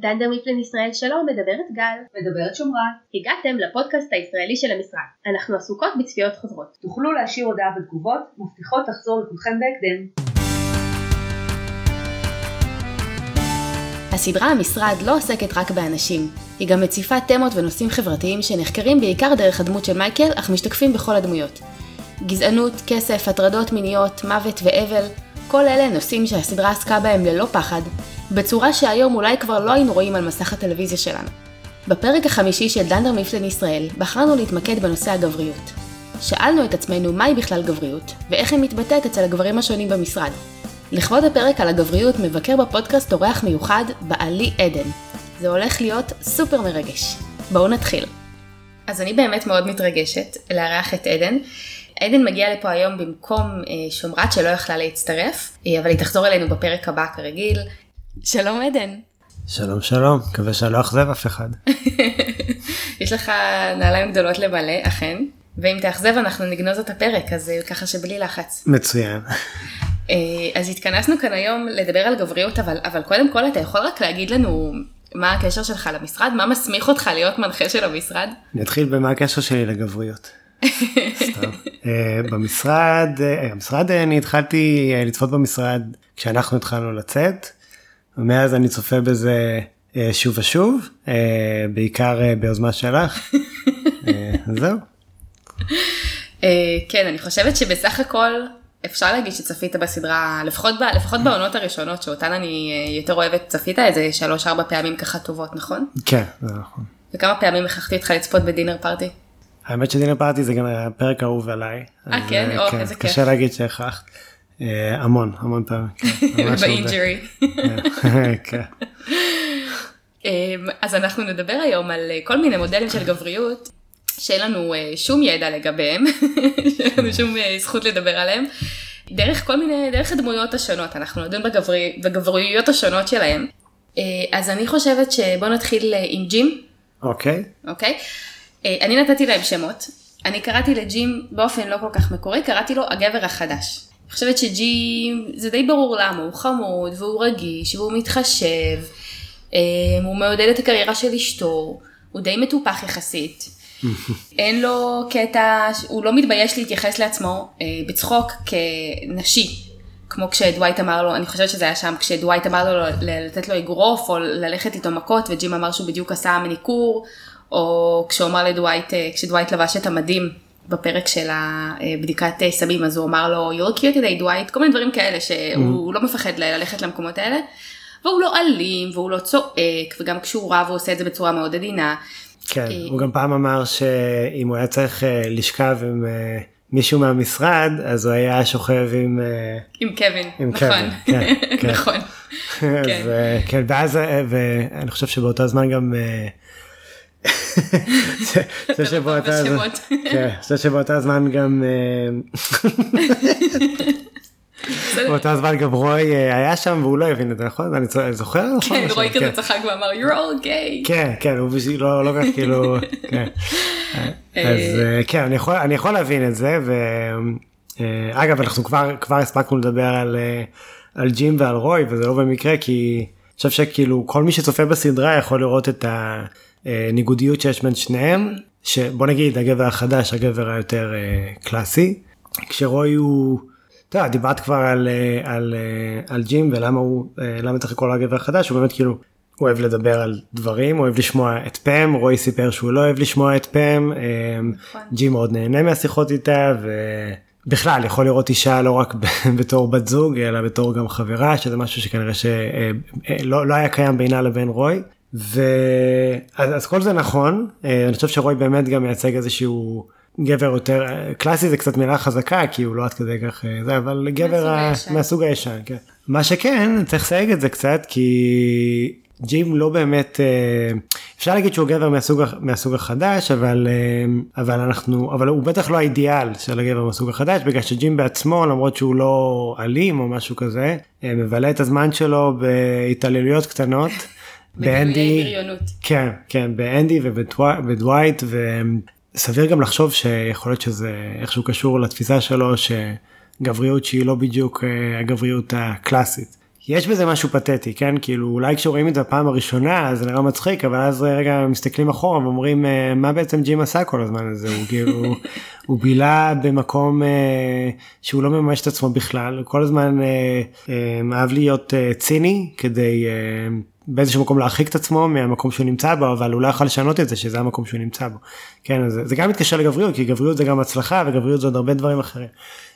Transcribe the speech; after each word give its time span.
דנדר 0.00 0.28
מפלן 0.30 0.58
ישראל 0.58 0.92
שלום, 0.92 1.26
מדברת 1.26 1.68
גל. 1.72 1.98
מדברת 2.20 2.54
שומרת. 2.54 2.96
הגעתם 3.14 3.58
לפודקאסט 3.58 4.12
הישראלי 4.12 4.56
של 4.56 4.70
המשרד. 4.70 5.08
אנחנו 5.26 5.56
עסוקות 5.56 5.92
בצפיות 5.98 6.36
חוזרות. 6.36 6.76
תוכלו 6.82 7.12
להשאיר 7.12 7.46
הודעה 7.46 7.70
בתגובות, 7.76 8.20
מבטיחות 8.38 8.84
לחזור 8.88 9.22
לכולכם 9.22 9.50
בהקדם. 9.60 10.24
הסדרה 14.12 14.46
המשרד 14.46 14.96
לא 15.06 15.16
עוסקת 15.16 15.56
רק 15.56 15.70
באנשים, 15.70 16.20
היא 16.58 16.68
גם 16.68 16.80
מציפה 16.80 17.20
תמות 17.20 17.52
ונושאים 17.56 17.90
חברתיים 17.90 18.42
שנחקרים 18.42 19.00
בעיקר 19.00 19.34
דרך 19.36 19.60
הדמות 19.60 19.84
של 19.84 19.98
מייקל, 19.98 20.30
אך 20.34 20.50
משתקפים 20.50 20.92
בכל 20.92 21.16
הדמויות. 21.16 21.60
גזענות, 22.26 22.72
כסף, 22.86 23.28
הטרדות 23.28 23.72
מיניות, 23.72 24.24
מוות 24.24 24.60
ואבל, 24.64 25.04
כל 25.48 25.66
אלה 25.66 25.88
נושאים 25.88 26.26
שהסדרה 26.26 26.70
עסקה 26.70 27.00
בהם 27.00 27.24
ללא 27.24 27.46
פחד, 27.52 27.80
בצורה 28.30 28.72
שהיום 28.72 29.14
אולי 29.14 29.38
כבר 29.38 29.64
לא 29.64 29.72
היינו 29.72 29.92
רואים 29.92 30.14
על 30.14 30.26
מסך 30.26 30.52
הטלוויזיה 30.52 30.98
שלנו. 30.98 31.28
בפרק 31.88 32.26
החמישי 32.26 32.68
של 32.68 32.82
דנדר 32.82 33.12
מיפלן 33.12 33.44
ישראל 33.44 33.88
בחרנו 33.98 34.36
להתמקד 34.36 34.82
בנושא 34.82 35.10
הגבריות. 35.10 35.72
שאלנו 36.20 36.64
את 36.64 36.74
עצמנו 36.74 37.12
מהי 37.12 37.34
בכלל 37.34 37.62
גבריות, 37.62 38.14
ואיך 38.30 38.52
היא 38.52 38.60
מתבטאת 38.60 39.06
אצל 39.06 39.24
הגברים 39.24 39.58
השונים 39.58 39.88
במשרד. 39.88 40.30
לכבוד 40.92 41.24
הפרק 41.24 41.60
על 41.60 41.68
הגבריות 41.68 42.18
מבקר 42.18 42.56
בפודקאסט 42.56 43.12
אורח 43.12 43.44
מיוחד, 43.44 43.84
בעלי 44.00 44.50
עדן. 44.58 44.90
זה 45.40 45.48
הולך 45.48 45.80
להיות 45.80 46.12
סופר 46.22 46.60
מרגש. 46.60 47.16
בואו 47.52 47.68
נתחיל. 47.68 48.04
אז 48.86 49.00
אני 49.00 49.12
באמת 49.12 49.46
מאוד 49.46 49.66
מתרגשת 49.66 50.36
לארח 50.50 50.94
את 50.94 51.06
עדן. 51.06 51.38
עדן 52.00 52.24
מגיע 52.24 52.54
לפה 52.54 52.70
היום 52.70 52.98
במקום 52.98 53.42
אה, 53.42 53.90
שומרת 53.90 54.32
שלא 54.32 54.48
יכלה 54.48 54.76
להצטרף, 54.76 55.58
אה, 55.66 55.80
אבל 55.80 55.90
היא 55.90 55.98
תחזור 55.98 56.26
אלינו 56.26 56.48
בפרק 56.48 56.88
הבא 56.88 57.06
כרגיל. 57.16 57.58
שלום 58.24 58.60
עדן. 58.60 58.90
שלום 59.46 59.80
שלום, 59.80 60.20
מקווה 60.30 60.54
שאני 60.54 60.72
לא 60.72 60.80
אכזב 60.80 61.10
אף 61.10 61.26
אחד. 61.26 61.48
יש 63.00 63.12
לך 63.12 63.32
נעליים 63.78 64.12
גדולות 64.12 64.38
למלא, 64.38 64.72
אכן. 64.82 65.24
ואם 65.58 65.78
תאכזב 65.82 66.14
אנחנו 66.16 66.44
נגנוז 66.44 66.78
את 66.78 66.90
הפרק, 66.90 67.32
אז 67.32 67.50
אה, 67.50 67.62
ככה 67.62 67.86
שבלי 67.86 68.18
לחץ. 68.18 68.64
מצוין. 68.66 69.20
אה, 70.10 70.16
אז 70.54 70.68
התכנסנו 70.68 71.18
כאן 71.20 71.32
היום 71.32 71.68
לדבר 71.68 71.98
על 71.98 72.16
גבריות, 72.16 72.58
אבל, 72.58 72.76
אבל 72.84 73.02
קודם 73.02 73.32
כל 73.32 73.46
אתה 73.46 73.60
יכול 73.60 73.80
רק 73.80 74.00
להגיד 74.00 74.30
לנו 74.30 74.72
מה 75.14 75.32
הקשר 75.32 75.62
שלך 75.62 75.90
למשרד? 75.94 76.32
מה 76.36 76.46
מסמיך 76.46 76.88
אותך 76.88 77.10
להיות 77.14 77.38
מנחה 77.38 77.68
של 77.68 77.84
המשרד? 77.84 78.28
אני 78.54 78.62
אתחיל 78.62 78.84
במה 78.84 79.10
הקשר 79.10 79.40
שלי 79.40 79.66
לגבריות. 79.66 80.30
אה, 81.86 82.20
במשרד, 82.30 83.10
המשרד 83.50 83.90
אני 83.90 84.18
התחלתי 84.18 84.92
לצפות 85.06 85.30
במשרד 85.30 85.82
כשאנחנו 86.16 86.56
התחלנו 86.56 86.92
לצאת. 86.92 87.57
ומאז 88.18 88.54
אני 88.54 88.68
צופה 88.68 89.00
בזה 89.00 89.60
אה, 89.96 90.08
שוב 90.12 90.38
ושוב, 90.38 90.88
אה, 91.08 91.14
בעיקר 91.74 92.22
אה, 92.22 92.34
ביוזמה 92.36 92.72
שלך. 92.72 93.30
זהו. 94.60 94.78
כן, 96.88 97.06
אני 97.06 97.18
חושבת 97.18 97.56
שבסך 97.56 98.00
הכל 98.00 98.30
אפשר 98.86 99.12
להגיד 99.12 99.32
שצפית 99.32 99.76
בסדרה, 99.76 100.42
לפחות, 100.44 100.74
לפחות 100.96 101.20
בעונות 101.24 101.54
הראשונות 101.54 102.02
שאותן 102.02 102.32
אני 102.32 102.72
יותר 102.98 103.14
אוהבת, 103.14 103.42
צפית 103.48 103.78
איזה 103.78 104.08
שלוש 104.12 104.46
ארבע 104.46 104.62
פעמים 104.62 104.96
ככה 104.96 105.18
טובות, 105.18 105.56
נכון? 105.56 105.86
כן, 106.06 106.24
זה 106.42 106.54
נכון. 106.54 106.84
וכמה 107.14 107.34
פעמים 107.40 107.64
הכרחתי 107.64 107.96
אותך 107.96 108.10
לצפות 108.10 108.42
בדינר 108.42 108.76
פארטי? 108.80 109.08
האמת 109.66 109.90
שדינר 109.90 110.14
פארטי 110.14 110.44
זה 110.44 110.54
גם 110.54 110.66
הפרק 110.66 111.22
אהוב 111.22 111.48
עליי. 111.48 111.84
אה 112.12 112.28
כן? 112.28 112.58
או, 112.58 112.70
כן, 112.70 112.80
איזה 112.80 112.94
כיף. 112.94 113.10
קשה 113.10 113.24
להגיד 113.24 113.52
שהכרחת. 113.52 114.04
אה, 114.60 114.94
המון 114.94 115.32
המון 115.38 115.64
פעמים. 115.64 115.88
באינג'רי. 116.60 117.18
כן. 118.44 118.62
אמ, 120.24 120.66
אז 120.82 120.94
אנחנו 120.94 121.24
נדבר 121.24 121.58
היום 121.62 121.90
על 121.90 122.10
אה, 122.10 122.18
כל 122.24 122.40
מיני 122.40 122.56
מודלים 122.56 122.90
של 122.90 123.04
גבריות 123.04 123.68
שאין 124.18 124.40
לנו 124.40 124.74
אה, 124.74 124.92
שום 124.96 125.22
ידע 125.22 125.50
לגביהם, 125.50 126.04
שאין 126.76 126.90
לנו 126.96 127.12
שום 127.12 127.34
זכות 127.58 127.84
לדבר 127.84 128.18
עליהם. 128.18 128.44
דרך 129.10 129.46
כל 129.46 129.56
מיני, 129.56 129.90
דרך 129.90 130.12
הדמויות 130.12 130.54
השונות, 130.54 130.96
אנחנו 130.96 131.24
נדון 131.24 131.42
בגברי, 131.42 131.98
בגברויות 132.02 132.68
השונות 132.68 133.08
שלהם. 133.08 133.46
אז 134.32 134.50
אני 134.50 134.66
חושבת 134.66 135.12
שבוא 135.12 135.48
נתחיל 135.48 135.94
עם 136.08 136.26
ג'ים. 136.26 136.62
אוקיי. 137.02 137.44
Okay. 137.44 137.68
אוקיי. 137.70 137.98
Okay. 137.98 138.66
אני 138.80 139.02
נתתי 139.02 139.26
להם 139.26 139.42
שמות. 139.42 139.84
אני 140.24 140.40
קראתי 140.40 140.74
לג'ים 140.74 141.26
באופן 141.30 141.68
לא 141.68 141.76
כל 141.80 141.88
כך 141.92 142.12
מקורי, 142.12 142.42
קראתי 142.42 142.74
לו 142.74 142.84
הגבר 142.90 143.24
החדש. 143.24 143.87
אני 144.08 144.14
חושבת 144.14 144.38
שג'י, 144.38 145.12
זה 145.34 145.50
די 145.50 145.62
ברור 145.62 145.96
למה, 146.00 146.22
הוא 146.22 146.32
חמוד 146.32 146.92
והוא 146.98 147.24
רגיש 147.24 147.74
והוא 147.74 147.92
מתחשב, 147.92 148.78
אה, 149.54 149.60
הוא 150.04 150.16
מעודד 150.16 150.48
את 150.48 150.58
הקריירה 150.58 150.94
של 150.94 151.14
אשתו, 151.14 151.80
הוא 152.12 152.20
די 152.20 152.36
מטופח 152.36 152.82
יחסית. 152.82 153.50
אין 154.38 154.62
לו 154.62 155.08
קטע, 155.10 155.70
הוא 155.88 156.04
לא 156.04 156.16
מתבייש 156.16 156.58
להתייחס 156.58 156.98
לעצמו 156.98 157.48
אה, 157.60 157.66
בצחוק 157.88 158.32
כנשי, 158.46 159.62
כמו 160.08 160.30
כשדווייט 160.30 160.80
אמר 160.80 161.02
לו, 161.02 161.16
אני 161.16 161.26
חושבת 161.26 161.48
שזה 161.48 161.64
היה 161.64 161.76
שם, 161.76 161.94
כשדווייט 162.00 162.46
אמר 162.46 162.72
לו 162.72 162.96
לתת 163.00 163.48
לו 163.48 163.58
אגרוף 163.58 164.08
או 164.08 164.18
ללכת 164.18 164.74
איתו 164.74 164.90
מכות 164.90 165.24
וג'ים 165.30 165.54
אמר 165.54 165.72
שהוא 165.72 165.86
בדיוק 165.86 166.12
עשה 166.12 166.38
מניקור, 166.38 167.06
או 167.52 168.06
כשהוא 168.08 168.28
אמר 168.28 168.44
לדווייט, 168.44 168.94
אה, 168.94 169.10
כשדווייט 169.14 169.52
לבש 169.52 169.76
את 169.76 169.86
המדים 169.86 170.30
בפרק 170.68 171.06
של 171.06 171.28
הבדיקת 171.30 172.34
סמים 172.50 172.84
אז 172.84 172.96
הוא 172.96 173.06
אמר 173.06 173.28
לו 173.28 173.52
you're 173.52 173.78
cute 173.78 173.80
today 173.80 174.20
dwight 174.20 174.52
כל 174.52 174.60
מיני 174.60 174.70
דברים 174.72 174.92
כאלה 174.92 175.20
שהוא 175.20 175.92
mm. 175.92 175.94
לא 175.94 176.00
מפחד 176.04 176.32
ללכת 176.38 176.82
למקומות 176.82 177.18
האלה. 177.18 177.36
והוא 178.04 178.20
לא 178.20 178.32
אלים 178.36 178.90
והוא 178.94 179.10
לא 179.10 179.18
צועק 179.18 179.94
וגם 180.00 180.20
כשהוא 180.20 180.54
רב 180.54 180.66
הוא 180.68 180.76
עושה 180.76 180.92
את 180.92 180.98
זה 180.98 181.04
בצורה 181.04 181.32
מאוד 181.32 181.54
עדינה. 181.54 181.96
כן, 182.48 182.66
אה, 182.70 182.76
הוא 182.90 182.98
גם 182.98 183.12
פעם 183.12 183.32
אמר 183.32 183.64
שאם 183.64 184.48
הוא 184.48 184.56
היה 184.56 184.66
צריך 184.66 185.04
אה, 185.04 185.22
לשכב 185.26 185.78
עם 185.82 186.06
אה, 186.06 186.38
מישהו 186.72 186.98
מהמשרד 187.00 187.72
אז 187.84 188.06
הוא 188.06 188.14
היה 188.14 188.46
שוכב 188.46 188.88
עם 188.92 189.20
עם 189.80 189.94
קווין 189.96 190.30
עם 190.38 190.48
נכון 190.48 190.68
קווין, 190.68 190.90
כן, 191.04 191.34
כן. 191.60 191.70
נכון. 191.72 192.00
כן. 192.60 193.02
כן, 193.48 193.64
ואז 193.68 193.98
ואני 194.28 194.90
חושב 194.90 195.06
שבאותו 195.06 195.46
זמן 195.46 195.70
גם 195.70 195.94
זה 200.48 200.58
שבאותה 200.58 201.00
זמן 201.00 201.30
גם 201.30 201.62
באותה 205.06 205.36
זמן 205.36 205.56
גם 205.56 205.72
רוי 205.72 206.14
אה, 206.14 206.36
היה 206.36 206.56
שם 206.56 206.78
והוא 206.82 206.98
לא 206.98 207.08
הבין 207.08 207.32
את 207.32 207.38
זה 207.38 207.44
נכון? 207.44 207.74
אני 207.74 208.12
זוכר 208.12 208.46
נכון? 208.56 208.76
כן 208.76 208.86
רוי 208.94 209.10
כזה 209.10 209.20
כן. 209.20 209.30
צחק 209.30 209.56
ואמר 209.68 209.90
you're 209.92 210.12
all 210.12 210.44
gay. 210.44 210.86
כן 210.88 211.12
כן 211.20 211.36
הוא 211.36 211.50
בשביל 211.50 211.80
לא 211.80 212.04
לא 212.04 212.12
כך 212.20 212.26
כאילו 212.34 212.76
כן. 213.10 213.26
אה. 214.36 214.42
אז 214.42 214.80
אה, 214.80 215.00
כן 215.06 215.32
אני 215.46 215.74
יכול 215.74 215.92
להבין 215.92 216.28
את 216.28 216.34
זה 216.34 216.58
ואגב 217.80 218.40
אנחנו 218.40 218.64
כבר 219.00 219.16
הספקנו 219.16 219.58
לדבר 219.58 220.04
על 220.94 221.10
ג'ים 221.10 221.36
ועל 221.38 221.56
רוי 221.56 221.84
וזה 221.88 222.06
לא 222.06 222.14
במקרה 222.14 222.56
כי 222.56 223.06
אני 223.06 223.36
חושב 223.36 223.50
שכאילו 223.50 224.06
כל 224.06 224.22
מי 224.22 224.32
שצופה 224.32 224.64
בסדרה 224.64 225.14
יכול 225.16 225.40
לראות 225.40 225.68
את 225.68 225.84
ה... 225.84 226.24
אה, 226.68 226.90
ניגודיות 226.92 227.40
שיש 227.40 227.62
בין 227.62 227.74
שניהם, 227.74 228.34
שבוא 228.62 229.06
נגיד 229.06 229.38
הגבר 229.38 229.64
החדש, 229.64 230.14
הגבר 230.14 230.50
היותר 230.50 230.92
אה, 230.94 231.32
קלאסי, 231.44 231.98
כשרוי 232.48 232.94
הוא, 232.94 233.40
אתה 233.88 233.98
יודע, 233.98 234.08
דיברת 234.08 234.40
כבר 234.40 234.54
על, 234.54 234.88
אה, 234.88 235.34
על, 235.34 235.54
על 236.08 236.22
ג'ים 236.22 236.50
ולמה 236.52 236.80
הוא, 236.80 237.06
למה 237.18 237.58
צריך 237.58 237.72
לקרוא 237.72 237.88
לו 237.88 237.94
הגבר 237.94 238.16
החדש, 238.16 238.48
הוא 238.48 238.60
באמת 238.60 238.72
כאילו, 238.72 238.98
הוא 239.36 239.48
אוהב 239.48 239.60
לדבר 239.60 240.00
על 240.00 240.20
דברים, 240.34 240.76
הוא 240.76 240.84
אוהב 240.84 240.98
לשמוע 240.98 241.36
את 241.46 241.56
פם, 241.56 241.92
רוי 242.00 242.16
סיפר 242.16 242.50
שהוא 242.50 242.72
לא 242.72 242.80
אוהב 242.80 242.98
לשמוע 242.98 243.36
את 243.36 243.46
פם, 243.46 243.92
נכון. 244.52 244.80
ג'ים 244.92 245.12
מאוד 245.12 245.32
נהנה 245.32 245.62
מהשיחות 245.62 246.10
איתה 246.10 246.54
ובכלל 247.46 247.84
יכול 247.84 248.04
לראות 248.04 248.28
אישה 248.28 248.62
לא 248.62 248.72
רק 248.72 248.94
בתור 249.38 249.68
בת 249.68 249.88
זוג 249.88 250.18
אלא 250.18 250.42
בתור 250.42 250.74
גם 250.74 250.88
חברה 250.88 251.36
שזה 251.36 251.56
משהו 251.56 251.82
שכנראה 251.82 252.14
שלא 252.14 253.46
לא 253.46 253.54
היה 253.54 253.68
קיים 253.68 253.98
בינה 253.98 254.22
לבין 254.22 254.48
רוי 254.48 254.82
ואז 255.14 256.54
אז 256.54 256.66
כל 256.66 256.82
זה 256.82 256.92
נכון 256.92 257.48
אה, 257.64 257.84
אני 257.84 257.94
חושב 257.94 258.08
שרוי 258.08 258.34
באמת 258.34 258.68
גם 258.68 258.82
מייצג 258.82 259.14
איזשהו 259.16 259.86
גבר 260.20 260.46
יותר 260.46 260.82
קלאסי 261.18 261.48
זה 261.48 261.56
קצת 261.56 261.76
מילה 261.76 261.98
חזקה 261.98 262.46
כי 262.46 262.62
הוא 262.62 262.76
לא 262.76 262.84
עד 262.84 262.94
כדי 262.94 263.18
כך 263.22 263.44
אה, 263.44 263.64
זה 263.64 263.76
אבל 263.76 264.08
גבר 264.10 264.72
מהסוג 264.90 265.22
הישן 265.22 265.58
כן. 265.64 265.76
מה 266.08 266.24
שכן 266.24 266.84
צריך 266.84 267.02
לסייג 267.02 267.30
את 267.30 267.40
זה 267.40 267.48
קצת 267.48 267.86
כי 267.88 268.92
ג'ים 269.22 269.56
לא 269.56 269.68
באמת 269.68 270.20
אה, 270.20 270.78
אפשר 271.18 271.34
להגיד 271.34 271.54
שהוא 271.54 271.68
גבר 271.68 271.88
מהסוג 271.88 272.22
מהסוג 272.40 272.74
החדש 272.74 273.30
אבל 273.30 273.68
אבל 274.36 274.60
אנחנו 274.60 275.14
אבל 275.14 275.28
הוא 275.28 275.42
בטח 275.42 275.70
לא 275.70 275.76
האידיאל 275.76 276.34
של 276.34 276.60
הגבר 276.60 276.84
מהסוג 276.84 277.08
החדש 277.08 277.42
בגלל 277.46 277.62
שג'ים 277.62 277.96
בעצמו 277.96 278.46
למרות 278.46 278.76
שהוא 278.76 278.94
לא 278.94 279.56
אלים 279.60 280.00
או 280.00 280.08
משהו 280.08 280.36
כזה 280.36 280.76
מבלה 281.02 281.50
את 281.50 281.60
הזמן 281.60 281.92
שלו 281.92 282.38
בהתעללויות 282.40 283.46
קטנות. 283.46 283.90
באנדי, 284.54 285.34
כן, 285.82 286.08
כן, 286.28 286.56
באנדי 286.56 287.00
ובדווייט, 287.02 288.22
וסביר 289.14 289.46
גם 289.46 289.60
לחשוב 289.60 289.92
שיכול 289.92 290.52
להיות 290.52 290.60
שזה 290.60 291.12
איכשהו 291.20 291.42
קשור 291.42 291.80
לתפיסה 291.80 292.20
שלו 292.20 292.54
שגבריות 292.56 293.84
שהיא 293.84 294.06
לא 294.06 294.14
בדיוק 294.14 294.64
אה, 294.64 294.98
הגבריות 294.98 295.54
הקלאסית. 295.56 296.36
יש 296.68 296.86
בזה 296.86 297.06
משהו 297.06 297.28
פתטי, 297.28 297.74
כן? 297.74 297.94
כאילו 298.02 298.28
אולי 298.28 298.56
כשרואים 298.56 298.88
את 298.88 298.94
זה 298.94 299.00
בפעם 299.00 299.26
הראשונה 299.26 299.94
זה 299.94 300.06
נראה 300.06 300.22
מצחיק, 300.22 300.64
אבל 300.64 300.78
אז 300.78 301.02
רגע 301.02 301.46
מסתכלים 301.48 301.88
אחורה 301.88 302.18
ואומרים 302.18 302.66
אה, 302.66 302.94
מה 302.94 303.12
בעצם 303.12 303.42
ג'ים 303.42 303.60
עשה 303.60 303.84
כל 303.84 304.02
הזמן 304.02 304.32
הזה, 304.32 304.48
הוא 304.56 304.66
כאילו, 304.68 305.14
הוא 305.66 305.80
בילה 305.80 306.34
במקום 306.42 307.02
אה, 307.02 307.70
שהוא 308.02 308.22
לא 308.22 308.30
מממש 308.30 308.60
את 308.60 308.66
עצמו 308.66 308.90
בכלל, 308.90 309.38
הוא 309.38 309.44
כל 309.44 309.62
הזמן 309.62 310.02
אה, 310.02 310.42
אה, 310.68 311.00
אהב 311.18 311.32
להיות 311.32 311.74
אה, 311.74 311.94
ציני 311.94 312.52
כדי 312.56 313.06
אה, 313.06 313.56
באיזשהו 313.86 314.22
מקום 314.22 314.38
להרחיק 314.38 314.68
את 314.68 314.74
עצמו 314.74 315.08
מהמקום 315.08 315.50
שהוא 315.50 315.66
נמצא 315.66 315.94
בו, 315.94 316.12
אבל 316.12 316.32
הוא 316.32 316.42
לא 316.42 316.48
יכול 316.48 316.66
לשנות 316.66 317.00
את 317.00 317.08
זה 317.08 317.16
שזה 317.16 317.40
המקום 317.40 317.64
שהוא 317.64 317.80
נמצא 317.80 318.08
בו. 318.08 318.18
כן, 318.64 318.84
אז 318.84 319.00
זה 319.04 319.16
גם 319.16 319.30
מתקשר 319.30 319.56
לגבריות, 319.56 319.94
כי 319.94 320.04
גבריות 320.04 320.36
זה 320.36 320.44
גם 320.44 320.60
הצלחה 320.60 321.04
וגבריות 321.06 321.40
זה 321.40 321.46
עוד 321.46 321.56
הרבה 321.56 321.74
דברים 321.74 321.98
אחרים. 321.98 322.28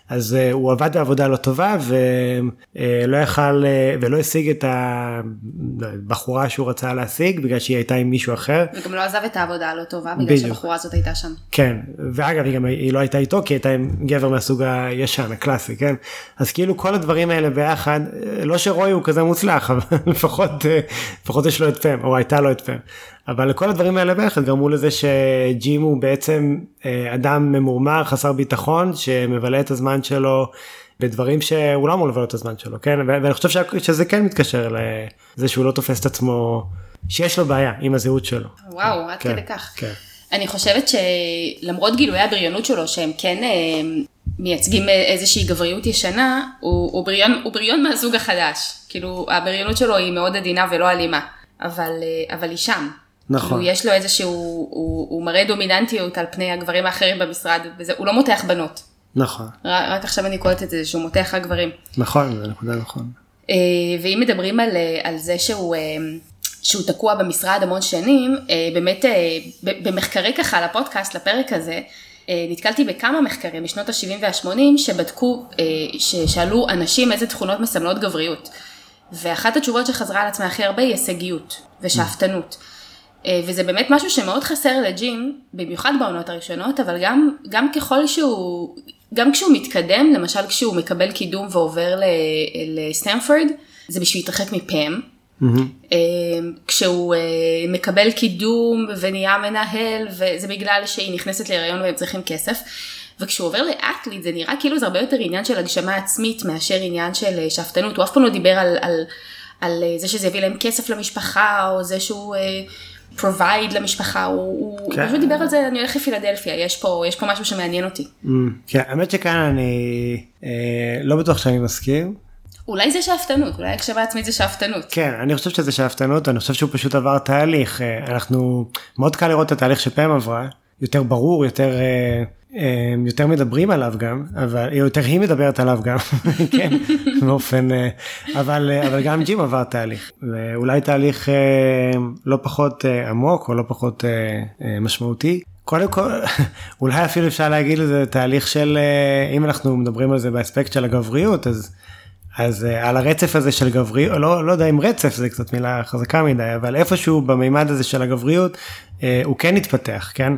אז 0.08 0.36
uh, 0.36 0.52
הוא 0.52 0.72
עבד 0.72 0.90
בעבודה 0.96 1.28
לא 1.28 1.36
טובה 1.36 1.76
ולא 1.80 3.16
uh, 3.16 3.22
יכל 3.22 3.62
uh, 3.62 3.98
ולא 4.00 4.18
השיג 4.18 4.50
את 4.50 4.64
הבחורה 4.68 6.48
שהוא 6.48 6.70
רצה 6.70 6.94
להשיג 6.94 7.40
בגלל 7.40 7.58
שהיא 7.58 7.76
הייתה 7.76 7.94
עם 7.94 8.10
מישהו 8.10 8.34
אחר. 8.34 8.64
וגם 8.74 8.94
לא 8.94 9.00
עזב 9.00 9.20
את 9.26 9.36
העבודה 9.36 9.70
הלא 9.70 9.84
טובה 9.84 10.14
בגלל 10.14 10.26
בדיוק. 10.26 10.40
שהבחורה 10.40 10.74
הזאת 10.74 10.92
הייתה 10.92 11.14
שם. 11.14 11.32
כן, 11.50 11.76
ואגב 12.12 12.44
היא 12.44 12.54
גם 12.54 12.64
היא 12.64 12.92
לא 12.92 12.98
הייתה 12.98 13.18
איתו 13.18 13.42
כי 13.44 13.54
הייתה 13.54 13.70
עם 13.70 13.90
גבר 14.06 14.28
מהסוג 14.28 14.62
הישן 14.62 15.32
הקלאסי, 15.32 15.76
כן? 15.76 15.94
אז 16.38 16.52
כאילו 16.52 16.76
כל 16.76 16.94
הדברים 16.94 17.30
האלה 17.30 17.50
ביחד, 17.50 18.00
לא 18.42 18.58
שרוי 18.58 18.90
הוא 18.90 19.02
כזה 19.04 19.22
מוצלח, 19.22 19.70
אבל 19.70 19.80
לפחות, 20.12 20.50
לפחות 21.24 21.46
יש 21.46 21.60
לו 21.60 21.68
את 21.68 21.82
פם, 21.82 21.98
או 22.04 22.16
הייתה 22.16 22.40
לו 22.40 22.50
את 22.50 22.60
פם. 22.60 22.76
אבל 23.28 23.52
כל 23.52 23.70
הדברים 23.70 23.96
האלה 23.96 24.14
ביחד 24.14 24.44
גרמו 24.44 24.68
לזה 24.68 24.88
שג'ים 24.90 25.82
הוא 25.82 26.00
בעצם 26.00 26.58
אה, 26.84 27.14
אדם 27.14 27.52
ממורמר 27.52 28.04
חסר 28.04 28.32
ביטחון 28.32 28.96
שמבלה 28.96 29.60
את 29.60 29.70
הזמן 29.70 30.02
שלו 30.02 30.50
בדברים 31.00 31.40
שהוא 31.40 31.88
לא 31.88 31.94
אמור 31.94 32.08
לבלות 32.08 32.28
את 32.28 32.34
הזמן 32.34 32.58
שלו 32.58 32.80
כן 32.80 32.98
ואני 33.06 33.34
חושב 33.34 33.62
שזה 33.78 34.04
כן 34.04 34.22
מתקשר 34.22 34.68
לזה 35.36 35.48
שהוא 35.48 35.64
לא 35.64 35.72
תופס 35.72 36.00
את 36.00 36.06
עצמו 36.06 36.66
שיש 37.08 37.38
לו 37.38 37.44
בעיה 37.44 37.72
עם 37.80 37.94
הזהות 37.94 38.24
שלו. 38.24 38.48
וואו 38.70 39.10
עד 39.10 39.18
כן, 39.18 39.32
כדי 39.32 39.46
כך. 39.46 39.72
כן. 39.76 39.92
אני 40.32 40.46
חושבת 40.46 40.88
שלמרות 40.88 41.96
גילויי 41.96 42.20
הבריונות 42.20 42.64
שלו 42.64 42.88
שהם 42.88 43.10
כן 43.18 43.36
אה, 43.42 43.50
מייצגים 44.38 44.88
איזושהי 44.88 45.44
גבריות 45.44 45.86
ישנה 45.86 46.50
הוא, 46.60 46.92
הוא, 46.92 47.04
בריון, 47.04 47.40
הוא 47.44 47.52
בריון 47.52 47.82
מהסוג 47.82 48.14
החדש 48.14 48.72
כאילו 48.88 49.26
הבריונות 49.30 49.76
שלו 49.76 49.96
היא 49.96 50.12
מאוד 50.12 50.36
עדינה 50.36 50.66
ולא 50.70 50.90
אלימה 50.90 51.20
אבל, 51.60 51.92
אה, 52.02 52.34
אבל 52.36 52.48
היא 52.48 52.56
שם. 52.56 52.88
נכון. 53.30 53.48
כאילו 53.48 53.62
יש 53.62 53.86
לו 53.86 53.92
איזשהו, 53.92 54.30
הוא, 54.70 55.06
הוא 55.10 55.24
מראה 55.24 55.44
דומיננטיות 55.44 56.18
על 56.18 56.26
פני 56.32 56.50
הגברים 56.50 56.86
האחרים 56.86 57.18
במשרד, 57.18 57.60
וזה, 57.78 57.92
הוא 57.96 58.06
לא 58.06 58.12
מותח 58.12 58.44
בנות. 58.46 58.82
נכון. 59.16 59.46
רק, 59.64 59.84
רק 59.88 60.04
עכשיו 60.04 60.26
אני 60.26 60.38
קולטת 60.38 60.62
את 60.62 60.70
זה 60.70 60.84
שהוא 60.84 61.02
מותח 61.02 61.30
רק 61.34 61.42
גברים. 61.42 61.70
נכון, 61.96 62.36
זה 62.42 62.48
נקודה 62.48 62.76
נכון. 62.76 63.10
אה, 63.50 63.56
ואם 64.02 64.18
מדברים 64.20 64.60
על, 64.60 64.76
אה, 64.76 65.00
על 65.02 65.18
זה 65.18 65.38
שהוא, 65.38 65.74
אה, 65.74 65.80
שהוא 66.62 66.82
תקוע 66.86 67.14
במשרד 67.14 67.62
המון 67.62 67.82
שנים, 67.82 68.36
באמת 68.74 69.04
במחקרי 69.62 70.32
ככה 70.38 70.66
לפודקאסט, 70.66 71.14
לפרק 71.14 71.52
הזה, 71.52 71.80
נתקלתי 72.50 72.84
בכמה 72.84 73.20
מחקרים 73.20 73.64
משנות 73.64 73.88
ה-70 73.88 74.18
וה-80 74.20 74.58
שבדקו, 74.76 75.46
ששאלו 75.98 76.68
אנשים 76.68 77.12
איזה 77.12 77.26
תכונות 77.26 77.60
מסמלות 77.60 78.00
גבריות. 78.00 78.50
ואחת 79.12 79.56
התשובות 79.56 79.86
שחזרה 79.86 80.20
על 80.20 80.28
עצמה 80.28 80.46
הכי 80.46 80.64
הרבה 80.64 80.82
היא 80.82 80.90
הישגיות 80.90 81.60
ושאפתנות. 81.80 82.56
Mm. 82.60 82.64
אה, 83.26 83.40
וזה 83.46 83.64
באמת 83.64 83.86
משהו 83.90 84.10
שמאוד 84.10 84.44
חסר 84.44 84.80
לג'ים, 84.80 85.40
במיוחד 85.54 85.92
בעונות 86.00 86.28
הראשונות, 86.28 86.80
אבל 86.80 86.98
גם, 87.02 87.36
גם 87.48 87.72
ככל 87.72 88.06
שהוא, 88.06 88.76
גם 89.14 89.32
כשהוא 89.32 89.52
מתקדם, 89.52 90.12
למשל 90.14 90.46
כשהוא 90.48 90.76
מקבל 90.76 91.12
קידום 91.12 91.46
ועובר 91.50 92.00
לסטנפורד, 92.66 93.46
זה 93.88 94.00
בשביל 94.00 94.22
להתרחק 94.22 94.52
מפם. 94.52 95.00
Mm-hmm. 95.42 95.94
כשהוא 96.66 97.14
אה, 97.14 97.20
מקבל 97.68 98.10
קידום 98.10 98.86
ונהיה 99.00 99.38
מנהל, 99.38 100.06
וזה 100.08 100.48
בגלל 100.48 100.82
שהיא 100.86 101.14
נכנסת 101.14 101.48
להיריון 101.48 101.80
והם 101.80 101.94
צריכים 101.94 102.20
כסף. 102.26 102.58
וכשהוא 103.20 103.48
עובר 103.48 103.62
לאטליט 103.62 104.22
זה 104.22 104.32
נראה 104.32 104.54
כאילו 104.60 104.78
זה 104.78 104.86
הרבה 104.86 105.00
יותר 105.00 105.16
עניין 105.20 105.44
של 105.44 105.58
הגשמה 105.58 105.94
עצמית 105.94 106.44
מאשר 106.44 106.74
עניין 106.82 107.14
של 107.14 107.48
שאפתנות, 107.48 107.96
הוא 107.96 108.04
אף 108.04 108.12
פעם 108.12 108.22
לא 108.22 108.28
דיבר 108.28 108.50
על, 108.50 108.76
על, 108.80 109.04
על 109.60 109.84
זה 109.96 110.08
שזה 110.08 110.26
יביא 110.26 110.40
להם 110.40 110.56
כסף 110.60 110.90
למשפחה, 110.90 111.70
או 111.70 111.84
זה 111.84 112.00
שהוא 112.00 112.36
provide 113.18 113.74
למשפחה, 113.74 114.24
הוא, 114.24 114.78
כן. 114.92 115.00
הוא 115.00 115.08
פשוט 115.08 115.20
דיבר 115.20 115.34
על 115.34 115.48
זה, 115.48 115.68
אני 115.68 115.78
הולך 115.78 115.96
לפילדלפיה, 115.96 116.54
יש 116.54 116.76
פה, 116.76 117.04
יש 117.08 117.16
פה 117.16 117.26
משהו 117.26 117.44
שמעניין 117.44 117.84
אותי. 117.84 118.06
Mm, 118.24 118.28
כן, 118.66 118.82
האמת 118.88 119.10
שכאן 119.10 119.36
אני 119.36 120.24
אה, 120.44 121.00
לא 121.02 121.16
בטוח 121.16 121.38
שאני 121.38 121.58
מסכים. 121.58 122.14
אולי 122.68 122.90
זה 122.90 123.02
שאפתנות, 123.02 123.58
אולי 123.58 123.70
הקשבה 123.70 124.02
עצמית 124.02 124.24
זה 124.24 124.32
שאפתנות. 124.32 124.84
כן, 124.90 125.14
אני 125.22 125.36
חושב 125.36 125.50
שזה 125.50 125.72
שאפתנות, 125.72 126.28
אני 126.28 126.38
חושב 126.38 126.54
שהוא 126.54 126.70
פשוט 126.72 126.94
עבר 126.94 127.18
תהליך, 127.18 127.82
אה, 127.82 127.98
אנחנו, 128.08 128.68
מאוד 128.98 129.16
קל 129.16 129.28
לראות 129.28 129.46
את 129.46 129.52
התהליך 129.52 129.80
שפעם 129.80 130.12
עברה, 130.12 130.48
יותר 130.82 131.02
ברור, 131.02 131.44
יותר... 131.44 131.70
אה, 131.70 132.24
יותר 133.06 133.26
מדברים 133.26 133.70
עליו 133.70 133.94
גם, 133.96 134.24
אבל 134.36 134.72
יותר 134.72 135.00
היא 135.00 135.20
מדברת 135.20 135.60
עליו 135.60 135.80
גם, 135.82 135.96
כן, 136.56 136.70
באופן, 137.20 137.72
אה, 137.72 137.88
אבל, 138.34 138.70
אה, 138.70 138.88
אבל 138.88 139.02
גם 139.02 139.22
ג'ים 139.22 139.40
עבר 139.40 139.64
תהליך, 139.64 140.10
ואולי 140.32 140.80
תהליך 140.80 141.28
אה, 141.28 141.90
לא 142.26 142.38
פחות 142.42 142.84
עמוק 143.08 143.48
או 143.48 143.54
לא 143.54 143.64
פחות 143.68 144.04
משמעותי. 144.80 145.40
קודם 145.64 145.88
כל, 145.88 146.10
אולי 146.80 147.04
אפילו 147.04 147.26
אפשר 147.26 147.48
להגיד 147.48 147.78
לזה 147.78 148.06
תהליך 148.06 148.48
של, 148.48 148.78
אם 149.36 149.44
אנחנו 149.44 149.76
מדברים 149.76 150.12
על 150.12 150.18
זה 150.18 150.30
באספקט 150.30 150.72
של 150.72 150.84
הגבריות, 150.84 151.46
אז, 151.46 151.74
אז 152.38 152.64
על 152.64 152.96
הרצף 152.96 153.36
הזה 153.36 153.52
של 153.52 153.70
גבריות, 153.70 154.18
לא, 154.20 154.46
לא 154.46 154.52
יודע 154.52 154.66
אם 154.66 154.80
רצף 154.80 155.14
זה 155.14 155.28
קצת 155.28 155.52
מילה 155.52 155.84
חזקה 155.84 156.22
מדי, 156.22 156.54
אבל 156.56 156.76
איפשהו 156.76 157.22
במימד 157.22 157.70
הזה 157.70 157.84
של 157.84 158.02
הגבריות, 158.02 158.58
הוא 159.24 159.36
כן 159.38 159.56
התפתח, 159.56 160.12
כן? 160.14 160.32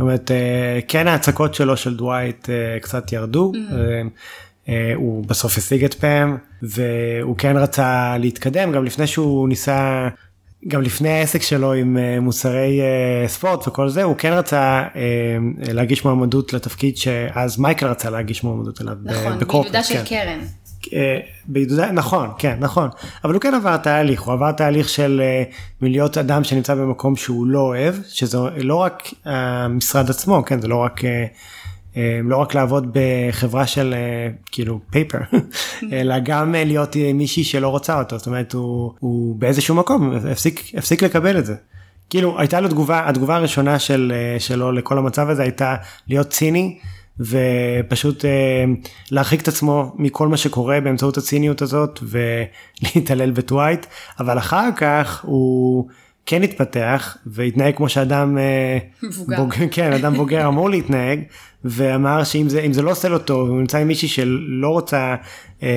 זאת 0.00 0.02
אומרת, 0.02 0.30
אה, 0.30 0.80
כן 0.88 1.08
ההצקות 1.08 1.54
שלו 1.54 1.76
של 1.76 1.96
דווייט 1.96 2.50
אה, 2.50 2.80
קצת 2.80 3.12
ירדו. 3.12 3.52
Mm-hmm. 3.54 4.68
אה, 4.68 4.92
הוא 4.94 5.24
בסוף 5.26 5.58
השיג 5.58 5.84
את 5.84 5.94
פאם 5.94 6.36
והוא 6.62 7.36
כן 7.38 7.56
רצה 7.56 8.16
להתקדם 8.18 8.72
גם 8.72 8.84
לפני 8.84 9.06
שהוא 9.06 9.48
ניסה 9.48 10.08
גם 10.68 10.82
לפני 10.82 11.08
העסק 11.08 11.42
שלו 11.42 11.72
עם 11.72 11.98
מוצרי 12.20 12.80
ספורט 13.26 13.68
וכל 13.68 13.88
זה 13.88 14.02
הוא 14.02 14.16
כן 14.16 14.32
רצה 14.32 14.82
להגיש 15.58 16.04
מועמדות 16.04 16.52
לתפקיד 16.52 16.96
שאז 16.96 17.58
מייקל 17.58 17.86
רצה 17.86 18.10
להגיש 18.10 18.44
מועמדות 18.44 18.80
אליו. 18.80 18.96
נכון, 19.04 19.38
בעידודה 19.38 19.82
של 19.82 19.94
כן. 19.94 20.04
קרן. 20.04 20.40
אה, 20.92 21.18
בעידודה, 21.46 21.92
נכון, 21.92 22.28
כן, 22.38 22.56
נכון, 22.60 22.88
אבל 23.24 23.34
הוא 23.34 23.40
כן 23.40 23.54
עבר 23.54 23.76
תהליך, 23.76 24.22
הוא 24.22 24.32
עבר 24.32 24.52
תהליך 24.52 24.88
של 24.88 25.20
אה, 25.24 25.42
מלהיות 25.82 26.18
אדם 26.18 26.44
שנמצא 26.44 26.74
במקום 26.74 27.16
שהוא 27.16 27.46
לא 27.46 27.60
אוהב, 27.60 27.94
שזה 28.08 28.38
לא 28.56 28.74
רק 28.74 29.08
המשרד 29.24 30.10
עצמו, 30.10 30.44
כן, 30.46 30.60
זה 30.60 30.68
לא 30.68 30.76
רק, 30.76 31.04
אה, 31.04 32.20
לא 32.24 32.36
רק 32.36 32.54
לעבוד 32.54 32.86
בחברה 32.92 33.66
של 33.66 33.94
כאילו 34.52 34.80
פייפר, 34.90 35.18
אלא 35.92 36.14
גם 36.18 36.54
להיות 36.54 36.96
מישהי 37.14 37.44
שלא 37.44 37.68
רוצה 37.68 37.98
אותו, 37.98 38.18
זאת 38.18 38.26
אומרת 38.26 38.52
הוא, 38.52 38.92
הוא 39.00 39.36
באיזשהו 39.36 39.74
מקום 39.74 40.12
הפסיק, 40.30 40.62
הפסיק 40.74 41.02
לקבל 41.02 41.38
את 41.38 41.46
זה. 41.46 41.54
כאילו 42.10 42.40
הייתה 42.40 42.60
לו 42.60 42.68
תגובה, 42.68 43.08
התגובה 43.08 43.36
הראשונה 43.36 43.78
של, 43.78 44.12
שלו 44.38 44.72
לכל 44.72 44.98
המצב 44.98 45.30
הזה 45.30 45.42
הייתה 45.42 45.76
להיות 46.08 46.28
ציני. 46.28 46.78
ופשוט 47.20 48.24
אה, 48.24 48.64
להרחיק 49.10 49.42
את 49.42 49.48
עצמו 49.48 49.92
מכל 49.98 50.28
מה 50.28 50.36
שקורה 50.36 50.80
באמצעות 50.80 51.16
הציניות 51.16 51.62
הזאת 51.62 52.00
ולהתעלל 52.02 53.30
בטווייט 53.30 53.86
אבל 54.20 54.38
אחר 54.38 54.68
כך 54.76 55.24
הוא 55.24 55.88
כן 56.26 56.42
התפתח 56.42 57.16
והתנהג 57.26 57.76
כמו 57.76 57.88
שאדם 57.88 58.38
אה, 58.38 58.78
מבוגר 59.02 59.36
בוג, 59.36 59.54
כן 59.70 59.92
אדם 59.92 60.14
בוגר 60.14 60.48
אמור 60.48 60.70
להתנהג 60.70 61.20
ואמר 61.64 62.24
שאם 62.24 62.48
זה 62.48 62.66
זה 62.70 62.82
לא 62.82 62.90
עושה 62.90 63.08
לו 63.08 63.18
טוב 63.18 63.48
הוא 63.48 63.60
נמצא 63.60 63.78
עם 63.78 63.88
מישהי 63.88 64.08
שלא 64.08 64.68
רוצה 64.68 65.14
אה, 65.62 65.68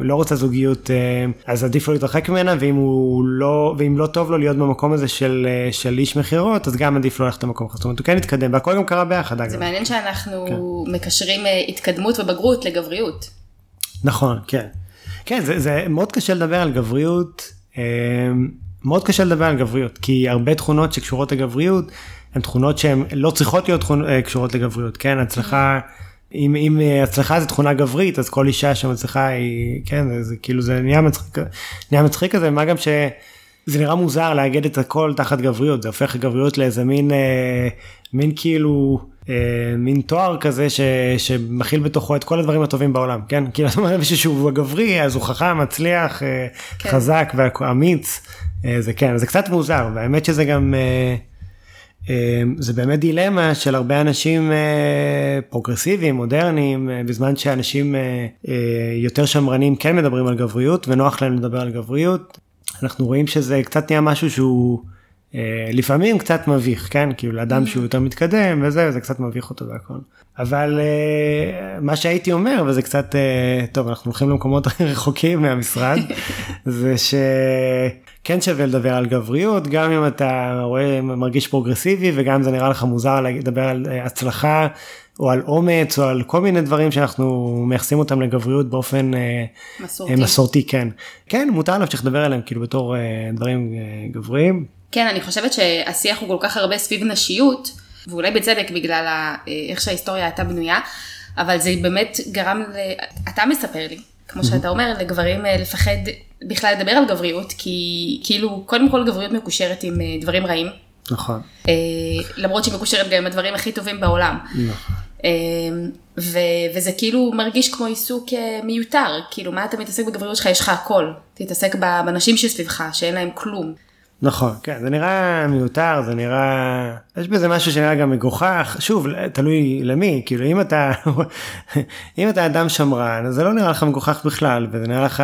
לא 0.00 0.14
רוצה 0.14 0.34
זוגיות 0.34 0.90
אה, 0.90 1.26
אז 1.46 1.64
עדיף 1.64 1.88
לו 1.88 1.94
להתרחק 1.94 2.28
ממנה 2.28 2.54
ואם 2.60 2.76
לא 3.24 3.74
ואם 3.78 3.98
לא 3.98 4.06
טוב 4.06 4.30
לו 4.30 4.38
להיות 4.38 4.56
במקום 4.56 4.92
הזה 4.92 5.08
של 5.08 5.46
אה, 5.48 5.72
של 5.72 5.98
איש 5.98 6.16
מכירות 6.16 6.68
אז 6.68 6.76
גם 6.76 6.96
עדיף 6.96 7.20
לו 7.20 7.26
ללכת 7.26 7.42
למקום 7.44 7.66
אחר. 7.66 7.76
זאת 7.76 7.84
אומרת 7.84 7.98
הוא 7.98 8.04
כן 8.04 8.16
התקדם 8.16 8.52
והכל 8.52 8.76
גם 8.76 8.84
קרה 8.84 9.04
ביחד 9.04 9.40
אגב. 9.40 9.50
זה 9.50 9.58
מעניין 9.58 9.84
שאנחנו 9.84 10.44
כן. 10.46 10.92
מקשרים 10.92 11.40
התקדמות 11.68 12.20
ובגרות 12.20 12.64
לגבריות. 12.64 13.30
נכון 14.04 14.38
כן. 14.46 14.66
כן 15.24 15.40
זה, 15.40 15.58
זה 15.58 15.84
מאוד 15.88 16.12
קשה 16.12 16.34
לדבר 16.34 16.60
על 16.60 16.72
גבריות. 16.72 17.52
מאוד 18.84 19.06
קשה 19.06 19.24
לדבר 19.24 19.44
על 19.44 19.56
גבריות 19.56 19.98
כי 19.98 20.28
הרבה 20.28 20.54
תכונות 20.54 20.92
שקשורות 20.92 21.32
לגבריות 21.32 21.84
הן 22.34 22.42
תכונות 22.42 22.78
שהן 22.78 23.04
לא 23.12 23.30
צריכות 23.30 23.68
להיות 23.68 23.80
תכונות, 23.80 24.08
קשורות 24.24 24.54
לגבריות 24.54 24.96
כן? 24.96 25.18
הצלחה 25.18 25.80
אם, 26.34 26.56
אם 26.56 26.80
הצלחה 27.02 27.40
זה 27.40 27.46
תכונה 27.46 27.74
גברית 27.74 28.18
אז 28.18 28.28
כל 28.28 28.46
אישה 28.46 28.74
שמצליחה 28.74 29.26
היא 29.26 29.82
כן 29.86 30.08
זה, 30.08 30.22
זה 30.22 30.36
כאילו 30.36 30.62
זה 30.62 30.80
נהיה 30.80 31.00
מצחיק 31.00 31.38
נהיה 31.92 32.02
מצחיק 32.02 32.32
כזה 32.32 32.50
מה 32.50 32.64
גם 32.64 32.76
ש... 32.76 32.88
זה 33.66 33.78
נראה 33.78 33.94
מוזר 33.94 34.34
לאגד 34.34 34.64
את 34.64 34.78
הכל 34.78 35.12
תחת 35.16 35.40
גבריות 35.40 35.82
זה 35.82 35.88
הופך 35.88 36.16
גבריות 36.16 36.58
לאיזה 36.58 36.84
מין 36.84 37.10
אה, 37.10 37.68
מין 38.12 38.32
כאילו 38.36 39.00
אה, 39.28 39.34
מין 39.78 40.00
תואר 40.00 40.36
כזה 40.40 40.70
ש, 40.70 40.80
שמכיל 41.18 41.80
בתוכו 41.80 42.16
את 42.16 42.24
כל 42.24 42.38
הדברים 42.38 42.62
הטובים 42.62 42.92
בעולם 42.92 43.20
כן? 43.28 43.44
כאילו 43.54 43.68
אתה 43.68 43.80
אומר 43.80 43.98
מישהו 43.98 44.16
שהוא 44.16 44.50
גברי 44.50 45.02
אז 45.02 45.14
הוא 45.14 45.22
חכם 45.22 45.58
מצליח 45.58 46.22
אה, 46.22 46.46
כן. 46.78 46.90
חזק 46.90 47.32
ואמיץ 47.34 48.20
אה, 48.26 48.41
זה 48.80 48.92
כן 48.92 49.16
זה 49.16 49.26
קצת 49.26 49.48
מוזר 49.48 49.88
והאמת 49.94 50.24
שזה 50.24 50.44
גם. 50.44 50.74
אה, 50.74 51.16
אה, 52.10 52.42
זה 52.58 52.72
באמת 52.72 53.00
דילמה 53.00 53.54
של 53.54 53.74
הרבה 53.74 54.00
אנשים 54.00 54.52
אה, 54.52 55.38
פרוגרסיביים, 55.50 56.14
מודרניים, 56.14 56.90
אה, 56.90 57.02
בזמן 57.06 57.36
שאנשים 57.36 57.94
אה, 57.94 58.26
אה, 58.48 58.54
יותר 58.96 59.26
שמרנים 59.26 59.76
כן 59.76 59.96
מדברים 59.96 60.26
על 60.26 60.34
גבריות 60.36 60.88
ונוח 60.88 61.22
להם 61.22 61.36
לדבר 61.36 61.60
על 61.60 61.70
גבריות. 61.70 62.38
אנחנו 62.82 63.06
רואים 63.06 63.26
שזה 63.26 63.62
קצת 63.64 63.90
נהיה 63.90 64.00
משהו 64.00 64.30
שהוא 64.30 64.80
אה, 65.34 65.68
לפעמים 65.72 66.18
קצת 66.18 66.48
מביך, 66.48 66.88
כן? 66.90 67.08
כאילו 67.16 67.32
לאדם 67.32 67.66
שהוא 67.66 67.82
יותר 67.82 68.00
מתקדם 68.00 68.62
וזה, 68.62 68.90
זה 68.92 69.00
קצת 69.00 69.20
מביך 69.20 69.50
אותו 69.50 69.68
והכל. 69.68 69.98
אבל 70.38 70.80
אה, 70.80 71.80
מה 71.80 71.96
שהייתי 71.96 72.32
אומר, 72.32 72.64
וזה 72.66 72.82
קצת, 72.82 73.14
אה, 73.14 73.66
טוב, 73.72 73.88
אנחנו 73.88 74.10
הולכים 74.10 74.30
למקומות 74.30 74.66
רחוקים 74.80 75.42
מהמשרד, 75.42 75.98
זה 76.64 76.94
שכן 78.24 78.40
שווה 78.40 78.66
לדבר 78.66 78.94
על 78.94 79.06
גבריות, 79.06 79.66
גם 79.68 79.92
אם 79.92 80.06
אתה 80.06 80.60
רואה, 80.62 81.00
מרגיש 81.00 81.46
פרוגרסיבי, 81.48 82.12
וגם 82.14 82.34
אם 82.34 82.42
זה 82.42 82.50
נראה 82.50 82.68
לך 82.68 82.82
מוזר 82.82 83.20
לדבר 83.20 83.68
על 83.68 83.86
אה, 83.90 84.04
הצלחה, 84.04 84.66
או 85.20 85.30
על 85.30 85.42
אומץ, 85.46 85.98
או 85.98 86.04
על 86.04 86.22
כל 86.22 86.40
מיני 86.40 86.60
דברים 86.60 86.92
שאנחנו 86.92 87.56
מייחסים 87.68 87.98
אותם 87.98 88.22
לגבריות 88.22 88.70
באופן 88.70 89.14
אה, 89.14 89.44
מסורתי. 89.80 90.12
אה, 90.14 90.18
מסורתי, 90.18 90.66
כן. 90.66 90.88
כן, 91.28 91.48
מותר 91.52 91.78
להמשיך 91.78 92.00
לדבר 92.04 92.24
עליהם 92.24 92.40
כאילו 92.46 92.60
בתור 92.60 92.94
דברים 93.34 93.72
גבריים. 94.10 94.64
כן, 94.92 95.06
אני 95.06 95.20
חושבת 95.20 95.52
שהשיח 95.52 96.18
הוא 96.20 96.28
כל 96.28 96.46
כך 96.48 96.56
הרבה 96.56 96.78
סביב 96.78 97.04
נשיות, 97.04 97.70
ואולי 98.08 98.30
בצדק 98.30 98.70
בגלל 98.74 99.06
ה- 99.06 99.36
איך 99.70 99.80
שההיסטוריה 99.80 100.24
הייתה 100.24 100.44
בנויה, 100.44 100.80
אבל 101.38 101.58
זה 101.58 101.70
באמת 101.82 102.18
גרם 102.32 102.60
ל... 102.60 102.76
אתה 103.28 103.42
מספר 103.48 103.86
לי, 103.90 103.98
כמו 104.28 104.44
שאתה 104.44 104.68
אומר, 104.68 104.94
לגברים 105.00 105.40
לפחד 105.60 105.96
בכלל 106.46 106.74
לדבר 106.78 106.90
על 106.90 107.04
גבריות, 107.06 107.52
כי 107.58 108.20
כאילו, 108.24 108.62
קודם 108.66 108.90
כל 108.90 109.04
גבריות 109.06 109.32
מקושרת 109.32 109.82
עם 109.82 110.00
אה, 110.00 110.06
דברים 110.20 110.46
רעים, 110.46 110.66
נכון. 111.10 111.40
אה, 111.68 111.74
למרות 112.36 112.64
שהיא 112.64 112.74
מקושרת 112.74 113.10
גם 113.10 113.18
עם 113.18 113.26
הדברים 113.26 113.54
הכי 113.54 113.72
טובים 113.72 114.00
בעולם. 114.00 114.38
נכון. 114.54 114.96
אה, 115.24 115.30
ו- 116.18 116.68
וזה 116.74 116.92
כאילו 116.98 117.32
מרגיש 117.34 117.74
כמו 117.74 117.86
עיסוק 117.86 118.26
מיותר, 118.64 119.20
כאילו 119.30 119.52
מה 119.52 119.64
אתה 119.64 119.76
מתעסק 119.76 120.06
בגבריות 120.06 120.36
שלך, 120.36 120.46
יש 120.46 120.60
לך 120.60 120.68
הכל, 120.68 121.12
תתעסק 121.34 121.74
באנשים 121.74 122.36
שסביבך, 122.36 122.84
שאין 122.92 123.14
להם 123.14 123.30
כלום. 123.34 123.74
נכון, 124.22 124.52
כן, 124.62 124.78
זה 124.80 124.90
נראה 124.90 125.46
מיותר, 125.46 126.02
זה 126.06 126.14
נראה, 126.14 126.96
יש 127.16 127.28
בזה 127.28 127.48
משהו 127.48 127.72
שנראה 127.72 127.94
גם 127.94 128.10
מגוחך, 128.10 128.76
שוב, 128.78 129.06
תלוי 129.32 129.80
למי, 129.82 130.22
כאילו 130.26 130.44
אם 130.44 130.60
אתה, 130.60 130.92
אם 132.18 132.28
אתה 132.28 132.46
אדם 132.46 132.68
שמרן, 132.68 133.26
אז 133.26 133.34
זה 133.34 133.44
לא 133.44 133.52
נראה 133.52 133.70
לך 133.70 133.82
מגוחך 133.82 134.26
בכלל, 134.26 134.66
וזה 134.72 134.86
נראה 134.88 135.04
לך 135.04 135.22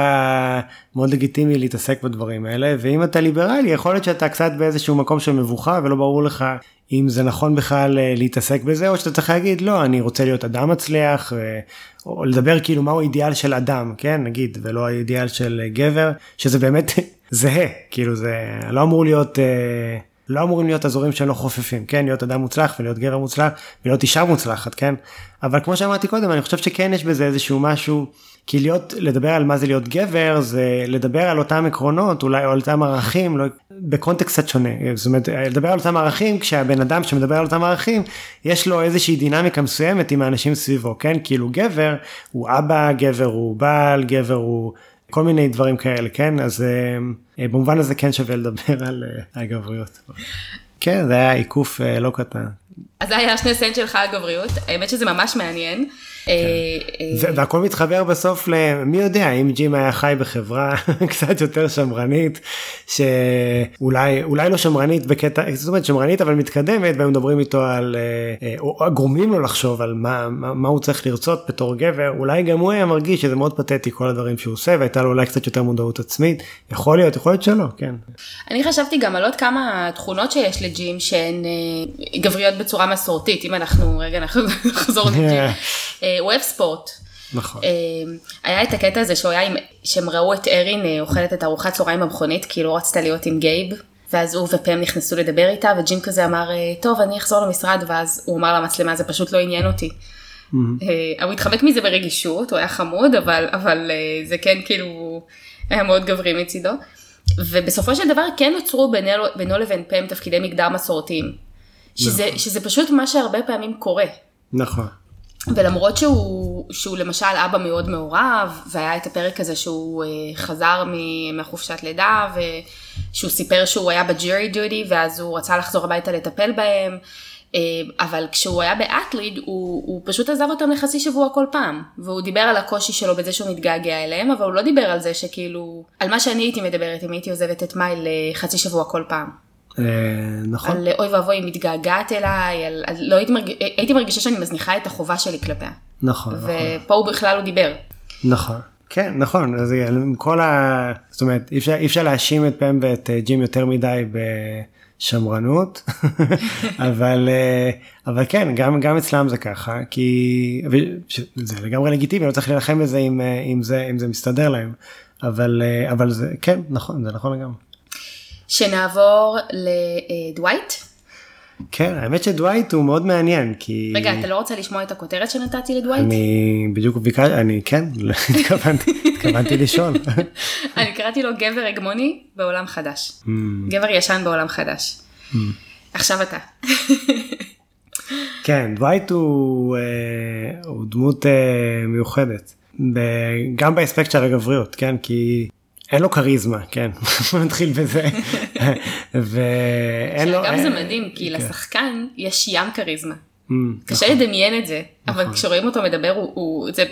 מאוד 0.96 1.10
לגיטימי 1.10 1.58
להתעסק 1.58 2.02
בדברים 2.02 2.46
האלה, 2.46 2.74
ואם 2.78 3.02
אתה 3.02 3.20
ליברלי, 3.20 3.70
יכול 3.70 3.92
להיות 3.92 4.04
שאתה 4.04 4.28
קצת 4.28 4.52
באיזשהו 4.58 4.94
מקום 4.94 5.20
של 5.20 5.32
מבוכה, 5.32 5.80
ולא 5.84 5.96
ברור 5.96 6.22
לך 6.22 6.44
אם 6.92 7.09
זה 7.09 7.23
נכון 7.23 7.54
בכלל 7.54 7.99
אה, 7.99 8.14
להתעסק 8.16 8.62
בזה, 8.62 8.88
או 8.88 8.97
שאתה 8.97 9.11
צריך 9.11 9.30
להגיד, 9.30 9.61
לא, 9.61 9.85
אני 9.85 10.00
רוצה 10.00 10.25
להיות 10.25 10.45
אדם 10.45 10.68
מצליח, 10.68 11.33
ו- 11.37 11.59
או 12.07 12.25
לדבר 12.25 12.61
כאילו 12.61 12.83
מהו 12.83 13.00
אידיאל 13.00 13.35
של 13.35 13.54
אדם, 13.54 13.95
כן, 13.99 14.23
נגיד, 14.25 14.59
ולא 14.62 14.87
האידיאל 14.87 15.28
של 15.28 15.61
אה, 15.64 15.68
גבר, 15.68 16.12
שזה 16.38 16.59
באמת 16.59 16.92
זהה, 17.30 17.66
כאילו 17.90 18.16
זה 18.16 18.35
לא 18.71 18.83
אמור 18.83 19.04
להיות, 19.04 19.38
אה, 19.38 19.99
לא 20.28 20.42
אמורים 20.42 20.66
להיות 20.66 20.85
אזורים 20.85 21.12
שהם 21.12 21.28
לא 21.28 21.35
חופפים, 21.35 21.87
כן, 21.87 22.04
להיות 22.04 22.23
אדם 22.23 22.40
מוצלח 22.40 22.76
ולהיות 22.78 22.99
גבר 22.99 23.18
מוצלח 23.18 23.52
ולהיות 23.85 24.02
אישה 24.02 24.25
מוצלחת, 24.25 24.75
כן, 24.75 24.95
אבל 25.42 25.61
כמו 25.61 25.76
שאמרתי 25.76 26.09
קודם, 26.09 26.30
אני 26.30 26.42
חושב 26.42 26.57
שכן 26.57 26.95
יש 26.95 27.04
בזה 27.04 27.26
איזשהו 27.26 27.61
משהו, 27.61 28.07
כי 28.50 28.58
להיות, 28.58 28.94
לדבר 28.98 29.30
על 29.30 29.44
מה 29.44 29.56
זה 29.56 29.66
להיות 29.66 29.88
גבר, 29.88 30.40
זה 30.40 30.84
לדבר 30.86 31.22
על 31.22 31.38
אותם 31.38 31.66
עקרונות, 31.66 32.22
אולי 32.22 32.44
או 32.44 32.50
על 32.50 32.58
אותם 32.58 32.82
ערכים, 32.82 33.38
לא, 33.38 33.44
בקונטקסט 33.70 34.40
קצת 34.40 34.48
שונה, 34.48 34.68
זאת 34.94 35.06
אומרת, 35.06 35.28
לדבר 35.28 35.72
על 35.72 35.78
אותם 35.78 35.96
ערכים, 35.96 36.38
כשהבן 36.38 36.80
אדם 36.80 37.04
שמדבר 37.04 37.36
על 37.36 37.44
אותם 37.44 37.64
ערכים, 37.64 38.02
יש 38.44 38.66
לו 38.66 38.82
איזושהי 38.82 39.16
דינמיקה 39.16 39.62
מסוימת 39.62 40.10
עם 40.10 40.22
האנשים 40.22 40.54
סביבו, 40.54 40.98
כן, 40.98 41.12
כאילו 41.24 41.48
גבר 41.52 41.94
הוא 42.32 42.48
אבא, 42.50 42.92
גבר 42.92 43.24
הוא 43.24 43.56
בעל, 43.56 44.04
גבר 44.04 44.34
הוא... 44.34 44.72
כל 45.10 45.22
מיני 45.22 45.48
דברים 45.48 45.76
כאלה 45.76 46.08
כן 46.08 46.40
אז 46.40 46.62
אה, 46.62 47.48
במובן 47.48 47.78
הזה 47.78 47.94
כן 47.94 48.12
שווה 48.12 48.36
לדבר 48.36 48.86
על 48.86 49.04
אה, 49.04 49.42
הגבריות. 49.42 49.98
כן 50.80 51.06
זה 51.06 51.14
היה 51.14 51.32
עיקוף 51.32 51.80
אה, 51.80 52.00
לא 52.00 52.10
קטן. 52.14 52.46
אז 53.00 53.08
זה 53.08 53.16
היה 53.16 53.36
שני 53.36 53.54
סנט 53.54 53.74
שלך 53.74 53.96
על 53.96 54.08
גבריות, 54.12 54.50
האמת 54.68 54.88
שזה 54.88 55.04
ממש 55.04 55.36
מעניין. 55.36 55.88
אה, 56.28 56.35
אה, 57.00 57.32
והכל 57.35 57.61
מתחבר 57.61 58.04
בסוף 58.04 58.49
למי 58.49 58.99
יודע 58.99 59.30
אם 59.30 59.50
ג'ים 59.50 59.75
היה 59.75 59.92
חי 59.92 60.14
בחברה 60.18 60.75
קצת 61.11 61.40
יותר 61.40 61.68
שמרנית 61.68 62.40
שאולי 62.87 64.23
אולי 64.23 64.50
לא 64.50 64.56
שמרנית 64.56 65.06
בקטע 65.06 65.42
זאת 65.54 65.68
אומרת 65.68 65.85
שמרנית 65.85 66.20
אבל 66.20 66.35
מתקדמת 66.35 66.94
והיו 66.99 67.11
מדברים 67.11 67.38
איתו 67.38 67.64
על 67.64 67.97
אה, 68.42 68.54
או 68.58 68.78
גורמים 68.94 69.32
לו 69.32 69.40
לחשוב 69.40 69.82
על 69.82 69.94
מה, 69.94 70.28
מה, 70.28 70.54
מה 70.54 70.68
הוא 70.68 70.80
צריך 70.80 71.06
לרצות 71.06 71.44
בתור 71.49 71.76
גבר 71.76 72.11
אולי 72.18 72.42
גם 72.42 72.58
הוא 72.58 72.73
היה 72.73 72.87
מרגיש 72.87 73.23
שזה 73.23 73.37
מאוד 73.37 73.56
פתטי 73.56 73.90
כל 73.90 74.08
הדברים 74.08 74.38
שהוא 74.38 74.54
עושה 74.54 74.76
והייתה 74.78 75.02
לו 75.02 75.08
אולי 75.08 75.26
קצת 75.26 75.47
יותר 75.47 75.62
מודעות 75.62 75.99
עצמית 75.99 76.42
יכול 76.73 76.99
להיות 76.99 77.16
יכול 77.16 77.32
להיות 77.32 77.42
שלא 77.42 77.64
כן. 77.76 77.94
אני 78.50 78.64
חשבתי 78.64 78.99
גם 78.99 79.16
על 79.16 79.25
עוד 79.25 79.37
כמה 79.37 79.90
תכונות 79.94 80.32
שיש 80.32 80.62
לג'ים 80.62 81.00
שהן 81.00 81.44
גבריות 82.16 82.54
בצורה 82.54 82.87
מסורתית, 82.87 83.44
אם 83.44 83.54
אנחנו 83.54 83.99
רגע 83.99 84.20
נחזור 84.64 85.11
לג'ים. 85.11 85.50
אה, 86.02 86.16
הוא 86.20 86.26
אוהב 86.26 86.40
ספורט. 86.40 86.90
נכון. 87.32 87.60
אה, 87.64 87.68
היה 88.44 88.62
את 88.62 88.72
הקטע 88.72 89.00
הזה 89.00 89.16
שהוא 89.16 89.30
היה 89.30 89.42
עם, 89.42 89.56
שהם 89.84 90.10
ראו 90.10 90.34
את 90.34 90.48
ארין 90.48 90.84
אה, 90.84 91.00
אוכלת 91.00 91.32
את 91.32 91.44
ארוחת 91.44 91.72
צהריים 91.72 92.00
במכונית, 92.00 92.44
כי 92.44 92.60
היא 92.60 92.64
לא 92.64 92.76
רצתה 92.76 93.00
להיות 93.00 93.26
עם 93.26 93.38
גייב. 93.38 93.82
ואז 94.12 94.34
הוא 94.34 94.48
ופם 94.52 94.80
נכנסו 94.80 95.16
לדבר 95.16 95.48
איתה, 95.48 95.72
וג'ים 95.78 96.00
כזה 96.00 96.26
אמר, 96.26 96.50
אה, 96.50 96.74
טוב, 96.82 97.00
אני 97.00 97.18
אחזור 97.18 97.46
למשרד, 97.46 97.84
ואז 97.86 98.22
הוא 98.26 98.38
אמר 98.38 98.60
למצלמה, 98.60 98.96
זה 98.96 99.04
פשוט 99.04 99.32
לא 99.32 99.38
עניין 99.38 99.66
אותי. 99.66 99.90
אה, 100.54 101.24
הוא 101.24 101.32
התחמק 101.32 101.62
מזה 101.62 101.80
ברגישות, 101.80 102.50
הוא 102.50 102.58
היה 102.58 102.68
חמוד, 102.68 103.14
אבל, 103.14 103.48
אבל 103.52 103.90
אה, 103.90 104.26
זה 104.28 104.38
כן 104.38 104.58
כאילו 104.64 105.22
היה 105.70 105.82
מאוד 105.82 106.04
גברי 106.04 106.42
מצידו. 106.42 106.70
ובסופו 107.38 107.96
של 107.96 108.08
דבר 108.08 108.24
כן 108.36 108.52
נוצרו 108.56 108.90
בינו, 108.90 109.22
בינו 109.36 109.58
לבין 109.58 109.82
פם 109.88 110.06
תפקידי 110.06 110.38
מגדר 110.40 110.68
מסורתיים. 110.68 111.32
שזה, 111.94 112.28
שזה 112.36 112.60
פשוט 112.60 112.90
מה 112.90 113.06
שהרבה 113.06 113.38
פעמים 113.46 113.74
קורה. 113.78 114.04
נכון. 114.52 114.86
ולמרות 115.47 115.97
שהוא, 115.97 116.66
שהוא 116.73 116.99
למשל 116.99 117.26
אבא 117.45 117.59
מאוד 117.59 117.88
מעורב, 117.88 118.61
והיה 118.71 118.97
את 118.97 119.07
הפרק 119.07 119.40
הזה 119.40 119.57
שהוא 119.57 120.04
אה, 120.04 120.09
חזר 120.35 120.85
מ- 120.87 121.37
מהחופשת 121.37 121.83
לידה, 121.83 122.28
ושהוא 122.35 123.30
סיפר 123.30 123.64
שהוא 123.64 123.90
היה 123.90 124.04
בג'רי 124.04 124.49
דודי, 124.49 124.85
ואז 124.88 125.21
הוא 125.21 125.38
רצה 125.38 125.59
לחזור 125.59 125.85
הביתה 125.85 126.12
לטפל 126.12 126.52
בהם, 126.52 126.99
אה, 127.54 127.61
אבל 128.00 128.26
כשהוא 128.33 128.62
היה 128.62 128.75
באטליד, 128.75 129.38
הוא, 129.38 129.83
הוא 129.87 130.02
פשוט 130.04 130.28
עזב 130.28 130.47
אותם 130.50 130.71
לחצי 130.71 131.00
שבוע 131.00 131.28
כל 131.35 131.47
פעם, 131.52 131.83
והוא 131.99 132.21
דיבר 132.21 132.40
על 132.40 132.57
הקושי 132.57 132.92
שלו 132.92 133.16
בזה 133.16 133.33
שהוא 133.33 133.50
מתגעגע 133.50 134.04
אליהם, 134.04 134.30
אבל 134.30 134.45
הוא 134.45 134.52
לא 134.52 134.62
דיבר 134.62 134.85
על 134.90 135.00
זה 135.00 135.14
שכאילו, 135.14 135.85
על 136.00 136.09
מה 136.09 136.21
שאני 136.21 136.42
הייתי 136.42 136.61
מדברת 136.61 137.02
אם 137.02 137.12
הייתי 137.12 137.30
עוזבת 137.30 137.62
את 137.62 137.76
מאי 137.76 137.95
לחצי 137.97 138.59
שבוע 138.59 138.85
כל 138.85 139.04
פעם. 139.09 139.47
אה, 139.78 139.85
נכון. 140.49 140.76
על 140.76 140.88
אוי 140.99 141.08
ואבוי, 141.08 141.37
היא 141.37 141.47
מתגעגעת 141.47 142.12
אליי, 142.12 142.66
על, 142.66 142.85
על, 142.87 142.97
לא 143.00 143.16
הייתי, 143.16 143.32
מרג... 143.32 143.50
הייתי 143.76 143.92
מרגישה 143.92 144.20
שאני 144.20 144.38
מזניחה 144.38 144.76
את 144.76 144.87
החובה 144.87 145.18
שלי 145.18 145.38
כלפיה. 145.38 145.70
נכון. 146.02 146.35
נכון. 146.35 146.50
ופה 146.85 146.94
הוא 146.94 147.06
בכלל 147.06 147.37
לא 147.37 147.42
דיבר. 147.42 147.73
נכון. 148.25 148.56
כן 148.90 149.12
נכון 149.16 149.54
אז 149.54 149.73
עם 149.88 150.14
כל 150.14 150.40
ה... 150.40 150.92
זאת 151.11 151.23
אומרת 151.23 151.52
אי 151.52 151.58
אפשר, 151.58 151.75
אי 151.75 151.87
אפשר 151.87 152.02
להאשים 152.02 152.47
את 152.47 152.58
פם 152.58 152.78
ואת 152.82 153.11
אה, 153.11 153.20
ג'ים 153.20 153.42
יותר 153.42 153.66
מדי 153.66 154.04
בשמרנות 155.00 155.82
אבל 156.88 157.28
אה, 157.28 157.70
אבל 158.06 158.25
כן 158.28 158.54
גם 158.54 158.80
גם 158.80 158.97
אצלם 158.97 159.28
זה 159.28 159.37
ככה 159.37 159.80
כי 159.90 160.62
זה 161.37 161.56
לגמרי 161.62 161.90
לגיטימי 161.90 162.26
לא 162.26 162.32
צריך 162.32 162.49
להילחם 162.49 162.78
בזה 162.78 162.99
אם, 162.99 163.20
אם 163.52 163.62
זה 163.62 163.87
אם 163.90 163.99
זה 163.99 164.08
מסתדר 164.08 164.49
להם 164.49 164.73
אבל 165.23 165.62
אבל 165.92 166.11
זה 166.11 166.35
כן 166.42 166.61
נכון 166.70 167.04
זה 167.04 167.12
נכון 167.12 167.38
לגמרי. 167.38 167.67
שנעבור 168.48 169.38
לדווייט. 169.52 170.72
כן 171.70 171.94
האמת 171.94 172.22
שדווייט 172.22 172.72
הוא 172.72 172.84
מאוד 172.84 173.06
מעניין 173.06 173.54
כי 173.58 173.92
רגע 173.96 174.18
אתה 174.18 174.26
לא 174.26 174.36
רוצה 174.36 174.56
לשמוע 174.56 174.82
את 174.82 174.92
הכותרת 174.92 175.30
שנתתי 175.30 175.74
לדווייט? 175.74 176.04
אני 176.04 176.68
בדיוק 176.72 176.96
ביקשתי 176.96 177.34
אני 177.34 177.62
כן 177.64 177.84
התכוונתי 178.40 179.02
התכוונתי 179.14 179.56
לשאול. 179.56 179.94
אני 180.76 180.92
קראתי 180.94 181.22
לו 181.22 181.30
גבר 181.38 181.60
הגמוני 181.68 182.20
בעולם 182.36 182.66
חדש. 182.66 183.12
Hmm. 183.24 183.28
גבר 183.68 183.90
ישן 183.90 184.20
בעולם 184.24 184.48
חדש. 184.48 184.98
עכשיו 185.94 186.22
אתה. 186.22 186.38
כן 188.44 188.74
דווייט 188.74 189.10
הוא, 189.10 189.76
אה, 189.76 189.82
הוא 190.64 190.84
דמות 190.88 191.26
אה, 191.26 191.86
מיוחדת 191.86 192.54
גם 193.54 193.74
באספקט 193.74 194.10
של 194.10 194.24
הגבריות 194.24 194.74
כן 194.74 194.96
כי 195.02 195.48
אין 195.92 196.02
לו 196.02 196.11
כריזמה, 196.11 196.59
כן, 196.71 196.90
בוא 197.33 197.40
נתחיל 197.40 197.73
בזה. 197.73 198.09
ואין 199.14 200.28
לו... 200.28 200.42
שאגב 200.45 200.57
זה 200.62 200.68
אה, 200.68 200.85
מדהים, 200.85 201.11
כי 201.14 201.30
כן. 201.30 201.37
לשחקן 201.37 202.07
יש 202.16 202.49
ים 202.49 202.71
כריזמה. 202.75 203.14
Mm, 203.50 203.52
קשה 203.87 204.07
נכון. 204.07 204.18
לדמיין 204.18 204.59
את 204.59 204.66
זה, 204.66 204.83
אבל 205.09 205.23
נכון. 205.23 205.35
כשרואים 205.35 205.64
אותו 205.66 205.83
מדבר, 205.83 206.25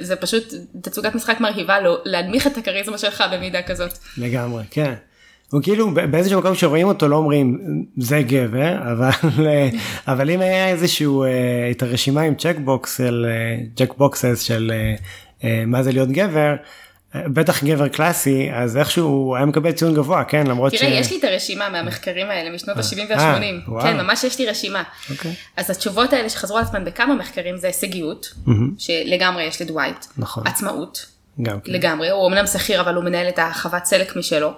זה- 0.01 0.17
פשוט 0.17 0.55
תצוגת 0.81 1.15
משחק 1.15 1.41
מרהיבה 1.41 1.81
לו, 1.81 1.97
להנמיך 2.05 2.47
את 2.47 2.57
הכריזמה 2.59 2.99
שלך 2.99 3.25
במידה 3.33 3.63
כזאת. 3.63 3.91
לגמרי, 4.19 4.65
כן. 4.71 4.95
הוא 5.51 5.63
כאילו 5.63 5.95
באיזשהו 5.95 6.41
מקום 6.41 6.55
שרואים 6.55 6.87
אותו 6.87 7.09
לא 7.09 7.17
אומרים 7.17 7.59
זה 7.97 8.23
גבר 8.23 8.75
אבל 8.93 9.11
אה, 9.47 9.69
אבל 10.07 10.31
אם 10.31 10.41
היה 10.41 10.69
איזשהו 10.69 11.25
אה, 11.25 11.29
את 11.71 11.83
הרשימה 11.83 12.21
עם 12.21 12.35
checkbox 12.35 12.97
של 12.99 13.27
checkboxes 13.77 14.41
של 14.41 14.73
אה, 14.75 14.95
אה, 15.45 15.65
מה 15.67 15.83
זה 15.83 15.93
להיות 15.93 16.09
גבר 16.09 16.55
בטח 17.27 17.65
גבר 17.65 17.89
קלאסי 17.89 18.49
אז 18.53 18.77
איכשהו 18.77 19.07
הוא 19.07 19.37
היה 19.37 19.47
מקבל 19.47 19.73
ציון 19.73 19.95
גבוה 19.95 20.25
כן 20.25 20.47
למרות 20.47 20.73
תראה, 20.73 20.89
יש 20.89 21.11
לי 21.11 21.19
את 21.19 21.25
הרשימה 21.25 21.69
מהמחקרים 21.69 22.31
האלה 22.31 22.51
משנות 22.51 22.77
ה-70 22.77 22.99
אה, 23.11 23.17
וה-80. 23.17 23.71
וואו. 23.71 23.83
כן, 23.83 23.97
ממש 23.97 24.25
יש 24.25 24.39
לי 24.39 24.47
רשימה. 24.47 24.83
אוקיי. 25.11 25.35
אז 25.57 25.71
התשובות 25.71 26.13
האלה 26.13 26.29
שחזרו 26.29 26.59
על 26.59 26.65
עצמן 26.65 26.85
בכמה 26.85 27.15
מחקרים 27.15 27.57
זה 27.57 27.67
הישגיות, 27.67 28.35
מהמם, 28.47 28.71
שלגמרי 28.79 29.45
יש 29.45 29.63
לדווייט. 29.63 30.07
נכון 30.17 30.47
עצמאות, 30.47 31.07
גם 31.43 31.61
כן. 31.61 31.73
לגמרי, 31.73 32.11
הוא 32.11 32.29
אמנם 32.29 32.47
שכיר 32.47 32.81
אבל 32.81 32.95
הוא 32.95 33.05
מנהל 33.05 33.29
את 33.29 33.39
החוות 33.39 33.85
סלק 33.85 34.17
משלו. 34.17 34.51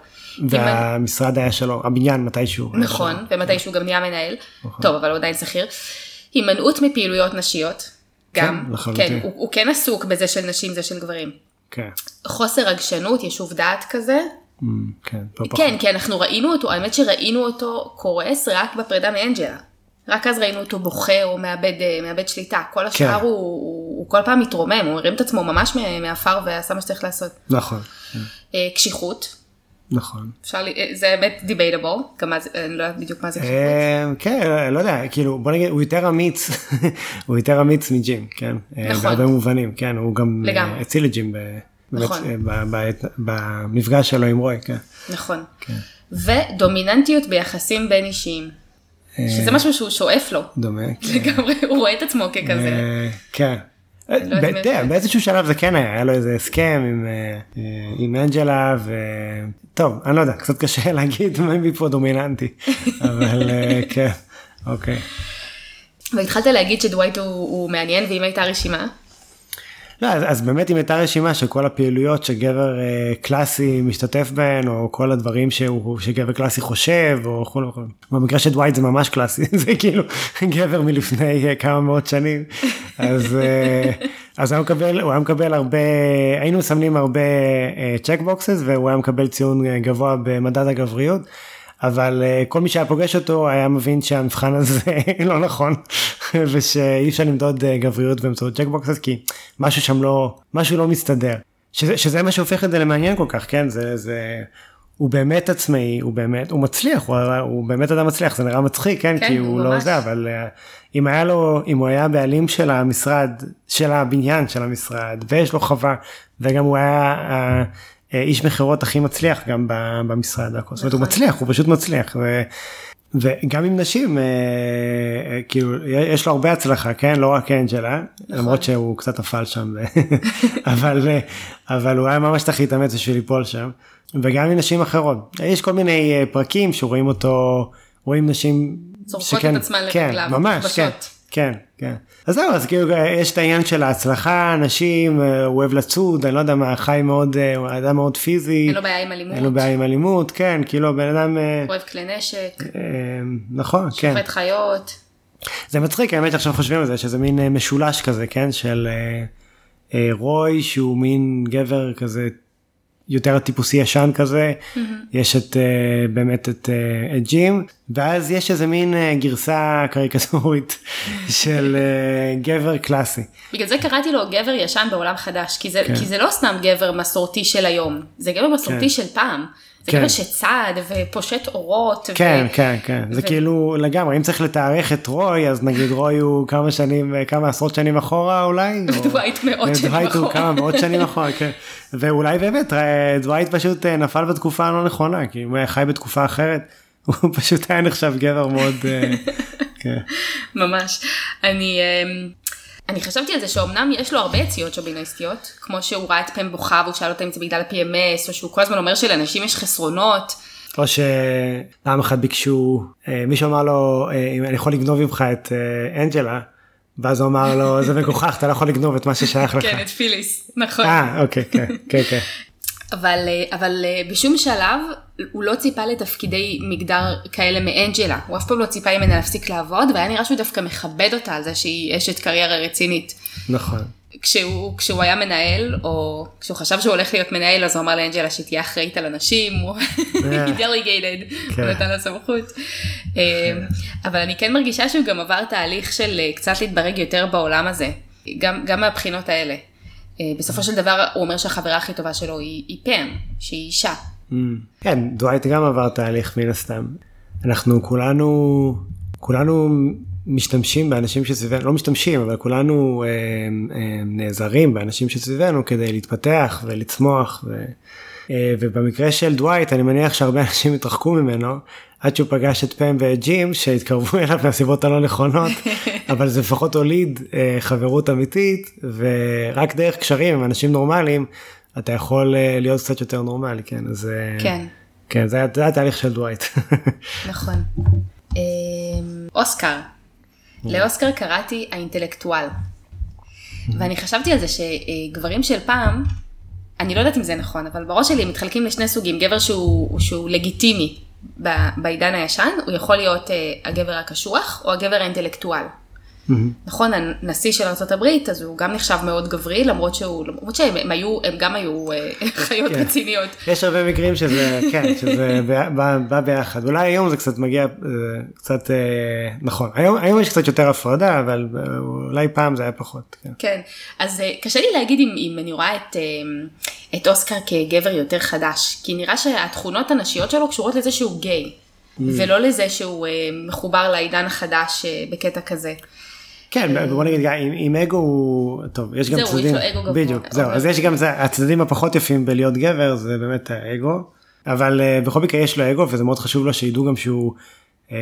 והמשרד 0.49 1.39
היה 1.39 1.53
שלו 1.53 1.83
הבניין 1.85 2.25
מתישהו 2.25 2.71
נכון, 2.75 3.13
שלו. 3.29 3.39
ומתישהו 3.39 3.73
גם 3.73 3.83
נהיה 3.83 4.01
מנהל, 4.01 4.37
נכון. 4.65 4.83
טוב 4.83 4.97
אבל 4.97 5.09
הוא 5.09 5.17
עדיין 5.17 5.35
שכיר. 5.35 5.67
הימנעות 6.35 6.83
מפעילויות 6.83 7.35
נשיות, 7.35 7.91
גם, 8.37 8.75
כן. 8.85 8.95
כן, 8.95 9.19
הוא 9.23 9.33
הוא 9.37 9.49
כן 9.53 9.69
עסוק 9.69 10.05
בזה 10.05 10.27
של 10.27 10.47
נשים 10.47 10.73
זה 10.73 10.83
של 10.83 10.99
גברים. 10.99 11.48
כן. 11.71 11.89
חוסר 12.27 12.63
רגשנות, 12.63 13.23
ישוב 13.23 13.53
דעת 13.53 13.85
כזה, 13.91 14.21
Mm, 14.63 14.65
כן, 15.05 15.23
פחות. 15.35 15.53
כן, 15.57 15.77
כי 15.79 15.91
אנחנו 15.91 16.21
ראינו 16.21 16.53
אותו, 16.53 16.73
האמת 16.73 16.95
שראינו 16.95 17.41
אותו 17.41 17.95
קורס 17.97 18.49
רק 18.49 18.75
בפרידה 18.77 19.11
מאנג'לה. 19.11 19.57
רק 20.09 20.27
אז 20.27 20.39
ראינו 20.39 20.61
אותו 20.61 20.79
בוכה 20.79 21.25
או 21.25 21.39
מאבד, 21.39 21.73
אה, 21.81 21.99
מאבד 22.03 22.29
שליטה, 22.29 22.63
כל 22.73 22.87
השאר 22.87 23.19
כן. 23.19 23.25
הוא, 23.25 23.31
הוא, 23.31 23.99
הוא 23.99 24.11
כל 24.11 24.19
פעם 24.25 24.41
מתרומם, 24.41 24.87
הוא 24.87 24.99
הרים 24.99 25.15
את 25.15 25.21
עצמו 25.21 25.45
ממש 25.45 25.77
מעפר 26.01 26.41
ועשה 26.45 26.75
מה 26.75 26.81
שצריך 26.81 27.05
לעשות. 27.05 27.33
נכון 27.51 27.81
כן, 28.13 28.19
אה, 28.55 28.69
קשיחות, 28.75 29.37
נכון. 29.91 30.31
אפשר, 30.43 30.63
לי- 30.63 30.73
אה, 30.77 30.87
זה 30.95 31.17
באמת 31.21 31.41
דיבייטבול, 31.45 32.03
גם 32.23 32.33
אני 32.33 32.41
לא 32.69 32.83
יודעת 32.83 33.01
בדיוק 33.01 33.23
מה 33.23 33.31
זה 33.31 33.41
קשיחות. 33.41 33.57
אה, 33.57 34.11
כן, 34.19 34.41
לא 34.73 34.79
יודע, 34.79 35.09
כאילו, 35.11 35.39
בוא 35.39 35.53
נגיד, 35.53 35.69
הוא 35.71 35.83
יותר 35.83 36.09
אמיץ, 36.09 36.51
הוא 37.27 37.37
יותר 37.39 37.61
אמיץ 37.61 37.91
מג'ים, 37.91 38.27
כן? 38.31 38.57
אה, 38.79 38.89
נכון. 38.89 39.03
בהרבה 39.03 39.27
מובנים, 39.27 39.73
כן, 39.77 39.97
הוא 39.97 40.15
גם. 40.15 40.45
הציל 40.81 41.05
את 41.05 41.11
ג'ים 41.13 41.35
נכון. 41.93 42.19
במפגש 43.19 44.11
שלו 44.11 44.27
עם 44.27 44.39
רוי, 44.39 44.57
כן. 44.65 44.77
נכון. 45.11 45.45
כן. 45.61 45.75
ודומיננטיות 46.13 47.27
ביחסים 47.27 47.89
בין 47.89 48.05
אישיים, 48.05 48.51
שזה 49.17 49.51
משהו 49.51 49.73
שהוא 49.73 49.91
שואף 49.91 50.33
לו, 50.33 50.43
דומה. 50.59 50.83
כן. 51.01 51.09
לגמרי, 51.15 51.55
הוא 51.69 51.79
רואה 51.79 51.93
את 51.93 52.03
עצמו 52.03 52.25
ככזה. 52.33 52.81
כן. 53.33 53.57
לא 54.09 54.17
יש- 54.59 54.87
באיזשהו 54.89 55.21
שלב 55.21 55.47
זה 55.47 55.55
כן 55.55 55.75
היה, 55.77 55.93
היה 55.93 56.05
לו 56.05 56.13
איזה 56.13 56.35
הסכם 56.37 56.83
עם, 56.91 57.07
אה, 57.07 57.63
עם 57.99 58.17
אנג'לה 58.17 58.77
ו... 58.79 58.95
טוב, 59.75 59.99
אני 60.07 60.17
לא 60.17 60.21
יודע, 60.21 60.33
קצת 60.33 60.59
קשה 60.59 60.93
להגיד 60.99 61.41
מי 61.41 61.73
פה 61.73 61.89
דומיננטי, 61.89 62.49
אבל 63.01 63.51
אה, 63.51 63.81
כן, 63.89 64.11
אוקיי. 64.67 64.99
והתחלת 66.13 66.47
להגיד 66.47 66.81
שדווייט 66.81 67.19
הוא, 67.19 67.27
הוא 67.27 67.71
מעניין, 67.71 68.05
ואם 68.09 68.23
הייתה 68.23 68.43
רשימה, 68.45 68.87
לא, 70.03 70.09
אז, 70.09 70.23
אז 70.27 70.41
באמת 70.41 70.71
אם 70.71 70.77
הייתה 70.77 70.97
רשימה 70.97 71.35
של 71.35 71.47
כל 71.47 71.67
הפעילויות 71.67 72.25
שגבר 72.25 72.79
אה, 72.79 73.13
קלאסי 73.21 73.81
משתתף 73.81 74.31
בהן, 74.31 74.69
או 74.69 74.93
כל 74.93 75.13
הדברים 75.13 75.51
שהוא, 75.51 75.99
שגבר 75.99 76.33
קלאסי 76.33 76.61
חושב, 76.61 77.19
או 77.25 77.45
כל 77.45 77.65
וכו'. 77.65 77.81
במקרה 78.13 78.39
של 78.39 78.51
דווייט 78.51 78.75
זה 78.75 78.83
ממש 78.83 79.09
קלאסי, 79.09 79.43
זה 79.65 79.75
כאילו 79.75 80.03
גבר 80.43 80.83
מלפני 80.83 81.49
אה, 81.49 81.55
כמה 81.55 81.81
מאות 81.81 82.07
שנים. 82.07 82.45
אז, 82.99 83.37
אה, 83.37 83.91
אז 84.39 84.53
הוא 84.53 84.63
מקבל, 84.63 85.01
הוא 85.01 85.11
היה 85.11 85.21
מקבל 85.21 85.55
הרבה, 85.55 85.79
היינו 86.41 86.59
מסמנים 86.59 86.97
הרבה 86.97 87.21
checkboxes, 88.03 88.63
והוא 88.65 88.89
היה 88.89 88.99
מקבל 88.99 89.29
ציון 89.29 89.67
אה, 89.67 89.79
גבוה 89.79 90.17
במדד 90.23 90.67
הגבריות. 90.67 91.21
אבל 91.83 92.23
אה, 92.27 92.43
כל 92.49 92.61
מי 92.61 92.69
שהיה 92.69 92.87
פוגש 92.87 93.17
אותו 93.17 93.49
היה 93.49 93.69
מבין 93.69 94.03
שהמבחן 94.03 94.55
הזה 94.55 94.81
לא 95.25 95.41
נכון 95.41 95.75
ושאי 96.53 97.09
אפשר 97.09 97.25
למדוד 97.25 97.65
אה, 97.65 97.79
גבריות 97.79 98.21
באמצעות 98.21 98.57
checkboxes 98.57 98.99
כי 98.99 99.23
משהו 99.61 99.83
שם 99.83 100.03
לא 100.03 100.37
משהו 100.55 100.77
לא 100.77 100.89
מסתדר 100.89 101.37
שזה, 101.73 101.97
שזה 101.97 102.23
מה 102.23 102.33
שהופך 102.33 102.65
את 102.65 102.71
זה 102.71 102.79
למעניין 102.79 103.17
כל 103.17 103.27
כך 103.29 103.51
כן 103.51 103.69
זה 103.69 103.97
זה 103.97 104.43
הוא 104.97 105.11
באמת 105.11 105.49
עצמאי 105.49 106.01
הוא 106.01 106.13
באמת 106.13 106.51
הוא 106.51 106.61
מצליח 106.61 107.07
הוא, 107.07 107.17
הוא 107.41 107.69
באמת 107.69 107.93
אדם 107.93 108.07
מצליח 108.07 108.37
זה 108.37 108.45
נראה 108.45 108.61
מצחיק 108.61 109.03
כן, 109.03 109.17
כן, 109.21 109.29
כי 109.29 109.37
הוא 109.37 109.61
לא 109.61 109.71
ממש. 109.71 109.83
זה 109.83 109.99
אבל 109.99 110.29
אה, 110.31 110.49
אם 110.95 111.07
היה 111.07 111.25
לו 111.25 111.63
אם 111.67 111.79
הוא 111.79 111.89
היה 111.89 112.09
בעלים 112.09 112.49
של 112.49 112.71
המשרד 112.71 113.31
של 113.69 113.93
הבניין 113.93 114.49
של 114.49 114.63
המשרד 114.63 115.25
ויש 115.29 115.53
לו 115.53 115.61
חווה 115.61 115.95
וגם 116.41 116.65
הוא 116.65 116.77
היה. 116.77 117.65
אה, 118.15 118.23
איש 118.23 118.45
מכירות 118.45 118.83
הכי 118.83 119.01
מצליח 119.01 119.49
גם 119.49 119.67
במשרד 120.07 120.55
והכל. 120.55 120.77
זאת 120.77 120.83
אומרת 120.83 120.93
הוא 120.93 121.01
מצליח 121.01 121.41
הוא 121.41 121.49
פשוט 121.49 121.69
מצליח 121.69 122.17
ו- 122.21 122.43
וגם 123.15 123.65
עם 123.65 123.77
נשים 123.77 124.19
אה, 124.19 124.23
אה, 124.23 125.41
כאילו 125.49 125.89
יש 125.89 126.27
לו 126.27 126.33
הרבה 126.33 126.53
הצלחה 126.53 126.95
כן? 126.95 127.21
לא 127.21 127.29
רק 127.29 127.51
אנג'לה 127.51 128.03
למרות 128.29 128.63
שהוא 128.63 128.97
קצת 128.97 129.21
נפל 129.21 129.45
שם 129.45 129.75
אבל 130.67 131.09
אה, 131.09 131.19
אבל 131.69 131.97
הוא 131.97 132.09
היה 132.09 132.19
ממש 132.19 132.43
צריך 132.43 132.61
להתאמץ 132.61 132.95
בשביל 132.95 133.17
ליפול 133.17 133.45
שם. 133.45 133.71
וגם 134.23 134.51
עם 134.51 134.57
נשים 134.57 134.81
אחרות. 134.81 135.37
יש 135.43 135.63
כל 135.63 135.73
מיני 135.73 136.25
פרקים 136.33 136.73
שרואים 136.73 137.07
אותו 137.07 137.71
רואים 138.05 138.27
נשים 138.27 138.77
זורקות 139.07 139.45
את 139.45 139.57
עצמן 139.57 139.81
כן, 139.91 140.15
ממש 140.31 140.77
כן. 140.77 140.91
כן 141.31 141.53
כן. 141.79 141.95
אז 142.27 142.35
זהו 142.35 142.53
אז 142.53 142.67
כאילו 142.67 142.91
יש 142.91 143.33
את 143.33 143.39
העניין 143.39 143.65
של 143.65 143.83
ההצלחה 143.83 144.57
נשים 144.61 145.21
אה, 145.21 145.45
הוא 145.45 145.57
אוהב 145.57 145.73
לצוד 145.73 146.27
אני 146.27 146.35
לא 146.35 146.41
יודע 146.41 146.55
מה 146.55 146.77
חי 146.77 147.01
מאוד 147.05 147.37
אה, 147.37 147.57
הוא 147.57 147.69
אדם 147.69 147.97
מאוד 147.97 148.17
פיזי. 148.17 148.67
אין 148.67 148.75
לו 148.75 148.83
בעיה 148.83 149.03
עם 149.03 149.13
אלימות, 149.13 149.35
אין 149.35 149.45
לו 149.45 149.53
בעיה 149.53 149.75
עם 149.75 149.83
אלימות 149.83 150.31
כן 150.31 150.61
כאילו 150.67 150.97
בן 150.97 151.17
אדם 151.17 151.39
אה, 151.39 151.65
אוהב 151.69 151.83
כלי 151.83 152.17
נשק, 152.17 152.63
נכון 153.51 153.89
כן. 153.97 154.15
שופט 154.15 154.29
חיות, 154.29 154.99
זה 155.69 155.81
מצחיק 155.81 156.15
האמת 156.15 156.33
שעכשיו 156.33 156.53
חושבים 156.53 156.79
על 156.79 156.87
זה 156.87 156.97
שזה 156.97 157.19
מין 157.19 157.49
משולש 157.49 158.03
כזה 158.03 158.27
כן 158.27 158.53
של 158.53 158.89
רוי 160.13 160.63
שהוא 160.63 160.99
מין 160.99 161.45
גבר 161.49 161.93
כזה 161.95 162.29
יותר 163.09 163.39
טיפוסי 163.39 163.77
ישן 163.77 164.11
כזה 164.15 164.53
יש 165.13 165.37
את 165.37 165.57
אה, 165.57 165.63
באמת 166.15 166.49
את, 166.49 166.69
אה, 166.73 167.17
את 167.17 167.23
ג'ים 167.23 167.67
ואז 167.91 168.31
יש 168.31 168.51
איזה 168.51 168.67
מין 168.67 168.95
אה, 168.95 169.15
גרסה 169.21 169.87
קריקטורית 169.91 170.79
של 171.43 171.77
גבר 172.43 172.79
קלאסי. 172.79 173.23
בגלל 173.53 173.67
זה 173.67 173.79
קראתי 173.79 174.13
לו 174.13 174.21
גבר 174.31 174.51
ישן 174.51 174.89
בעולם 174.91 175.17
חדש, 175.17 175.57
כי 175.61 175.71
זה, 175.71 175.83
כן. 175.87 175.95
כי 175.95 176.07
זה 176.07 176.19
לא 176.19 176.31
סתם 176.31 176.57
גבר 176.63 176.93
מסורתי 176.93 177.45
של 177.45 177.67
היום, 177.67 178.01
זה 178.19 178.33
גבר 178.33 178.49
מסורתי 178.49 178.81
כן. 178.81 178.89
של 178.89 179.07
פעם, 179.07 179.47
זה 179.91 179.93
כן. 179.93 179.99
גבר 179.99 180.09
שצד 180.09 180.73
ופושט 180.89 181.49
אורות, 181.49 182.11
כן 182.15 182.47
ו... 182.51 182.55
כן 182.55 182.77
כן 182.85 183.03
זה 183.11 183.21
ו- 183.21 183.27
כאילו 183.27 183.77
לגמרי 183.81 184.17
אם 184.17 184.23
צריך 184.23 184.41
לתארך 184.41 184.93
את 184.93 185.07
רוי 185.07 185.49
אז 185.49 185.63
נגיד 185.63 185.91
רוי 185.91 186.19
הוא 186.19 186.49
כמה 186.49 186.71
שנים 186.71 187.15
כמה 187.29 187.49
עשרות 187.49 187.75
שנים 187.75 187.97
אחורה 187.97 188.45
אולי. 188.45 188.87
או- 188.89 188.95
ודווייט 188.95 189.45
מאות 189.45 189.77
שנים 189.77 189.91
דווייט 189.91 190.13
הוא 190.13 190.19
אחורה. 190.21 190.33
כמה 190.33 190.53
מאות 190.53 190.79
שנים 190.79 191.01
אחורה 191.01 191.33
כן. 191.33 191.51
ואולי 191.93 192.39
באמת 192.39 192.73
אה, 192.73 192.79
דווייט 193.23 193.49
פשוט 193.55 193.87
אה, 193.87 193.97
נפל 193.97 194.25
בתקופה 194.25 194.67
הלא 194.67 194.85
נכונה 194.85 195.27
כי 195.27 195.43
הוא 195.43 195.59
חי 195.67 195.85
בתקופה 195.89 196.25
אחרת 196.25 196.61
הוא 197.07 197.31
פשוט 197.35 197.71
היה 197.71 197.81
נחשב 197.81 198.15
גבר 198.19 198.47
מאוד. 198.47 198.75
אה, 198.85 199.11
כן. 199.81 199.97
ממש. 200.55 201.01
אני, 201.45 201.79
אני 202.89 203.01
חשבתי 203.01 203.35
על 203.35 203.41
זה 203.41 203.49
שאומנם 203.49 203.91
יש 203.99 204.13
לו 204.13 204.19
הרבה 204.19 204.39
יציאות 204.39 204.75
שוביניסטיות, 204.75 205.53
כמו 205.61 205.83
שהוא 205.83 206.09
ראה 206.11 206.21
את 206.21 206.31
פם 206.31 206.53
בוכה 206.53 206.83
והוא 206.85 206.95
שאל 206.95 207.11
אותה 207.11 207.25
אם 207.25 207.33
זה 207.33 207.41
בגלל 207.41 207.61
ה-PMS, 207.61 208.29
או 208.29 208.35
שהוא 208.35 208.51
כל 208.51 208.61
הזמן 208.61 208.79
אומר 208.79 208.95
שלאנשים 208.95 209.43
יש 209.43 209.57
חסרונות. 209.57 210.35
או 210.79 210.85
שפעם 210.87 212.01
אחת 212.01 212.19
ביקשו 212.19 212.85
אה, 213.09 213.25
מישהו 213.27 213.49
אמר 213.49 213.63
לו 213.63 214.09
אה, 214.11 214.29
אם 214.29 214.45
אני 214.45 214.55
יכול 214.55 214.73
לגנוב 214.73 215.01
ממך 215.01 215.25
את 215.33 215.53
אה, 215.53 216.03
אנג'לה. 216.03 216.41
ואז 216.99 217.21
הוא 217.21 217.29
אמר 217.29 217.57
לו 217.57 217.83
זה 217.83 217.95
מגוחך 217.95 218.35
אתה 218.39 218.47
לא 218.47 218.53
יכול 218.53 218.69
לגנוב 218.69 218.97
את 218.97 219.07
מה 219.07 219.15
ששייך 219.15 219.55
לך. 219.55 219.63
כן, 219.63 219.79
את 219.81 219.89
פיליס, 219.89 220.51
נכון. 220.57 220.85
אה 220.85 221.23
אוקיי 221.23 221.45
כן 221.45 221.67
כן 221.89 222.03
כן. 222.11 222.19
אבל, 222.93 223.19
אה, 223.29 223.57
אבל 223.57 223.85
אה, 223.85 224.03
בשום 224.11 224.39
שלב 224.39 224.81
הוא 225.33 225.43
לא 225.43 225.55
ציפה 225.55 225.87
לתפקידי 225.87 226.59
מגדר 226.63 227.17
כאלה 227.33 227.61
מאנג'לה, 227.61 228.19
הוא 228.27 228.37
אף 228.37 228.49
פעם 228.49 228.59
לא 228.59 228.67
ציפה 228.67 228.99
ממנה 228.99 229.17
להפסיק 229.17 229.51
לעבוד, 229.51 229.89
והיה 229.95 230.09
נראה 230.09 230.25
שהוא 230.25 230.37
דווקא 230.37 230.61
מכבד 230.61 231.11
אותה 231.13 231.35
על 231.35 231.43
זה 231.43 231.55
שהיא 231.55 231.97
אשת 231.97 232.19
קריירה 232.19 232.57
רצינית. 232.57 233.15
נכון. 233.49 233.85
כשהוא, 234.23 234.79
כשהוא 234.79 235.03
היה 235.03 235.17
מנהל, 235.17 235.75
או 235.85 236.27
כשהוא 236.41 236.57
חשב 236.57 236.81
שהוא 236.81 236.93
הולך 236.93 237.15
להיות 237.15 237.33
מנהל, 237.33 237.65
אז 237.65 237.77
הוא 237.77 237.83
אמר 237.83 237.97
לאנג'לה 237.97 238.31
שהיא 238.31 238.47
תהיה 238.47 238.61
אחראית 238.61 238.97
על 238.97 239.07
אנשים, 239.07 239.53
הוא 239.53 239.77
דליגייטד, 240.59 241.35
כן. 241.57 241.63
הוא 241.63 241.71
נתן 241.71 241.89
לה 241.89 241.99
סמכות. 241.99 242.53
אה, 243.17 243.53
אבל 244.05 244.19
אני 244.19 244.37
כן 244.37 244.53
מרגישה 244.53 244.89
שהוא 244.89 245.05
גם 245.05 245.21
עבר 245.21 245.45
תהליך 245.51 245.93
של 245.93 246.21
אה, 246.21 246.31
קצת 246.35 246.61
להתברג 246.61 246.99
יותר 246.99 247.27
בעולם 247.27 247.67
הזה, 247.67 247.91
גם, 248.39 248.63
גם 248.67 248.81
מהבחינות 248.81 249.29
האלה. 249.29 249.57
אה, 250.21 250.33
בסופו 250.39 250.63
של 250.63 250.75
דבר 250.75 251.05
הוא 251.15 251.25
אומר 251.25 251.37
שהחברה 251.37 251.77
הכי 251.77 251.95
טובה 251.95 252.15
שלו 252.15 252.39
היא, 252.39 252.65
היא 252.69 252.79
פם, 252.85 253.09
שהיא 253.39 253.67
אישה. 253.67 253.95
Mm. 254.31 254.35
כן, 254.81 255.17
דווייט 255.17 255.47
גם 255.47 255.65
עבר 255.65 255.89
תהליך 255.89 256.37
מן 256.37 256.51
הסתם. 256.51 256.87
אנחנו 257.45 257.83
כולנו, 257.83 258.75
כולנו 259.19 259.69
משתמשים 260.27 260.91
באנשים 260.91 261.25
שסביבנו, 261.25 261.65
לא 261.65 261.73
משתמשים, 261.73 262.21
אבל 262.21 262.37
כולנו 262.37 263.05
אה, 263.07 263.09
אה, 263.09 264.03
נעזרים 264.07 264.75
באנשים 264.75 265.09
שסביבנו 265.09 265.65
כדי 265.65 265.93
להתפתח 265.93 266.65
ולצמוח. 266.67 267.45
ו... 267.49 267.65
אה, 268.31 268.55
ובמקרה 268.61 269.13
של 269.13 269.35
דווייט 269.35 269.73
אני 269.73 269.83
מניח 269.83 270.15
שהרבה 270.15 270.41
אנשים 270.41 270.75
התרחקו 270.75 271.13
ממנו 271.13 271.57
עד 272.01 272.17
שהוא 272.17 272.29
פגש 272.31 272.65
את 272.65 272.73
פם 272.73 272.97
ואת 273.01 273.21
ג'ים 273.21 273.55
שהתקרבו 273.55 274.19
אליו 274.23 274.39
מהסיבות 274.43 274.85
הלא 274.85 275.01
נכונות 275.01 275.53
אבל 276.13 276.29
זה 276.29 276.41
לפחות 276.41 276.75
הוליד 276.75 277.21
אה, 277.35 277.57
חברות 277.61 278.11
אמיתית 278.11 278.71
ורק 278.97 279.77
דרך 279.77 279.97
קשרים 279.97 280.35
עם 280.35 280.45
אנשים 280.45 280.73
נורמליים 280.73 281.27
אתה 281.79 281.93
יכול 281.93 282.35
אה, 282.35 282.61
להיות 282.61 282.81
קצת 282.81 283.01
יותר 283.01 283.23
נורמלי 283.23 283.63
כן 283.63 283.87
אז 283.87 284.11
כן 284.39 284.67
כן 285.09 285.29
זה 285.29 285.47
זה 285.55 285.67
התהליך 285.67 285.97
של 285.97 286.13
דווייט. 286.13 286.45
נכון. 287.29 287.55
אוסקר 289.35 289.77
לאוסקר 290.65 291.11
קראתי 291.11 291.69
האינטלקטואל. 291.73 292.47
ואני 293.79 293.97
חשבתי 293.97 294.33
על 294.33 294.39
זה 294.39 294.47
שגברים 294.49 295.43
של 295.43 295.61
פעם 295.67 296.05
אני 296.81 296.95
לא 296.95 297.01
יודעת 297.01 297.17
אם 297.17 297.23
זה 297.23 297.35
נכון, 297.35 297.67
אבל 297.67 297.85
בראש 297.85 298.09
שלי 298.09 298.23
הם 298.23 298.29
מתחלקים 298.29 298.67
לשני 298.67 298.89
סוגים, 298.89 299.19
גבר 299.19 299.39
שהוא, 299.39 300.01
שהוא 300.01 300.31
לגיטימי 300.31 300.99
בעידן 301.77 302.15
הישן, 302.15 302.49
הוא 302.67 302.75
יכול 302.75 302.97
להיות 302.97 303.29
uh, 303.29 303.33
הגבר 303.65 303.93
הקשוח 303.93 304.63
או 304.65 304.73
הגבר 304.73 304.97
האינטלקטואל. 304.97 305.65
Mm-hmm. 306.31 306.33
נכון, 306.67 306.91
הנשיא 306.95 307.53
של 307.53 307.65
ארה"ב, 307.65 308.31
אז 308.31 308.43
הוא 308.43 308.59
גם 308.59 308.73
נחשב 308.73 308.99
מאוד 309.05 309.29
גברי, 309.29 309.65
למרות 309.65 309.95
שהוא, 309.95 310.27
למרות 310.27 310.55
שהם 310.55 310.91
היו, 310.91 311.19
הם 311.25 311.35
גם 311.39 311.55
היו 311.55 311.93
אה, 311.93 312.11
חיות 312.47 312.73
כן. 312.73 312.81
רציניות. 312.81 313.29
יש 313.47 313.65
הרבה 313.65 313.85
מקרים 313.85 314.17
שזה, 314.17 314.61
כן, 314.73 314.95
שזה 315.01 315.41
בא, 315.75 315.99
בא 315.99 316.21
ביחד. 316.21 316.65
אולי 316.65 316.89
היום 316.89 317.09
זה 317.09 317.17
קצת 317.17 317.39
מגיע, 317.39 317.63
אה, 317.63 317.69
קצת, 318.35 318.71
אה, 318.71 318.77
נכון, 319.43 319.71
היום, 319.75 319.97
היום 319.97 320.21
יש 320.21 320.29
קצת 320.29 320.47
יותר 320.47 320.69
הפרדה, 320.69 321.21
אבל 321.21 321.49
אולי 321.79 322.29
פעם 322.29 322.57
זה 322.57 322.63
היה 322.63 322.73
פחות. 322.73 323.17
כן, 323.23 323.31
כן. 323.39 323.61
אז 323.99 324.23
קשה 324.43 324.61
לי 324.61 324.67
להגיד 324.73 325.01
אם, 325.01 325.15
אם 325.19 325.39
אני 325.39 325.53
רואה 325.53 325.77
את, 325.77 325.97
את 326.97 327.09
אוסקר 327.09 327.37
כגבר 327.47 327.91
יותר 327.91 328.19
חדש, 328.19 328.81
כי 328.85 328.95
נראה 328.95 329.17
שהתכונות 329.17 329.91
הנשיות 329.91 330.31
שלו 330.31 330.49
קשורות 330.49 330.75
לזה 330.75 330.93
שהוא 330.93 331.21
גיי. 331.21 331.45
Mm. 331.45 332.03
ולא 332.19 332.39
לזה 332.39 332.69
שהוא 332.69 333.07
מחובר 333.47 333.91
לעידן 333.91 334.25
החדש 334.25 334.87
בקטע 335.11 335.41
כזה. 335.41 335.75
כן 336.51 336.89
בוא 336.89 337.05
נגיד 337.05 337.27
עם, 337.27 337.53
עם 337.57 337.77
אגו 337.77 337.97
הוא 337.97 338.63
טוב 338.73 338.95
יש 338.95 339.11
גם 339.11 339.17
זהו, 339.17 339.27
צדדים 339.27 339.47
יש 339.47 339.53
לו 339.75 339.81
אגו 339.81 339.93
בדיוק 339.93 340.23
גבוה, 340.23 340.31
זהו 340.33 340.45
אבל- 340.45 340.55
אז 340.55 340.67
יש 340.67 340.81
גם 340.81 340.97
זה, 340.97 341.11
הצדדים 341.11 341.61
הפחות 341.61 341.95
יפים 341.95 342.27
בלהיות 342.27 342.55
גבר 342.55 342.97
זה 342.97 343.19
באמת 343.19 343.51
האגו 343.51 344.03
אבל 344.47 344.81
uh, 344.81 345.07
בכל 345.07 345.21
מקרה 345.21 345.41
יש 345.41 345.59
לו 345.59 345.71
אגו 345.71 345.89
וזה 345.91 346.05
מאוד 346.05 346.19
חשוב 346.19 346.47
לו 346.47 346.55
שידעו 346.55 346.85
גם 346.85 346.97
שהוא 346.97 347.33
uh, 347.37 347.39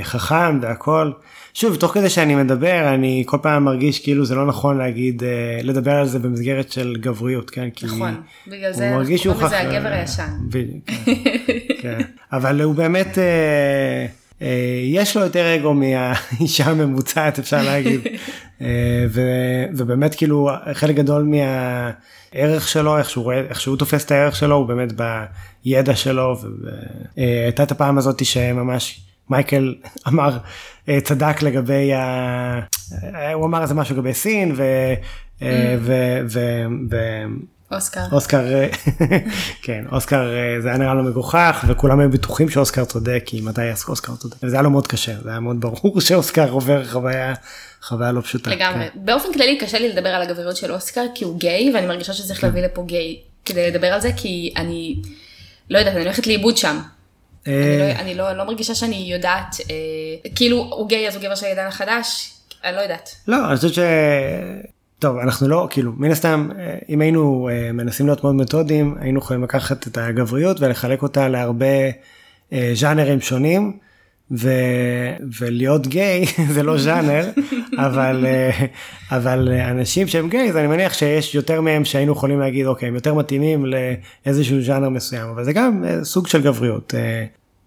חכם 0.03 0.59
והכל 0.62 1.11
שוב 1.55 1.77
תוך 1.77 1.92
כדי 1.92 2.11
שאני 2.11 2.35
מדבר 2.35 2.94
אני 2.94 3.22
כל 3.27 3.37
פעם 3.42 3.64
מרגיש 3.64 4.01
כאילו 4.01 4.25
זה 4.25 4.35
לא 4.35 4.46
נכון 4.46 4.79
להגיד 4.79 5.22
uh, 5.22 5.27
לדבר 5.66 5.92
על 5.92 6.07
זה 6.07 6.18
במסגרת 6.18 6.72
של 6.72 6.96
גבריות 7.01 7.51
כן 7.51 7.70
כי 7.70 7.87
נכון, 7.87 8.20
בגלל 8.46 8.64
הוא 8.64 8.72
זה 8.72 8.85
אנחנו 8.85 8.99
מרגיש 8.99 9.22
שהוא 9.22 9.35
קוראים 9.35 9.53
לזה 9.53 9.59
חכם. 9.59 9.68
הגבר 9.68 9.88
הישן. 9.88 10.31
בדיוק, 10.49 10.85
כן. 10.87 11.99
כן. 11.99 12.03
אבל 12.33 12.62
הוא 12.62 12.75
באמת 12.75 13.18
אה, 13.18 14.07
אה, 14.42 14.81
יש 14.85 15.16
לו 15.16 15.22
יותר 15.22 15.55
אגו 15.55 15.75
מהאישה 15.75 16.64
הממוצעת 16.64 17.38
אפשר 17.38 17.62
להגיד 17.62 18.01
אה, 18.61 19.07
ו- 19.11 19.64
ובאמת 19.77 20.14
כאילו 20.14 20.51
חלק 20.72 20.96
גדול 20.96 21.22
מהערך 21.22 22.68
שלו 22.68 22.99
איך 22.99 23.11
שהוא 23.11 23.25
רואה 23.25 23.40
איך 23.40 23.61
שהוא 23.61 23.77
תופס 23.77 24.05
את 24.05 24.11
הערך 24.11 24.37
שלו 24.37 24.57
הוא 24.57 24.66
באמת 24.66 24.92
בידע 24.92 25.96
שלו 25.96 26.37
והייתה 27.16 27.62
את 27.62 27.70
הפעם 27.72 27.99
הזאת 27.99 28.25
שממש 28.25 29.06
מייקל 29.30 29.74
אמר 30.08 30.38
אה, 30.88 31.00
צדק 31.00 31.42
לגבי 31.42 31.94
ה... 31.94 32.00
אה, 33.14 33.32
הוא 33.32 33.46
אמר 33.46 33.62
איזה 33.62 33.74
משהו 33.74 33.94
לגבי 33.96 34.14
סין 34.14 34.54
ו... 34.56 34.62
אה, 35.42 35.76
ו- 35.80 36.18
ו- 36.28 36.66
ו- 36.90 37.24
אוסקר. 37.72 38.00
אוסקר, 38.12 38.44
כן, 39.62 39.84
אוסקר 39.92 40.28
זה 40.62 40.68
היה 40.68 40.78
נראה 40.78 40.94
לו 40.94 41.02
מגוחך 41.02 41.64
וכולם 41.68 42.00
היו 42.00 42.10
בטוחים 42.10 42.48
שאוסקר 42.50 42.84
צודק 42.84 43.22
כי 43.26 43.40
מתי 43.40 43.60
אוסקר 43.88 44.16
צודק. 44.16 44.36
וזה 44.42 44.56
היה 44.56 44.62
לו 44.62 44.70
מאוד 44.70 44.86
קשה, 44.86 45.12
זה 45.22 45.30
היה 45.30 45.40
מאוד 45.40 45.60
ברור 45.60 46.00
שאוסקר 46.06 46.50
עובר 46.50 46.84
חוויה, 46.84 47.34
חוויה 47.82 48.12
לא 48.12 48.20
פשוטה. 48.20 48.50
לגמרי. 48.50 48.84
כן. 48.94 48.98
באופן 49.04 49.32
כללי 49.32 49.58
קשה 49.58 49.78
לי 49.78 49.88
לדבר 49.88 50.08
על 50.08 50.22
הגבריות 50.22 50.56
של 50.56 50.72
אוסקר 50.72 51.04
כי 51.14 51.24
הוא 51.24 51.38
גיי 51.38 51.72
ואני 51.74 51.86
מרגישה 51.86 52.12
שצריך 52.12 52.44
להביא 52.44 52.62
לפה 52.62 52.84
גיי 52.86 53.16
כדי 53.44 53.70
לדבר 53.70 53.86
על 53.86 54.00
זה 54.00 54.10
כי 54.16 54.52
אני 54.56 54.96
לא 55.70 55.78
יודעת 55.78 55.94
אני 55.94 56.02
הולכת 56.02 56.26
לאיבוד 56.26 56.56
שם. 56.56 56.78
אני 57.46 57.54
אה, 57.54 57.94
לא- 57.94 58.00
אני 58.00 58.14
לא 58.14 58.32
לא 58.32 58.44
מרגישה 58.44 58.74
שאני 58.74 58.96
יודעת 58.96 59.56
אה, 59.70 60.30
כאילו 60.35 60.56
הוא 60.56 60.88
גיי 60.88 61.09
אז 61.09 61.14
הוא 61.14 61.22
גבר 61.22 61.35
של 61.35 61.46
העידן 61.46 61.66
החדש 61.66 62.32
אני 62.64 62.76
לא 62.76 62.80
יודעת. 62.80 63.11
לא, 63.28 63.48
אני 63.48 63.56
חושב 63.56 63.72
ש... 63.72 63.78
טוב, 64.98 65.16
אנחנו 65.18 65.48
לא, 65.48 65.66
כאילו, 65.70 65.92
מן 65.96 66.11
הסתם, 66.11 66.48
אה, 66.59 66.78
אם 66.88 67.00
היינו 67.00 67.48
אה, 67.52 67.72
מנסים 67.72 68.06
להיות 68.06 68.24
מאוד 68.24 68.35
מתודיים, 68.35 68.96
היינו 69.00 69.18
יכולים 69.18 69.42
לקחת 69.42 69.87
את 69.87 69.98
הגבריות 69.98 70.61
ולחלק 70.61 71.02
אותה 71.02 71.28
להרבה 71.28 71.66
אה, 72.52 72.70
ז'אנרים 72.74 73.20
שונים, 73.20 73.78
ו... 74.30 74.50
ולהיות 75.38 75.87
גיי 75.87 76.24
זה 76.54 76.62
לא 76.62 76.78
ז'אנר, 76.78 77.30
אבל, 77.78 78.26
אה, 78.28 78.50
אבל 79.10 79.48
אה, 79.52 79.70
אנשים 79.70 80.08
שהם 80.08 80.28
גיי, 80.28 80.48
אז 80.50 80.56
אני 80.56 80.66
מניח 80.66 80.92
שיש 80.94 81.34
יותר 81.34 81.60
מהם 81.60 81.84
שהיינו 81.84 82.12
יכולים 82.12 82.40
להגיד, 82.40 82.66
אוקיי, 82.66 82.88
הם 82.88 82.94
יותר 82.94 83.14
מתאימים 83.14 83.66
לאיזשהו 84.26 84.62
ז'אנר 84.62 84.88
מסוים, 84.88 85.28
אבל 85.28 85.44
זה 85.44 85.52
גם 85.52 85.84
אה, 85.86 86.04
סוג 86.04 86.26
של 86.26 86.42
גבריות. 86.42 86.94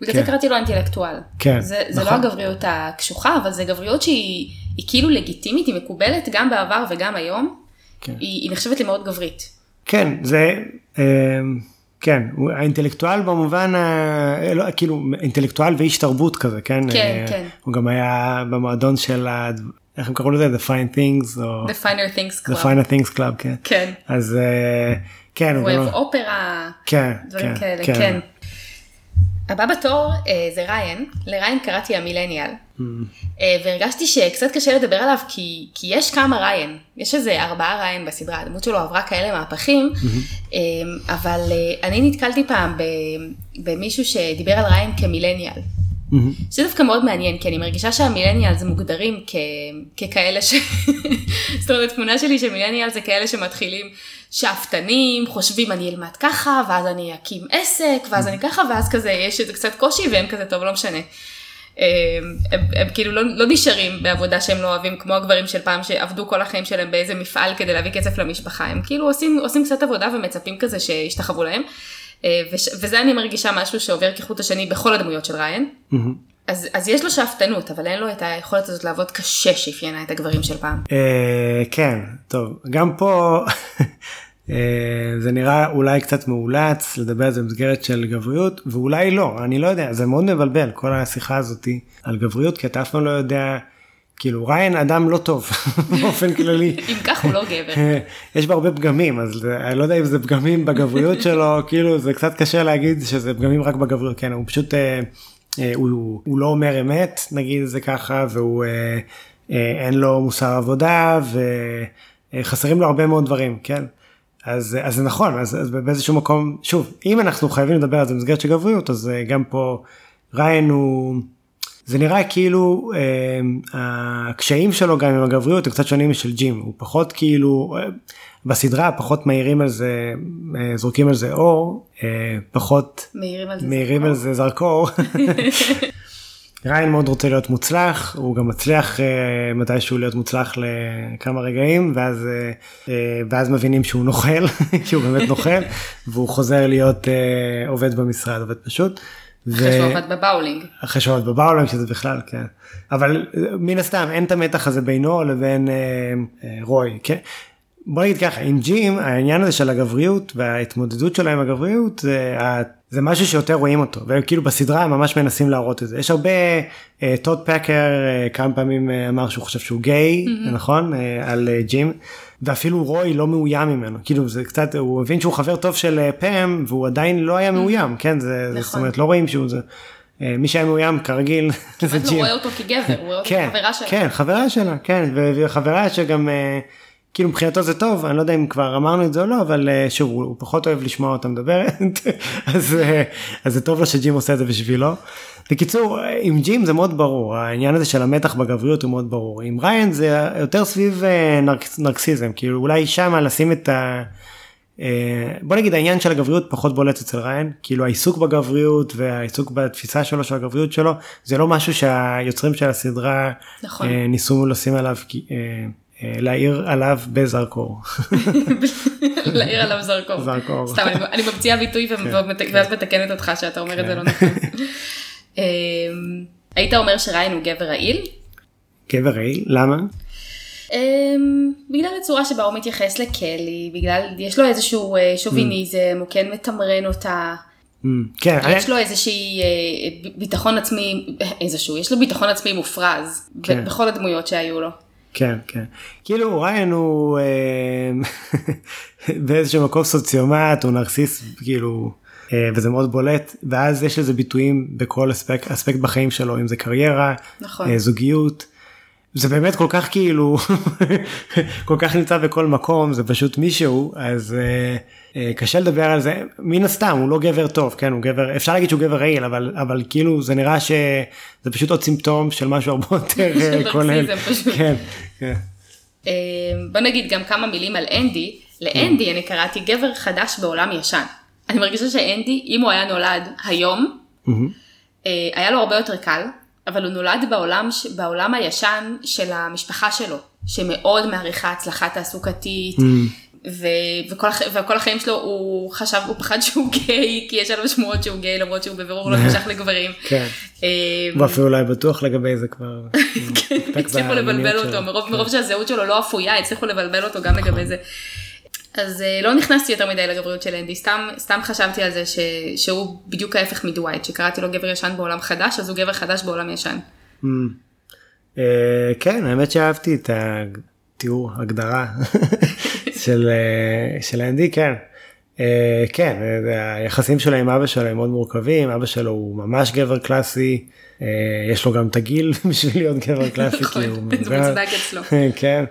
בגלל 0.02 0.14
כן. 0.14 0.20
זה 0.20 0.26
קראתי 0.26 0.50
לו 0.50 0.56
אינטלקטואל. 0.56 1.16
כן, 1.40 1.62
זה, 1.62 1.82
זה 1.90 2.04
לא 2.04 2.08
נכון. 2.08 2.26
הגבריות 2.26 2.64
הקשוחה, 2.68 3.38
אבל 3.44 3.52
זה 3.52 3.64
גבריות 3.64 4.02
שהיא 4.02 4.50
היא 4.78 4.86
כאילו 4.88 5.10
לגיטימית, 5.10 5.68
היא 5.68 5.76
מקובלת 5.76 6.30
גם 6.32 6.50
בעבר 6.50 6.84
וגם 6.90 7.16
היום. 7.16 7.56
כן. 8.02 8.14
היא, 8.20 8.42
היא 8.42 8.52
נחשבת 8.52 8.80
לי 8.80 8.86
מאוד 8.86 9.06
גברית. 9.06 9.50
כן, 9.86 10.14
זה, 10.24 10.54
אה, 11.00 11.04
כן, 12.02 12.24
האינטלקטואל 12.56 13.22
במובן, 13.22 13.76
ה- 13.76 14.54
לא, 14.54 14.64
כאילו 14.78 15.04
אינטלקטואל 15.22 15.76
ואיש 15.78 15.98
תרבות 15.98 16.36
כזה, 16.36 16.62
כן? 16.62 16.82
כן, 16.92 16.98
אה, 17.22 17.26
כן. 17.30 17.44
הוא 17.64 17.74
גם 17.74 17.88
היה 17.88 18.44
במועדון 18.50 18.98
של, 18.98 19.28
איך 20.00 20.08
הם 20.08 20.14
קראו 20.14 20.32
לזה? 20.32 20.48
The 20.58 20.60
Fine 20.60 20.96
Things, 20.96 21.42
או 21.44 21.66
The 21.68 21.86
finer 21.86 22.16
things 22.18 22.46
The 22.46 22.56
club. 22.56 22.64
Finer 22.64 22.92
Things 22.92 23.16
Club, 23.18 23.36
כן. 23.38 23.56
כן. 23.64 23.92
אז 24.08 24.36
אה, 24.36 24.94
כן, 25.36 25.56
הוא 25.56 25.64
אוהב 25.70 25.94
אופרה, 25.94 26.72
כן, 26.86 27.12
דברים 27.30 27.56
כן, 27.56 27.60
כאלה, 27.60 27.86
כן. 27.86 28.20
הבא 29.50 29.66
בתור 29.66 30.14
אה, 30.28 30.50
זה 30.56 30.66
ריין, 30.68 31.06
לריין 31.28 31.60
קראתי 31.60 31.96
המילניאל, 31.96 32.50
Mm. 32.80 32.82
אה, 33.42 33.58
והרגשתי 33.66 34.08
שקצת 34.08 34.52
קשה 34.54 34.76
לדבר 34.78 34.96
עליו 34.96 35.18
כי, 35.28 35.68
כי 35.76 35.88
יש 35.90 36.12
כמה 36.12 36.38
ריין, 36.38 36.78
יש 36.98 37.16
איזה 37.16 37.44
ארבעה 37.44 37.80
ריין 37.80 38.06
בסדרה, 38.06 38.40
הדמות 38.42 38.64
שלו 38.64 38.78
עברה 38.78 39.02
כאלה 39.02 39.40
מהפכים, 39.40 39.92
Mm-hmm. 39.96 40.54
אה, 40.54 40.60
אבל 41.16 41.40
אה, 41.52 41.88
אני 41.88 42.02
נתקלתי 42.10 42.44
פעם 42.48 42.78
במישהו 43.58 44.06
שדיבר 44.06 44.52
על 44.52 44.66
ריין 44.66 44.92
כמילניאל. 44.98 45.62
מהמם. 46.12 46.34
זה 46.50 46.64
דווקא 46.64 46.84
מאוד 46.84 47.06
מעניין, 47.06 47.38
כי 47.38 47.48
אני 47.48 47.58
מרגישה 47.58 47.92
שהמילניאלס 47.92 48.64
מוגדרים 48.64 49.24
כ... 49.28 49.36
ככאלה 49.98 50.42
ש... 50.42 50.54
זאת 51.62 51.72
אומרת, 51.72 51.92
התמונה 51.92 52.18
שלי 52.18 52.40
של 52.40 52.50
מילניאל 52.50 52.90
זה 52.90 53.02
כאלה 53.02 53.28
שמתחילים 53.28 53.90
שאפתנים, 54.32 55.28
חושבים 55.28 55.72
אני 55.72 55.90
אלמד 55.90 56.16
ככה, 56.20 56.62
ואז 56.70 56.86
אני 56.86 57.14
אקים 57.14 57.42
עסק, 57.52 58.08
ואז 58.10 58.28
אני 58.28 58.40
ככה, 58.40 58.62
ואז 58.70 58.90
כזה 58.92 59.12
יש 59.12 59.40
איזה 59.40 59.54
קצת 59.54 59.76
קושי, 59.76 60.04
והם 60.12 60.28
כזה 60.28 60.46
טוב, 60.46 60.64
לא 60.64 60.74
משנה. 60.74 60.98
הם, 61.78 62.38
הם, 62.52 62.60
הם 62.76 62.88
כאילו 62.94 63.12
לא, 63.12 63.22
לא 63.36 63.46
נשארים 63.50 64.04
בעבודה 64.04 64.42
שהם 64.42 64.62
לא 64.62 64.68
אוהבים, 64.68 64.98
כמו 64.98 65.14
הגברים 65.14 65.48
של 65.48 65.60
פעם 65.60 65.84
שעבדו 65.84 66.28
כל 66.28 66.42
החיים 66.42 66.66
שלהם 66.66 66.92
באיזה 66.92 67.16
מפעל 67.16 67.56
כדי 67.56 67.74
להביא 67.74 67.92
כסף 67.92 68.18
למשפחה, 68.18 68.66
הם 68.66 68.82
כאילו 68.86 69.08
עושים, 69.08 69.40
עושים 69.42 69.66
קצת 69.66 69.84
עבודה 69.84 70.10
ומצפים 70.16 70.58
כזה 70.58 70.80
שישתחוו 70.80 71.44
להם. 71.44 71.62
אה, 72.26 72.42
וזה 72.82 73.02
אני 73.02 73.14
מרגישה 73.14 73.52
משהו 73.56 73.80
שעובר 73.80 74.12
כחוט 74.16 74.40
השני 74.40 74.66
בכל 74.66 74.94
הדמויות 74.94 75.26
של 75.26 75.36
ריין. 75.36 75.70
מהמם. 75.92 76.30
אז, 76.48 76.68
אז 76.74 76.88
יש 76.88 77.04
לו 77.04 77.12
שאפתנות, 77.12 77.72
אבל 77.72 77.88
אין 77.88 78.00
לו 78.00 78.12
את 78.12 78.22
היכולת 78.22 78.70
הזאת 78.70 78.84
לעבוד 78.84 79.12
קשה 79.12 79.54
שאפיינה 79.54 80.04
את 80.04 80.12
הגברים 80.12 80.44
של 80.44 80.58
פעם. 80.58 80.82
אה, 80.92 81.64
כן, 81.72 82.00
טוב, 82.28 82.60
גם 82.70 82.98
פה 82.98 83.44
אה, 84.50 84.56
זה 85.20 85.32
נראה 85.32 85.68
אולי 85.68 86.02
קצת 86.02 86.28
מאולץ 86.28 86.98
לדבר 86.98 87.26
על 87.26 87.32
זה 87.32 87.42
במסגרת 87.42 87.84
של 87.84 88.06
גבריות, 88.06 88.62
ואולי 88.66 89.12
לא, 89.12 89.36
אני 89.44 89.60
לא 89.60 89.68
יודע, 89.68 89.94
זה 89.94 90.06
מאוד 90.06 90.24
מבלבל 90.24 90.72
כל 90.74 90.94
השיחה 90.94 91.38
הזאתי 91.38 91.80
על 92.04 92.18
גבריות, 92.18 92.58
כי 92.58 92.68
אתה 92.68 92.82
אף 92.82 92.92
פעם 92.92 93.06
לא 93.06 93.10
יודע, 93.10 93.58
כאילו 94.20 94.48
ריין 94.48 94.76
אדם 94.76 95.10
לא 95.10 95.18
טוב 95.18 95.50
באופן 96.02 96.34
כללי. 96.34 96.76
אם 96.90 96.96
כך 97.04 97.26
הוא 97.26 97.34
לא 97.34 97.44
גבר. 97.46 97.74
יש 98.36 98.48
בה 98.48 98.54
הרבה 98.54 98.72
פגמים 98.72 99.20
אז 99.20 99.46
אני 99.46 99.80
לא 99.80 99.84
יודע 99.84 99.96
אם 99.96 100.06
זה 100.06 100.20
פגמים 100.20 100.66
בגבריות 100.66 101.22
שלו 101.22 101.58
כאילו 101.68 102.00
זה 102.00 102.14
קצת 102.14 102.34
קשה 102.38 102.64
להגיד 102.64 103.02
שזה 103.06 103.34
פגמים 103.34 103.64
רק 103.64 103.76
בגבריות 103.76 104.20
כן 104.20 104.32
הוא 104.32 104.44
פשוט 104.48 104.74
אה, 104.74 105.00
אה, 105.60 105.72
הוא, 105.76 106.22
הוא 106.26 106.40
לא 106.40 106.46
אומר 106.46 106.82
אמת 106.82 107.22
נגיד 107.32 107.66
זה 107.66 107.82
ככה 107.82 108.26
והוא 108.30 108.66
אה, 108.66 109.00
אה, 109.52 109.86
אין 109.86 109.94
לו 109.94 110.22
מוסר 110.22 110.54
עבודה 110.54 111.20
וחסרים 112.34 112.80
לו 112.80 112.88
הרבה 112.88 113.08
מאוד 113.08 113.26
דברים 113.26 113.58
כן. 113.64 113.84
אז, 114.46 114.78
אז 114.82 114.96
זה 114.96 115.04
נכון, 115.04 115.40
אז, 115.40 115.56
אז 115.56 115.70
באיזשהו 115.70 116.14
מקום, 116.14 116.58
שוב, 116.64 116.94
אם 117.06 117.20
אנחנו 117.20 117.50
חייבים 117.50 117.76
לדבר 117.76 118.00
על 118.00 118.08
זה 118.08 118.14
במסגרת 118.14 118.42
של 118.42 118.50
גבריות, 118.50 118.90
אז 118.90 119.10
אה, 119.10 119.24
גם 119.24 119.44
פה 119.44 119.84
ריין 120.34 120.70
הוא, 120.70 121.16
זה 121.90 121.98
נראה 121.98 122.24
כאילו 122.24 122.92
אה, 122.96 123.40
הקשיים 124.30 124.72
שלו 124.72 124.98
גם 124.98 125.12
עם 125.12 125.24
הגבריות 125.24 125.68
הם 125.68 125.74
קצת 125.74 125.88
שונים 125.88 126.10
משל 126.10 126.32
ג'ים, 126.32 126.60
הוא 126.60 126.74
פחות 126.78 127.14
כאילו, 127.14 127.78
אה, 127.78 127.90
בסדרה 128.46 128.92
פחות 128.92 129.28
מאירים 129.28 129.62
על 129.62 129.68
זה, 129.68 130.14
אה, 130.56 130.78
זורקים 130.78 131.08
על 131.08 131.14
זה 131.14 131.34
אור, 131.34 131.88
אה, 132.04 132.10
פחות 132.52 133.08
מאירים 133.16 133.50
על 133.50 133.60
זה 133.60 133.68
מאירים 133.68 134.04
על 134.04 134.14
זה 134.14 134.34
זרקור. 134.34 134.90
ריין 136.66 136.92
מאוד 136.92 137.08
רוצה 137.08 137.30
להיות 137.30 137.50
מוצלח, 137.50 138.16
הוא 138.16 138.36
גם 138.36 138.48
מצליח 138.48 138.98
uh, 138.98 139.02
מתישהו 139.56 139.98
להיות 139.98 140.16
מוצלח 140.16 140.54
לכמה 140.58 141.42
רגעים, 141.42 141.92
ואז, 141.96 142.18
uh, 142.18 142.86
uh, 142.86 142.90
ואז 143.30 143.50
מבינים 143.50 143.84
שהוא 143.84 144.06
נוכל, 144.06 144.48
כי 144.86 144.96
הוא 144.96 145.04
באמת 145.04 145.30
נוכל, 145.30 145.60
והוא 146.08 146.30
חוזר 146.30 146.68
להיות 146.68 147.06
uh, 147.06 147.70
עובד 147.70 147.96
במשרד, 147.96 148.42
עובד 148.42 148.56
פשוט. 148.56 149.00
אחרי 149.48 149.72
שהוא 149.72 149.86
עבד 149.86 150.10
בבאולינג. 150.10 150.64
אחרי 150.84 151.02
שהוא 151.02 151.16
עבד 151.16 151.26
בבאולינג, 151.26 151.68
שזה 151.68 151.88
בכלל, 151.88 152.22
כן. 152.28 152.44
אבל 152.92 153.28
מן 153.60 153.78
הסתם 153.78 154.08
אין 154.12 154.24
את 154.24 154.32
המתח 154.32 154.68
הזה 154.68 154.82
בינו 154.82 155.24
לבין 155.24 155.68
uh, 155.68 156.42
uh, 156.42 156.46
רוי, 156.64 157.00
כן. 157.04 157.18
בוא 157.86 158.04
נגיד 158.04 158.18
ככה, 158.18 158.42
עם 158.42 158.60
ג'ים, 158.60 159.00
העניין 159.00 159.42
הזה 159.42 159.52
של 159.52 159.70
הגבריות 159.70 160.34
וההתמודדות 160.36 161.16
שלו 161.16 161.30
עם 161.30 161.40
הגבריות, 161.40 162.00
זה, 162.00 162.38
זה 162.90 163.02
משהו 163.02 163.26
שיותר 163.28 163.54
רואים 163.54 163.80
אותו, 163.80 164.02
וכאילו 164.08 164.44
בסדרה 164.44 164.84
הם 164.84 164.90
ממש 164.90 165.18
מנסים 165.18 165.50
להראות 165.50 165.84
את 165.84 165.88
זה. 165.88 166.00
יש 166.00 166.12
הרבה, 166.12 166.30
טוד 167.22 167.40
uh, 167.40 167.46
פקר 167.46 167.74
uh, 167.74 168.34
כמה 168.34 168.54
פעמים 168.54 168.90
uh, 168.90 168.94
אמר 169.10 169.30
שהוא 169.30 169.44
חושב 169.44 169.60
שהוא 169.60 169.82
גיי, 169.82 170.26
mm-hmm. 170.26 170.52
נכון? 170.52 170.94
Uh, 170.94 170.98
על 171.26 171.50
uh, 171.50 171.68
ג'ים, 171.68 171.94
ואפילו 172.42 172.84
רוי 172.84 173.14
לא 173.14 173.28
מאוים 173.28 173.70
ממנו, 173.70 174.00
כאילו 174.04 174.30
זה 174.30 174.44
קצת, 174.44 174.76
הוא 174.76 175.02
הבין 175.02 175.22
שהוא 175.22 175.34
חבר 175.34 175.56
טוב 175.56 175.76
של 175.76 176.10
uh, 176.10 176.22
פאם, 176.22 176.66
והוא 176.68 176.88
עדיין 176.88 177.20
לא 177.20 177.38
היה 177.38 177.52
מאוים, 177.52 177.96
כן? 177.98 178.20
זה, 178.20 178.48
נכון. 178.50 178.62
זאת 178.62 178.76
אומרת, 178.76 178.98
לא 178.98 179.04
רואים 179.04 179.28
שהוא 179.28 179.50
זה. 179.50 179.60
מי 180.20 180.48
שהיה 180.48 180.66
מאוים 180.66 181.00
כרגיל 181.00 181.52
זה 181.80 182.00
ג'ים. 182.00 182.10
הוא 182.10 182.18
רואה 182.18 182.32
אותו 182.32 182.50
כגבר, 182.50 182.94
הוא 182.98 183.06
רואה 183.06 183.18
אותו 183.18 183.30
כן, 183.30 183.50
כחברה 183.50 183.74
שלה. 183.74 183.88
כן, 183.88 184.08
חברה 184.10 184.50
שלה, 184.50 184.78
כן, 184.78 185.10
וחברה 185.16 185.90
שגם... 185.90 186.30
כאילו 187.14 187.30
מבחינתו 187.30 187.62
זה 187.62 187.80
טוב, 187.80 188.06
אני 188.06 188.16
לא 188.18 188.22
יודע 188.22 188.36
אם 188.36 188.48
כבר 188.48 188.78
אמרנו 188.78 189.06
את 189.06 189.14
זה 189.14 189.22
או 189.22 189.26
לא, 189.26 189.42
אבל 189.42 189.70
שוב, 189.90 190.12
הוא 190.12 190.36
פחות 190.40 190.68
אוהב 190.68 190.84
לשמוע 190.84 191.12
אותה 191.12 191.28
מדברת, 191.28 192.00
אז, 192.56 192.78
אז 193.46 193.54
זה 193.54 193.62
טוב 193.62 193.80
לו 193.80 193.86
שג'ים 193.86 194.14
עושה 194.14 194.34
את 194.34 194.38
זה 194.38 194.46
בשבילו. 194.46 194.94
בקיצור, 195.52 196.00
עם 196.22 196.42
ג'ים 196.42 196.66
זה 196.66 196.74
מאוד 196.74 196.98
ברור, 196.98 197.36
העניין 197.36 197.76
הזה 197.76 197.86
של 197.86 198.02
המתח 198.02 198.36
בגבריות 198.36 198.84
הוא 198.84 198.92
מאוד 198.92 199.10
ברור. 199.10 199.42
עם 199.42 199.60
ריין 199.60 199.92
זה 199.92 200.30
יותר 200.40 200.66
סביב 200.66 201.04
נרקס, 201.44 201.80
נרקסיזם, 201.80 202.32
כאילו 202.36 202.60
אולי 202.60 202.88
שמה 202.88 203.22
לשים 203.22 203.52
את 203.52 203.70
ה... 203.70 204.04
בוא 205.42 205.56
נגיד 205.56 205.74
העניין 205.74 206.00
של 206.00 206.12
הגבריות 206.12 206.46
פחות 206.50 206.76
בולט 206.76 207.02
אצל 207.02 207.20
ריין, 207.20 207.52
כאילו 207.64 207.86
העיסוק 207.86 208.18
בגבריות 208.18 208.94
והעיסוק 208.96 209.52
בתפיסה 209.52 210.04
שלו 210.04 210.24
של 210.24 210.36
הגבריות 210.36 210.74
שלו, 210.74 210.94
זה 211.24 211.38
לא 211.38 211.48
משהו 211.48 211.74
שהיוצרים 211.74 212.54
של 212.54 212.70
הסדרה 212.70 213.32
נכון. 213.64 213.88
ניסו 213.88 214.46
לשים 214.46 214.76
עליו. 214.76 214.98
להעיר 216.04 216.64
עליו 216.68 217.00
בזרקור. 217.08 217.82
להעיר 219.26 219.62
עליו 219.62 219.84
זרקור. 219.84 220.22
זרקור. 220.22 220.68
סתם, 220.68 220.88
אני 221.12 221.24
ממציאה 221.24 221.58
ביטוי 221.58 221.90
ואז 222.54 222.72
מתקנת 222.72 223.12
אותך 223.12 223.32
שאתה 223.40 223.60
אומר 223.60 223.80
את 223.80 223.86
זה 223.88 223.96
לא 223.96 224.04
נכון. 224.04 224.30
היית 226.56 226.74
אומר 226.74 226.98
שריין 226.98 227.32
הוא 227.32 227.42
גבר 227.44 227.66
רעיל? 227.66 228.02
גבר 228.94 229.10
רעיל? 229.10 229.44
למה? 229.48 229.78
בגלל 231.70 231.92
הצורה 232.02 232.26
שבה 232.26 232.44
הוא 232.44 232.54
מתייחס 232.54 233.00
לקלי, 233.00 233.72
בגלל, 233.74 234.02
יש 234.18 234.40
לו 234.40 234.46
איזשהו 234.46 234.96
שוביניזם, 235.18 235.98
הוא 236.00 236.08
כן 236.10 236.32
מתמרן 236.32 236.86
אותה. 236.86 237.36
כן, 238.18 238.40
יש 238.50 238.70
לו 238.70 238.78
איזושהי 238.78 239.42
ביטחון 240.16 240.58
עצמי, 240.58 241.16
איזשהו, 241.42 241.78
יש 241.78 241.92
לו 241.92 242.00
ביטחון 242.00 242.30
עצמי 242.30 242.54
מופרז 242.54 243.30
בכל 243.36 243.88
הדמויות 243.88 244.28
שהיו 244.28 244.62
לו. 244.62 244.70
כן, 245.14 245.38
כן. 245.48 245.64
כאילו 246.04 246.42
ריין 246.42 246.72
הוא 246.72 247.20
אה, 247.20 247.92
באיזשהו 249.26 249.66
מקום 249.66 249.84
סוציומט, 249.84 250.64
הוא 250.64 250.72
נרסיס, 250.72 251.24
כאילו, 251.38 251.92
אה, 252.34 252.50
וזה 252.56 252.70
מאוד 252.70 252.92
בולט, 252.92 253.36
ואז 253.44 253.84
יש 253.84 254.00
לזה 254.00 254.14
ביטויים 254.14 254.68
בכל 254.72 255.12
אספקט, 255.12 255.52
אספקט 255.52 255.80
בחיים 255.80 256.12
שלו, 256.12 256.38
אם 256.38 256.48
זה 256.48 256.56
קריירה, 256.56 257.14
נכון. 257.42 257.70
אה, 257.70 257.80
זוגיות. 257.80 258.46
זה 259.14 259.30
באמת 259.30 259.56
כל 259.56 259.68
כך 259.70 259.92
כאילו, 259.92 260.38
כל 261.66 261.76
כך 261.80 261.96
נמצא 261.96 262.18
בכל 262.18 262.48
מקום, 262.48 262.94
זה 262.94 263.04
פשוט 263.04 263.38
מישהו, 263.38 263.94
אז 263.96 264.34
אה, 264.34 264.78
קשה 265.36 265.60
לדבר 265.60 265.84
על 265.84 266.00
זה, 266.00 266.22
מן 266.40 266.64
הסתם 266.64 266.98
הוא 266.98 267.10
לא 267.10 267.20
גבר 267.20 267.48
טוב, 267.48 267.76
כן, 267.78 267.92
הוא 267.92 268.02
גבר, 268.02 268.36
אפשר 268.36 268.54
להגיד 268.54 268.70
שהוא 268.70 268.80
גבר 268.80 268.98
רעיל, 268.98 269.24
אבל, 269.24 269.54
אבל 269.62 269.84
כאילו 269.90 270.22
זה 270.22 270.36
נראה 270.36 270.60
שזה 270.60 271.52
פשוט 271.52 271.70
עוד 271.70 271.84
סימפטום 271.84 272.32
של 272.32 272.48
משהו 272.48 272.72
הרבה 272.72 272.88
יותר 272.96 273.72
כולל. 273.72 274.16
כן, 274.58 274.76
כן. 275.20 275.34
אה, 276.08 276.14
בוא 276.72 276.82
נגיד 276.82 277.10
גם 277.10 277.24
כמה 277.24 277.48
מילים 277.48 277.76
על 277.76 277.86
אנדי, 277.92 278.40
לאנדי 278.62 279.12
אני 279.12 279.22
קראתי 279.22 279.60
גבר 279.60 279.94
חדש 279.96 280.40
בעולם 280.40 280.70
ישן. 280.72 281.04
אני 281.50 281.60
מרגישה 281.60 281.90
שאנדי, 281.90 282.44
אם 282.48 282.62
הוא 282.62 282.72
היה 282.72 282.86
נולד 282.86 283.30
היום, 283.46 283.98
היה 285.36 285.52
לו 285.52 285.60
הרבה 285.60 285.76
יותר 285.76 285.96
קל. 285.96 286.22
אבל 286.70 286.86
הוא 286.86 286.94
נולד 286.94 287.26
בעולם, 287.30 287.70
בעולם 287.96 288.34
הישן 288.34 288.96
של 289.04 289.32
המשפחה 289.32 289.92
שלו, 289.92 290.18
שמאוד 290.46 291.08
מעריכה 291.08 291.52
הצלחה 291.52 291.90
תעסוקתית, 291.90 292.78
mm. 292.78 292.84
ו, 293.48 293.68
וכל, 294.10 294.28
וכל 294.54 294.76
החיים 294.76 295.00
שלו 295.00 295.22
הוא 295.22 295.72
חשב, 295.72 295.98
הוא 296.08 296.16
פחד 296.20 296.40
שהוא 296.42 296.72
גיי, 296.72 297.28
כי 297.30 297.36
יש 297.36 297.52
עליו 297.52 297.68
שמועות 297.68 298.04
שהוא 298.04 298.20
גיי, 298.20 298.40
למרות 298.40 298.64
שהוא 298.64 298.78
בבירור 298.78 299.12
לא 299.12 299.18
נמשך 299.18 299.48
לגברים. 299.52 299.92
כן. 300.08 300.28
הוא 301.16 301.26
אפילו 301.26 301.48
אולי 301.48 301.64
בטוח 301.64 302.04
לגבי 302.04 302.38
זה 302.38 302.48
כבר. 302.48 302.82
כן, 303.48 303.60
הצליחו 303.76 304.14
לבלבל 304.14 304.58
אותו, 304.58 304.82
מרוב 304.82 305.26
כן. 305.26 305.32
שהזהות 305.32 305.68
שלו 305.68 305.86
לא 305.86 306.00
אפויה, 306.00 306.38
הצליחו 306.38 306.66
לבלבל 306.66 307.04
אותו 307.04 307.22
גם 307.22 307.36
לגבי 307.36 307.66
זה. 307.66 307.78
אז 308.74 309.02
uh, 309.02 309.24
לא 309.24 309.34
נכנסתי 309.34 309.72
יותר 309.72 309.90
מדי 309.90 310.08
לגבריות 310.08 310.42
של 310.42 310.56
אנדי, 310.56 310.76
סתם, 310.76 311.08
סתם 311.18 311.40
חשבתי 311.44 311.82
על 311.82 311.92
זה 311.92 312.06
ש, 312.06 312.20
שהוא 312.56 313.02
בדיוק 313.08 313.36
ההפך 313.36 313.66
מדווייט, 313.66 314.06
שקראתי 314.06 314.42
לו 314.42 314.52
גבר 314.52 314.68
ישן 314.68 314.94
בעולם 314.98 315.20
חדש, 315.20 315.60
אז 315.60 315.70
הוא 315.70 315.78
גבר 315.78 315.94
חדש 315.94 316.24
בעולם 316.24 316.50
ישן. 316.50 316.78
Mm. 317.24 317.28
Uh, 318.36 318.40
כן, 319.00 319.26
האמת 319.26 319.52
שאהבתי 319.52 319.96
את 319.96 320.10
התיאור, 320.14 321.32
הגדרה 321.38 321.88
של, 323.00 323.30
uh, 324.00 324.04
של 324.04 324.22
אנדי, 324.22 324.52
כן. 324.52 324.74
Uh, 325.38 325.42
כן, 325.94 326.18
היחסים 326.76 327.20
שלו 327.20 327.36
עם 327.36 327.50
אבא 327.50 327.66
שלו 327.66 327.88
הם 327.88 327.96
מאוד 327.96 328.10
מורכבים, 328.10 328.70
אבא 328.70 328.86
שלו 328.86 329.12
הוא 329.12 329.38
ממש 329.38 329.72
גבר 329.72 329.98
קלאסי, 329.98 330.66
uh, 331.00 331.04
יש 331.52 331.66
לו 331.66 331.72
גם 331.72 331.88
את 331.88 331.96
הגיל 331.96 332.34
בשביל 332.50 332.84
להיות 332.84 332.98
גבר 333.08 333.30
קלאסי, 333.36 333.58
נכון, 333.62 333.82
זה 334.24 334.38
מוצדק 334.38 334.68
אצלו. 334.76 335.02
כן. 335.36 335.66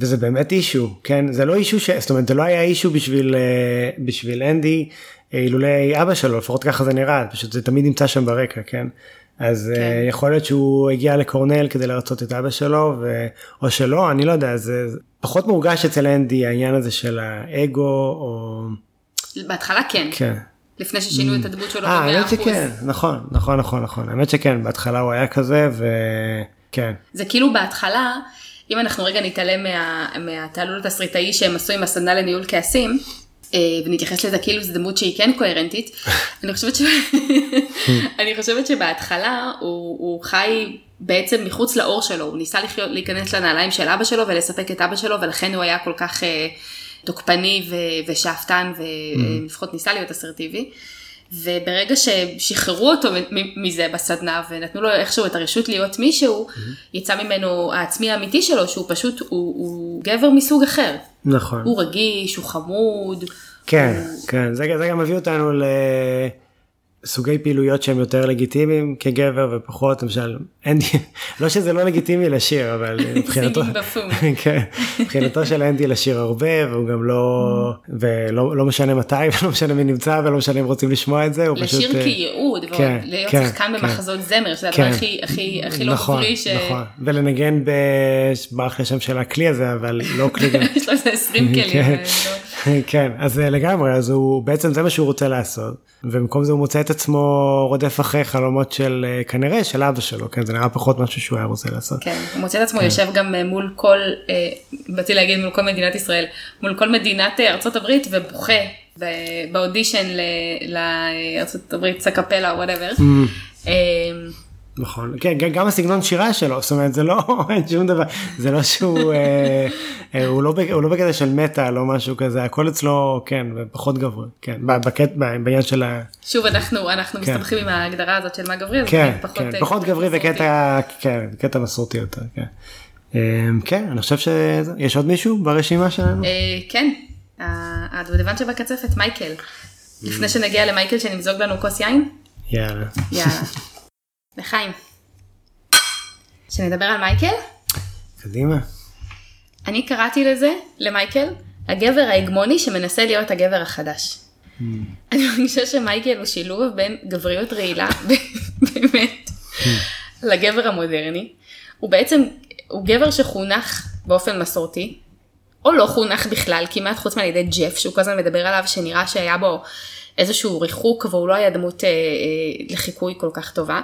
וזה 0.00 0.16
באמת 0.16 0.52
אישו, 0.52 0.94
כן? 1.04 1.32
זה 1.32 1.44
לא 1.44 1.54
אישו, 1.54 1.80
ש... 1.80 1.90
זאת 1.90 2.10
אומרת, 2.10 2.28
זה 2.28 2.34
לא 2.34 2.42
היה 2.42 2.62
אישו 2.62 2.90
בשביל, 2.90 3.34
אה, 3.34 3.90
בשביל 3.98 4.42
אנדי, 4.42 4.88
אה, 5.34 5.38
אילולא 5.38 5.68
אבא 6.02 6.14
שלו, 6.14 6.38
לפחות 6.38 6.64
ככה 6.64 6.84
זה 6.84 6.92
נראה, 6.92 7.26
פשוט 7.30 7.52
זה 7.52 7.62
תמיד 7.62 7.84
נמצא 7.84 8.06
שם 8.06 8.26
ברקע, 8.26 8.60
כן? 8.66 8.86
אז 9.38 9.70
אה, 9.70 9.76
כן. 9.76 10.04
יכול 10.08 10.30
להיות 10.30 10.44
שהוא 10.44 10.90
הגיע 10.90 11.16
לקורנל 11.16 11.68
כדי 11.68 11.86
לרצות 11.86 12.22
את 12.22 12.32
אבא 12.32 12.50
שלו, 12.50 12.96
ו... 13.00 13.26
או 13.62 13.70
שלא, 13.70 14.10
אני 14.10 14.24
לא 14.24 14.32
יודע, 14.32 14.56
זה 14.56 14.86
פחות 15.20 15.46
מורגש 15.46 15.84
אצל 15.84 16.06
אנדי 16.06 16.46
העניין 16.46 16.74
הזה 16.74 16.90
של 16.90 17.18
האגו, 17.18 17.82
או... 18.20 18.62
בהתחלה 19.46 19.80
כן. 19.88 20.08
כן. 20.12 20.34
לפני 20.78 21.00
ששינו 21.00 21.34
mm. 21.34 21.40
את 21.40 21.44
הדמות 21.44 21.70
שלו 21.70 21.82
ב-100%. 21.82 21.88
אה, 21.88 21.98
האמת 21.98 22.28
שכן, 22.28 22.68
נכון, 22.82 23.26
נכון, 23.30 23.58
נכון, 23.58 23.82
נכון. 23.82 24.08
האמת 24.08 24.30
שכן, 24.30 24.62
בהתחלה 24.62 25.00
הוא 25.00 25.12
היה 25.12 25.26
כזה, 25.26 25.70
וכן. 25.72 26.92
זה 27.12 27.24
כאילו 27.24 27.52
בהתחלה, 27.52 28.16
אם 28.70 28.78
אנחנו 28.78 29.04
רגע 29.04 29.20
נתעלם 29.20 29.62
מה, 29.62 30.08
מהתעלול 30.18 30.78
התסריטאי 30.78 31.32
שהם 31.32 31.56
עשו 31.56 31.72
עם 31.72 31.82
הסדנה 31.82 32.14
לניהול 32.14 32.44
כעסים, 32.48 32.98
ונתייחס 33.84 34.24
לזה 34.24 34.38
כאילו 34.38 34.62
זו 34.62 34.72
דמות 34.72 34.96
שהיא 34.96 35.16
כן 35.16 35.32
קוהרנטית, 35.38 35.96
אני 36.44 36.54
חושבת, 36.54 36.76
ש... 36.76 36.82
אני 38.20 38.36
חושבת 38.36 38.66
שבהתחלה 38.66 39.52
הוא, 39.60 39.98
הוא 39.98 40.24
חי 40.24 40.76
בעצם 41.00 41.44
מחוץ 41.44 41.76
לאור 41.76 42.02
שלו, 42.02 42.24
הוא 42.24 42.38
ניסה 42.38 42.62
לחיות, 42.62 42.90
להיכנס 42.90 43.34
לנעליים 43.34 43.70
של 43.70 43.88
אבא 43.88 44.04
שלו 44.04 44.28
ולספק 44.28 44.70
את 44.70 44.80
אבא 44.80 44.96
שלו, 44.96 45.20
ולכן 45.20 45.54
הוא 45.54 45.62
היה 45.62 45.78
כל 45.78 45.92
כך 45.96 46.24
אה, 46.24 46.48
תוקפני 47.04 47.66
ו- 47.70 48.10
ושאפתן, 48.10 48.72
ולפחות 48.78 49.72
ניסה 49.72 49.92
להיות 49.92 50.10
אסרטיבי. 50.10 50.70
וברגע 51.32 51.94
ששחררו 51.96 52.90
אותו 52.90 53.08
מזה 53.56 53.88
בסדנה 53.94 54.42
ונתנו 54.50 54.80
לו 54.80 54.90
איכשהו 54.90 55.26
את 55.26 55.34
הרשות 55.34 55.68
להיות 55.68 55.98
מישהו, 55.98 56.46
mm-hmm. 56.48 56.94
יצא 56.94 57.22
ממנו 57.22 57.72
העצמי 57.72 58.10
האמיתי 58.10 58.42
שלו 58.42 58.68
שהוא 58.68 58.84
פשוט, 58.88 59.20
הוא, 59.20 59.28
הוא 59.28 60.02
גבר 60.04 60.30
מסוג 60.30 60.62
אחר. 60.62 60.96
נכון. 61.24 61.62
הוא 61.64 61.82
רגיש, 61.82 62.36
הוא 62.36 62.44
חמוד. 62.44 63.24
כן, 63.66 64.02
הוא... 64.06 64.26
כן, 64.28 64.54
זה, 64.54 64.64
זה 64.78 64.88
גם 64.88 64.98
מביא 64.98 65.14
אותנו 65.14 65.52
ל... 65.52 65.64
סוגי 67.04 67.38
פעילויות 67.38 67.82
שהם 67.82 67.98
יותר 67.98 68.26
לגיטימיים 68.26 68.96
כגבר 69.00 69.48
ופחות 69.56 70.02
למשל 70.02 70.36
אנדי 70.66 70.84
לא 71.40 71.48
שזה 71.48 71.72
לא 71.72 71.82
לגיטימי 71.82 72.28
לשיר 72.28 72.74
אבל 72.74 72.98
מבחינתו. 73.16 73.60
כן, 74.42 74.60
מבחינתו 75.00 75.46
של 75.46 75.62
אנדי 75.62 75.86
לשיר 75.86 76.18
הרבה 76.18 76.46
והוא 76.70 76.88
גם 76.88 77.04
לא 77.04 77.28
ולא 78.00 78.56
לא 78.56 78.64
משנה 78.64 78.94
מתי 78.94 79.14
ולא 79.42 79.50
משנה 79.50 79.74
מי 79.74 79.84
נמצא 79.84 80.20
ולא 80.24 80.36
משנה 80.36 80.60
אם 80.60 80.64
רוצים 80.64 80.90
לשמוע 80.90 81.26
את 81.26 81.34
זה 81.34 81.48
הוא 81.48 81.56
פשוט 81.56 81.80
לשיר 81.80 81.96
אה, 81.96 82.02
כייעוד, 82.02 82.64
כן, 82.76 82.98
להיות 83.04 83.30
כן, 83.30 83.46
שחקן 83.46 83.64
כן. 83.64 83.72
במחזות 83.72 84.22
זמר, 84.22 84.54
שזה 84.54 84.68
כן. 84.72 84.82
הדבר 84.82 84.96
הכי- 84.96 85.20
הכי 85.22 85.60
הכי 85.66 85.84
לא 85.84 85.92
נכון, 85.92 86.16
גברי, 86.16 86.36
ש- 86.36 86.46
נכון 86.46 86.82
ולנגן 86.98 87.62
השם 88.80 89.00
של 89.00 89.18
הכלי 89.18 89.48
הזה 89.48 89.72
אבל 89.72 90.00
לא 90.16 90.28
כלי 90.32 90.50
גם 90.50 90.60
יש 90.76 90.86
לו 90.88 90.92
איזה 90.92 91.10
20 91.10 91.48
כלים. 91.54 91.64
כן. 92.68 92.80
כן 92.92 93.12
אז 93.18 93.38
אה, 93.38 93.50
לגמרי 93.50 93.92
אז 93.92 94.10
הוא 94.10 94.42
בעצם 94.42 94.74
זה 94.74 94.82
מה 94.82 94.90
שהוא 94.90 95.06
רוצה 95.06 95.28
לעשות 95.28 95.74
ובמקום 96.04 96.44
זה 96.44 96.52
הוא 96.52 96.58
מוצא 96.58 96.80
את 96.80 96.90
עצמו 96.90 97.20
רודף 97.68 98.00
אחרי 98.00 98.24
חלומות 98.24 98.72
של 98.72 99.06
אה, 99.08 99.24
כנראה 99.24 99.64
של 99.64 99.82
אבא 99.82 100.00
שלו 100.00 100.30
כן 100.30 100.46
זה 100.46 100.52
נראה 100.52 100.68
פחות 100.68 100.98
משהו 100.98 101.20
שהוא 101.20 101.38
היה 101.38 101.46
רוצה 101.46 101.70
לעשות. 101.70 101.98
כן, 102.04 102.16
הוא 102.32 102.40
מוצא 102.40 102.58
את 102.58 102.62
עצמו 102.62 102.82
יושב 102.82 103.06
גם 103.14 103.34
אה, 103.34 103.44
מול 103.44 103.72
כל, 103.76 103.98
באתי 104.88 105.14
להגיד 105.14 105.38
מול 105.38 105.50
כל 105.50 105.62
מדינת 105.62 105.94
ישראל, 105.94 106.24
מול 106.62 106.74
כל 106.78 106.88
מדינת 106.88 107.40
ארצות 107.40 107.76
הברית 107.76 108.06
ובוכה 108.10 108.52
באודישן 109.52 110.06
לארצות 110.68 111.72
הברית 111.72 112.00
אקפלה 112.00 112.50
או 112.50 112.56
whatever. 112.56 112.90
אממ. 112.98 113.68
נכון 114.78 115.16
כן 115.20 115.34
גם- 115.52 115.66
הסגנון 115.66 116.02
שירה 116.02 116.32
שלו 116.32 116.62
זאת 116.62 116.70
אומרת 116.70 116.94
זה 116.94 117.02
לא 117.02 117.18
אין 117.50 117.68
שום 117.68 117.86
דבר 117.86 118.02
זה 118.38 118.50
לא 118.50 118.62
שהוא 118.62 119.12
אה, 119.12 119.66
אה, 120.14 120.26
הוא 120.26 120.42
לא 120.42 120.54
הוא 120.72 120.82
לא 120.82 120.88
בקטע 120.88 121.12
של 121.12 121.28
מטאל 121.34 121.78
או 121.78 121.86
משהו 121.86 122.16
כזה 122.16 122.42
הכל 122.44 122.68
אצלו 122.68 123.22
כן 123.26 123.46
פחות 123.72 123.98
גברי 123.98 124.26
כן 124.42 124.56
בקט- 124.66 125.12
בעניין 125.16 125.62
של 125.62 125.82
ה... 125.82 126.02
שוב 126.26 126.46
אנחנו 126.46 126.90
אנחנו 126.90 127.20
כן. 127.24 127.32
מסתבכים 127.32 127.58
עם 127.58 127.68
ההגדרה 127.68 128.16
הזאת 128.16 128.34
של 128.34 128.42
מה 128.48 128.56
גברי, 128.56 128.80
אז 128.82 128.88
כן, 128.88 129.12
פחות, 129.22 129.38
כן, 129.38 129.50
אה, 129.54 129.60
פחות 129.60 129.84
גברי. 129.84 130.08
וקטע, 130.12 130.80
כן, 131.00 131.26
קטע 131.38 131.58
מסורתי 131.58 131.98
יותר, 131.98 132.20
כן. 132.34 132.42
אמ, 133.14 133.60
כן, 133.64 133.88
אני 133.92 134.00
חושב 134.00 134.18
שיש 134.18 134.96
עוד 134.96 135.06
מישהו 135.06 135.38
ברשימה 135.42 135.90
שלנו? 135.90 136.24
אה, 136.24 136.30
כן, 136.68 136.92
הדובדבן 137.92 138.36
שבקצפת 138.36 138.96
מייקל. 138.96 139.32
לפני 140.02 140.28
שנגיע 140.28 140.66
למייקל 140.66 140.98
שנמזוג 140.98 141.42
לנו 141.42 141.60
כוס 141.60 141.80
יין, 141.80 142.08
יאללה. 142.50 142.86
יאללה. 143.12 143.30
לחיים. 144.38 144.72
שנדבר 146.50 146.84
על 146.84 147.00
מייקל? 147.00 147.34
קדימה. 148.20 148.56
אני 149.66 149.86
קראתי 149.86 150.24
לזה, 150.24 150.54
למייקל, 150.78 151.28
הגבר 151.68 152.00
ההגמוני 152.00 152.58
שמנסה 152.58 153.04
להיות 153.04 153.30
הגבר 153.30 153.62
החדש. 153.62 154.18
אני 155.12 155.28
מרגישה 155.28 155.66
שמייקל 155.66 156.16
הוא 156.16 156.24
שילוב 156.24 156.74
בין 156.74 156.96
גבריות 157.08 157.52
רעילה, 157.52 157.88
באמת, 158.66 159.30
לגבר 160.22 160.68
המודרני. 160.68 161.32
הוא 161.78 161.90
בעצם, 161.90 162.22
הוא 162.68 162.84
גבר 162.84 163.10
שחונך 163.10 163.86
באופן 164.06 164.40
מסורתי, 164.40 164.98
או 165.64 165.72
לא 165.72 165.86
חונך 165.86 166.26
בכלל, 166.26 166.64
כמעט 166.70 166.96
חוץ 166.96 167.16
מעל 167.16 167.26
ידי 167.26 167.42
ג'ף, 167.42 167.76
שהוא 167.76 167.94
כל 167.94 168.00
הזמן 168.00 168.16
מדבר 168.16 168.46
עליו, 168.46 168.64
שנראה 168.66 169.06
שהיה 169.06 169.38
בו 169.38 169.62
איזשהו 170.18 170.60
ריחוק, 170.60 171.06
והוא 171.10 171.28
לא 171.28 171.34
היה 171.34 171.50
דמות 171.50 171.84
אה, 171.84 171.88
אה, 171.88 171.94
לחיקוי 172.70 173.14
כל 173.18 173.30
כך 173.32 173.52
טובה. 173.52 173.80